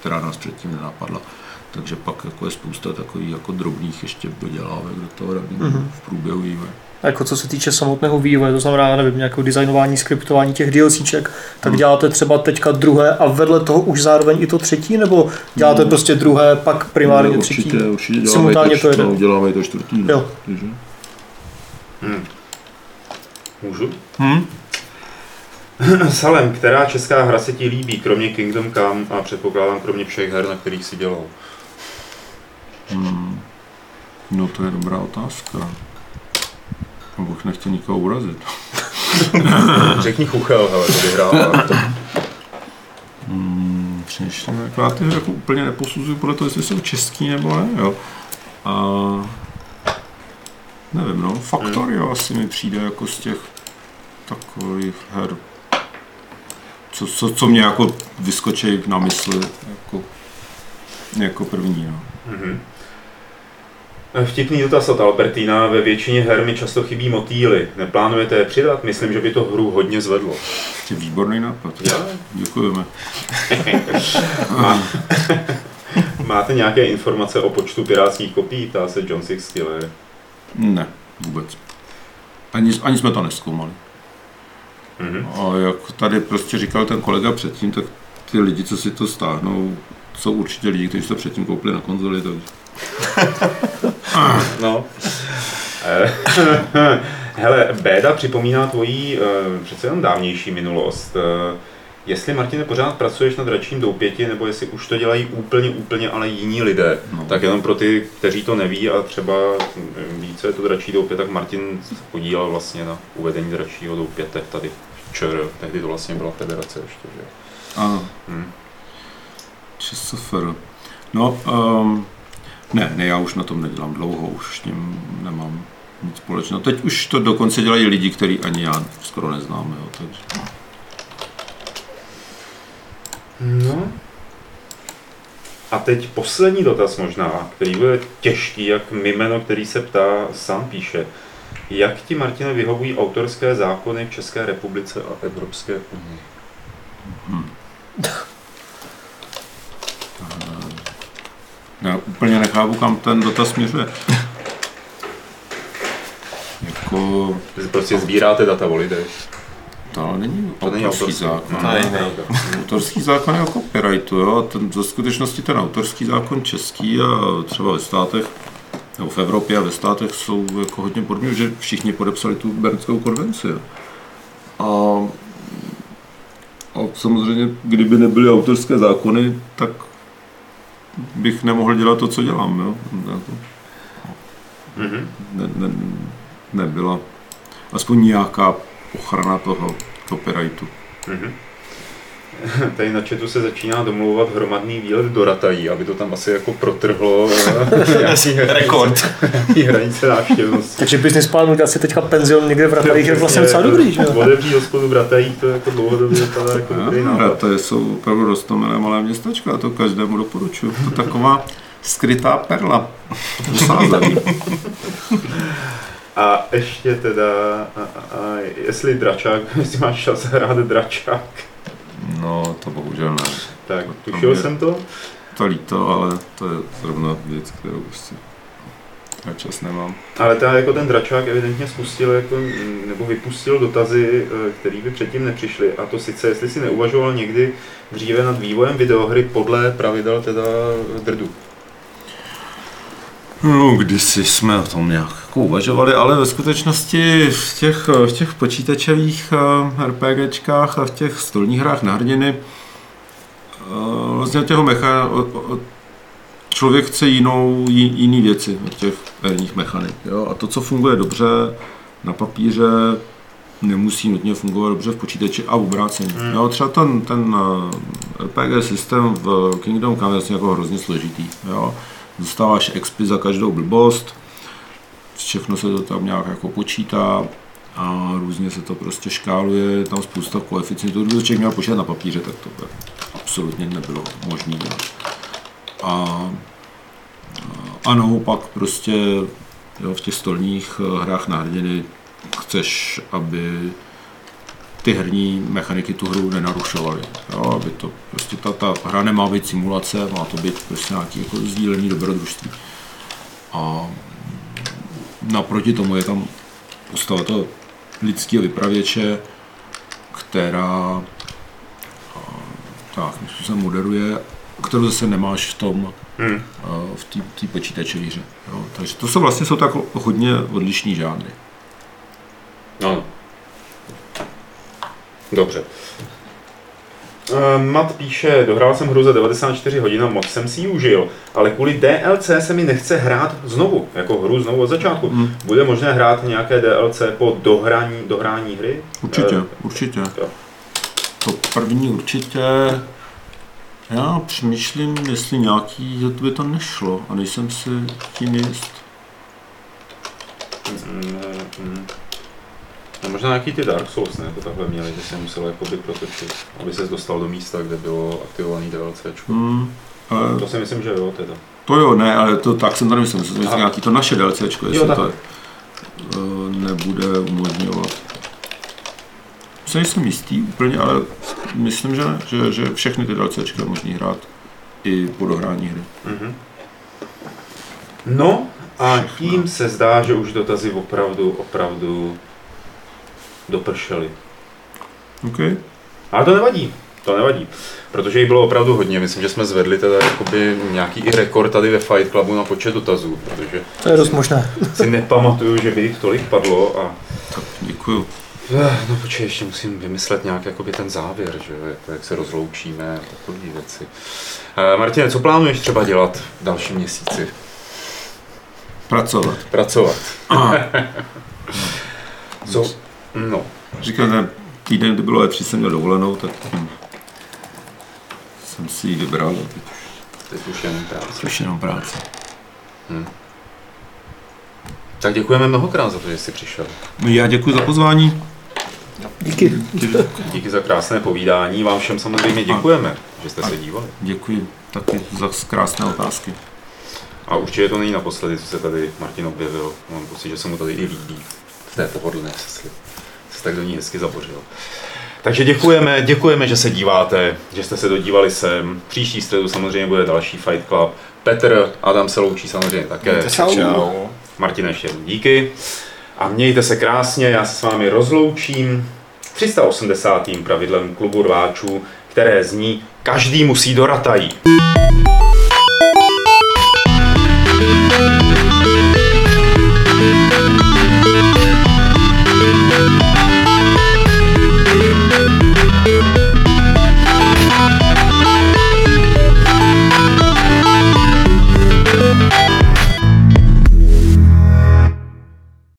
[0.00, 1.20] která nás předtím nenapadla.
[1.70, 5.90] Takže pak jako je spousta takových jako drobných ještě dodělávek do toho Mhm.
[5.96, 6.70] v průběhu vývoje.
[7.02, 11.30] A Jako co se týče samotného vývoje, to znamená, nevím, nějakého designování, skriptování těch DLCček,
[11.60, 11.78] tak Hmm.
[11.78, 15.88] děláte třeba teďka druhé a vedle toho už zároveň i to třetí, nebo děláte Hmm.
[15.88, 17.62] prostě druhé, pak primárně No, třetí?
[17.64, 19.02] určitě, určitě děláme, Simultánně i to to, jede.
[19.02, 20.02] no, děláme i to čtvrtý.
[20.02, 20.12] No.
[20.12, 20.30] Jo.
[20.46, 20.66] Takže.
[22.02, 22.24] Hmm.
[23.62, 23.90] Můžu?
[24.18, 24.46] Hm?
[26.10, 30.48] Salem, která česká hra se ti líbí, kromě Kingdom Come a předpokládám kromě všech her,
[30.48, 31.20] na kterých si dělal?
[32.90, 33.40] Hmm.
[34.30, 35.70] No to je dobrá otázka.
[37.18, 38.38] Abych nechtěl nikoho urazit.
[39.98, 41.66] Řekni Chuchel, hele, to vyhrává.
[43.28, 47.56] Hmm, přemýšlím, jako já ty hry jako úplně neposuzuju podle toho, jestli jsou český nebo
[47.56, 47.94] ne, jo.
[48.64, 48.72] A
[50.92, 53.38] nevím, no, Factorio asi mi přijde jako z těch
[54.26, 55.36] takových her,
[56.92, 60.02] co, co, co mě jako vyskočí na mysli jako,
[61.16, 62.00] jako první, no.
[62.26, 62.60] Mhm.
[64.24, 65.66] Vtipný dotaz od Albertina.
[65.66, 67.68] Ve většině her mi často chybí motýly.
[67.76, 68.84] Neplánujete je přidat?
[68.84, 70.34] Myslím, že by to hru hodně zvedlo.
[70.90, 71.74] Výborný nápad.
[71.82, 72.06] Já?
[72.34, 72.84] Děkujeme.
[74.50, 74.82] Má...
[76.26, 78.66] Máte nějaké informace o počtu pirátských kopií?
[78.66, 79.90] Ptá se John Six Killer.
[80.54, 80.86] Ne,
[81.20, 81.58] vůbec.
[82.52, 83.70] Ani, ani jsme to neskoumali.
[84.98, 85.28] Mhm.
[85.34, 87.84] A jak tady prostě říkal ten kolega předtím, tak
[88.30, 89.76] ty lidi, co si to stáhnou,
[90.14, 92.40] jsou určitě lidi, kteří to předtím koupili na konzoli, takže
[94.60, 94.84] No.
[95.84, 96.12] Eh,
[97.34, 101.16] Hele, Béda připomíná tvoji eh, přece jenom dávnější minulost.
[101.16, 101.56] Eh,
[102.06, 106.28] Jestli, Martine, pořád pracuješ na dračím doupěti, nebo jestli už to dělají úplně, úplně, ale
[106.28, 107.24] jiní lidé, No.
[107.24, 109.34] tak jenom pro ty, kteří to neví a třeba
[109.76, 113.96] hm, ví, co je to dračí doupět, tak Martin se podílel vlastně na uvedení dračího
[113.96, 114.70] doupěte tady
[115.10, 115.40] v ČR.
[115.60, 117.22] Tehdy to vlastně byla federace ještě, že?
[117.76, 118.52] ano, Hm.
[119.78, 120.54] ČSFR.
[121.14, 121.40] No,
[121.80, 122.06] um,
[122.72, 125.64] ne, ne, já už na tom nedělám dlouho, už s tím nemám
[126.02, 126.62] nic společného.
[126.62, 130.20] Teď už to dokonce dělají lidi, který ani já skoro neznám, jo, takže
[133.40, 133.92] No.
[135.70, 141.06] A teď poslední dotaz možná, který bude těžký, jak Mimeno, který se ptá, sám píše.
[141.70, 146.20] Jak ti, Martine, vyhovují autorské zákony v České republice a Evropské unii?
[151.82, 153.86] já úplně nechápu, kam ten dotaz směřuje.
[156.66, 159.28] Jako, si prostě sbíráte data o lidech.
[159.92, 161.56] to ale není To není autorský zákon.
[161.56, 162.36] To no.
[162.58, 167.42] Autorský zákon je o copyrightu, jo, a ten, za skutečnosti ten autorský zákon český a
[167.46, 168.26] třeba ve státech,
[168.98, 172.98] nebo v Evropě a ve státech jsou jako hodně podobně, že všichni podepsali tu Bernskou
[172.98, 173.48] konvenci.
[174.58, 174.64] A,
[176.74, 179.70] a samozřejmě, kdyby nebyly autorské zákony, tak
[181.14, 182.60] bych nemohl dělat to, co dělám.
[182.60, 182.74] Jo.
[184.76, 185.08] Mhm.
[185.32, 185.74] Ne, ne,
[186.52, 186.98] nebyla
[187.72, 188.54] aspoň nějaká
[188.94, 189.74] ochrana toho
[190.08, 190.68] copyrightu.
[191.08, 191.32] Mhm.
[192.76, 196.52] Tady na chatu se začíná domlouvat hromadný výlet do Ratají, aby to tam asi jako
[196.52, 199.04] protrhlo eh, nějaký Rekord.
[199.32, 200.76] nějaký hranice návštěvnosti.
[200.78, 204.02] Takže business plán udělat si teďka penzion někde v Ratajích je vlastně docela dobrý, že
[204.02, 204.08] jo?
[204.14, 207.38] Otevřít hospodu v Ratajích, to jako dlouhodobě vypadá jako dobrý nápad.
[207.38, 210.70] to jsou opravdu rostomilé malé městečka, a to každému doporučuji.
[210.70, 211.46] To je taková
[211.82, 212.90] skrytá perla.
[216.16, 217.24] A ještě teda,
[217.76, 218.36] a, a, a
[218.66, 221.24] jestli dračák, jestli máš čas hrát dračák.
[222.20, 223.30] No, to bohužel ne.
[223.66, 224.78] Tak, To tušil jsem to.
[225.36, 228.14] To líto, ale to je zrovna věc, kterou prostě
[229.26, 229.94] na čas nemám.
[230.18, 232.36] Ale ta, jako ten dračák evidentně spustil jako,
[232.86, 235.72] nebo vypustil dotazy, eh, které by předtím nepřišly.
[235.72, 237.52] A to sice, jestli si neuvažoval někdy
[237.92, 240.42] dříve nad vývojem videohry podle pravidel teda
[241.02, 241.28] drdu.
[243.42, 248.34] No, kdysi jsme o tom nějak jako uvažovali, ale ve skutečnosti v těch, v těch
[248.34, 249.32] počítačových
[249.80, 253.64] eh, RPGčkách a v těch stolních hrách na hrdiny eh,
[254.16, 255.10] vlastně těho mecha,
[256.48, 259.94] člověk chce jinou, ji- jiný věci od těch herních mechanik.
[260.04, 260.26] Jo?
[260.30, 261.24] A to, co funguje dobře
[262.04, 262.62] na papíře,
[263.62, 266.12] nemusí nutně fungovat dobře v počítači a obráceně.
[266.18, 266.32] Hmm.
[266.34, 267.36] Jo, třeba ten, ten
[268.20, 271.24] eh, RPG systém v Kingdom Come je vlastně jako hrozně složitý.
[271.48, 271.74] Jo?
[272.18, 274.14] Dostáváš expy za každou blbost,
[275.16, 277.28] všechno se to tam nějak jako počítá
[277.76, 281.00] a různě se to prostě škáluje, je tam spousta koeficientů.
[281.00, 282.70] Kdyby to člověk měl počítat na papíře, tak to by
[283.14, 284.82] absolutně nebylo možné dělat.
[285.82, 286.30] A,
[287.86, 288.92] a naopak prostě
[289.80, 291.84] jo, v těch stolních eh, hrách na hrdiny
[292.40, 293.72] chceš, aby
[294.82, 297.00] ty herní mechaniky tu hru nenarušovaly.
[297.32, 301.18] Jo, aby to, prostě ta, ta hra nemá být simulace, má to být prostě nějaký
[301.18, 302.50] jako sdílený dobrodružství.
[303.52, 303.86] A
[305.22, 306.24] naproti tomu je tam
[306.90, 307.44] postava toho
[308.02, 309.18] lidského vypravěče,
[310.12, 311.02] která
[312.94, 313.14] tak,
[313.44, 314.18] se moderuje,
[314.62, 316.42] kterou zase nemáš v tom, Hmm.
[316.96, 317.04] v
[317.40, 318.20] té počítačové hře.
[318.52, 318.64] Jo.
[318.76, 321.30] Takže to jsou vlastně jsou tak hodně odlišní žánry.
[322.80, 323.04] No.
[325.32, 325.62] Dobře.
[327.32, 331.08] Eh, Mat píše, dohrál jsem hru za 94 hodin a moc jsem si ji užil,
[331.34, 335.08] ale kvůli DLC se mi nechce hrát znovu, jako hru znovu od začátku.
[335.08, 335.34] Hmm.
[335.44, 338.82] Bude možné hrát nějaké DLC po dohrání, dohrání hry?
[339.02, 340.00] Určitě, Eh, určitě.
[340.00, 340.28] jo.
[341.24, 342.40] To první určitě.
[343.90, 347.70] Já přemýšlím, jestli nějaký by to nešlo a nejsem si
[348.12, 348.72] tím jist.
[350.86, 351.20] Mm,
[351.58, 351.86] mm.
[353.02, 354.32] No možná nějaký ty Dark Souls, ne?
[354.34, 358.22] To takhle měli, že se musel jakoby protočit, aby se dostal do místa, kde bylo
[358.24, 359.32] aktivovaný DLCčko.
[359.32, 359.74] Hmm,
[360.10, 361.34] ale To si myslím, že jo, teda.
[361.64, 364.66] to jo, ne, ale to tak jsem tady myslel, myslím, že nějaký to naše DLCčko,
[364.66, 366.16] jestli Jo, to eh,
[366.58, 368.02] nebude umožňovat.
[369.66, 371.00] Se nejsem jistý úplně, ale
[371.54, 374.18] myslím, že, ne, že, že všechny ty DLCčka je možný hrát
[374.84, 375.82] i po dohrání hry.
[376.04, 376.34] Mhm.
[378.06, 378.46] No
[378.78, 382.18] a tím se zdá, že už dotazy opravdu, opravdu
[383.48, 384.10] dopršely.
[385.26, 385.38] OK?
[386.12, 387.48] Ale to nevadí, to nevadí,
[387.92, 389.00] protože jich bylo opravdu hodně.
[389.00, 392.74] Myslím, že jsme zvedli teda jakoby nějaký i rekord tady ve Fight Clubu na počet
[392.74, 394.50] dotazů, protože To je dost možné.
[394.74, 396.94] si nepamatuju, že by jich tolik padlo a
[397.34, 398.06] Tak děkuju.
[398.60, 402.16] Eh, No počkej, ještě musím vymyslet nějak jakoby ten závěr, že jo, jako jak se
[402.16, 403.86] rozloučíme a takové věci.
[404.56, 407.28] Eh, Martine, co plánuješ třeba dělat v dalším měsíci?
[408.88, 409.38] Pracovat.
[409.50, 409.96] Pracovat.
[410.28, 410.58] Aha.
[412.52, 412.64] Co?
[413.26, 413.42] No,
[413.80, 414.28] Říkal, že
[414.64, 416.68] týden, kdy bylo E3, jsem měl dovolenou, tak hm,
[418.44, 419.62] jsem si ji vybral a teď
[420.30, 421.26] teď už jenom práce.
[421.26, 421.98] už jenom práce.
[424.98, 426.66] Tak děkujeme mnohokrát za to, že jsi přišel.
[426.98, 428.22] No já děkuji za pozvání.
[429.20, 429.52] Díky.
[430.32, 431.62] Díky za krásné povídání.
[431.62, 433.86] Vám všem samozřejmě děkujeme, že jste se dívali.
[434.00, 436.34] Děkuji taky za krásné otázky.
[437.26, 439.72] A určitě to není naposledy, co se tady Martin objevil.
[439.92, 441.16] Mám pocit, že se mu tady i líbí
[441.72, 442.70] v té pohodlné křesli.
[443.38, 444.40] Se tak do ní hezky zabořil.
[445.22, 448.80] Takže děkujeme, děkujeme, že se díváte, že jste se dodívali sem.
[448.88, 450.90] Příští středu samozřejmě bude další Fight Club.
[451.22, 453.24] Petr, Adam se loučí samozřejmě také.
[453.30, 454.06] Čau.
[454.38, 455.52] Martina ještě díky.
[456.18, 458.88] A mějte se krásně, já se s vámi rozloučím
[459.34, 460.28] 380.
[460.44, 464.30] pravidlem klubu rváčů, které zní Každý musí do ratají.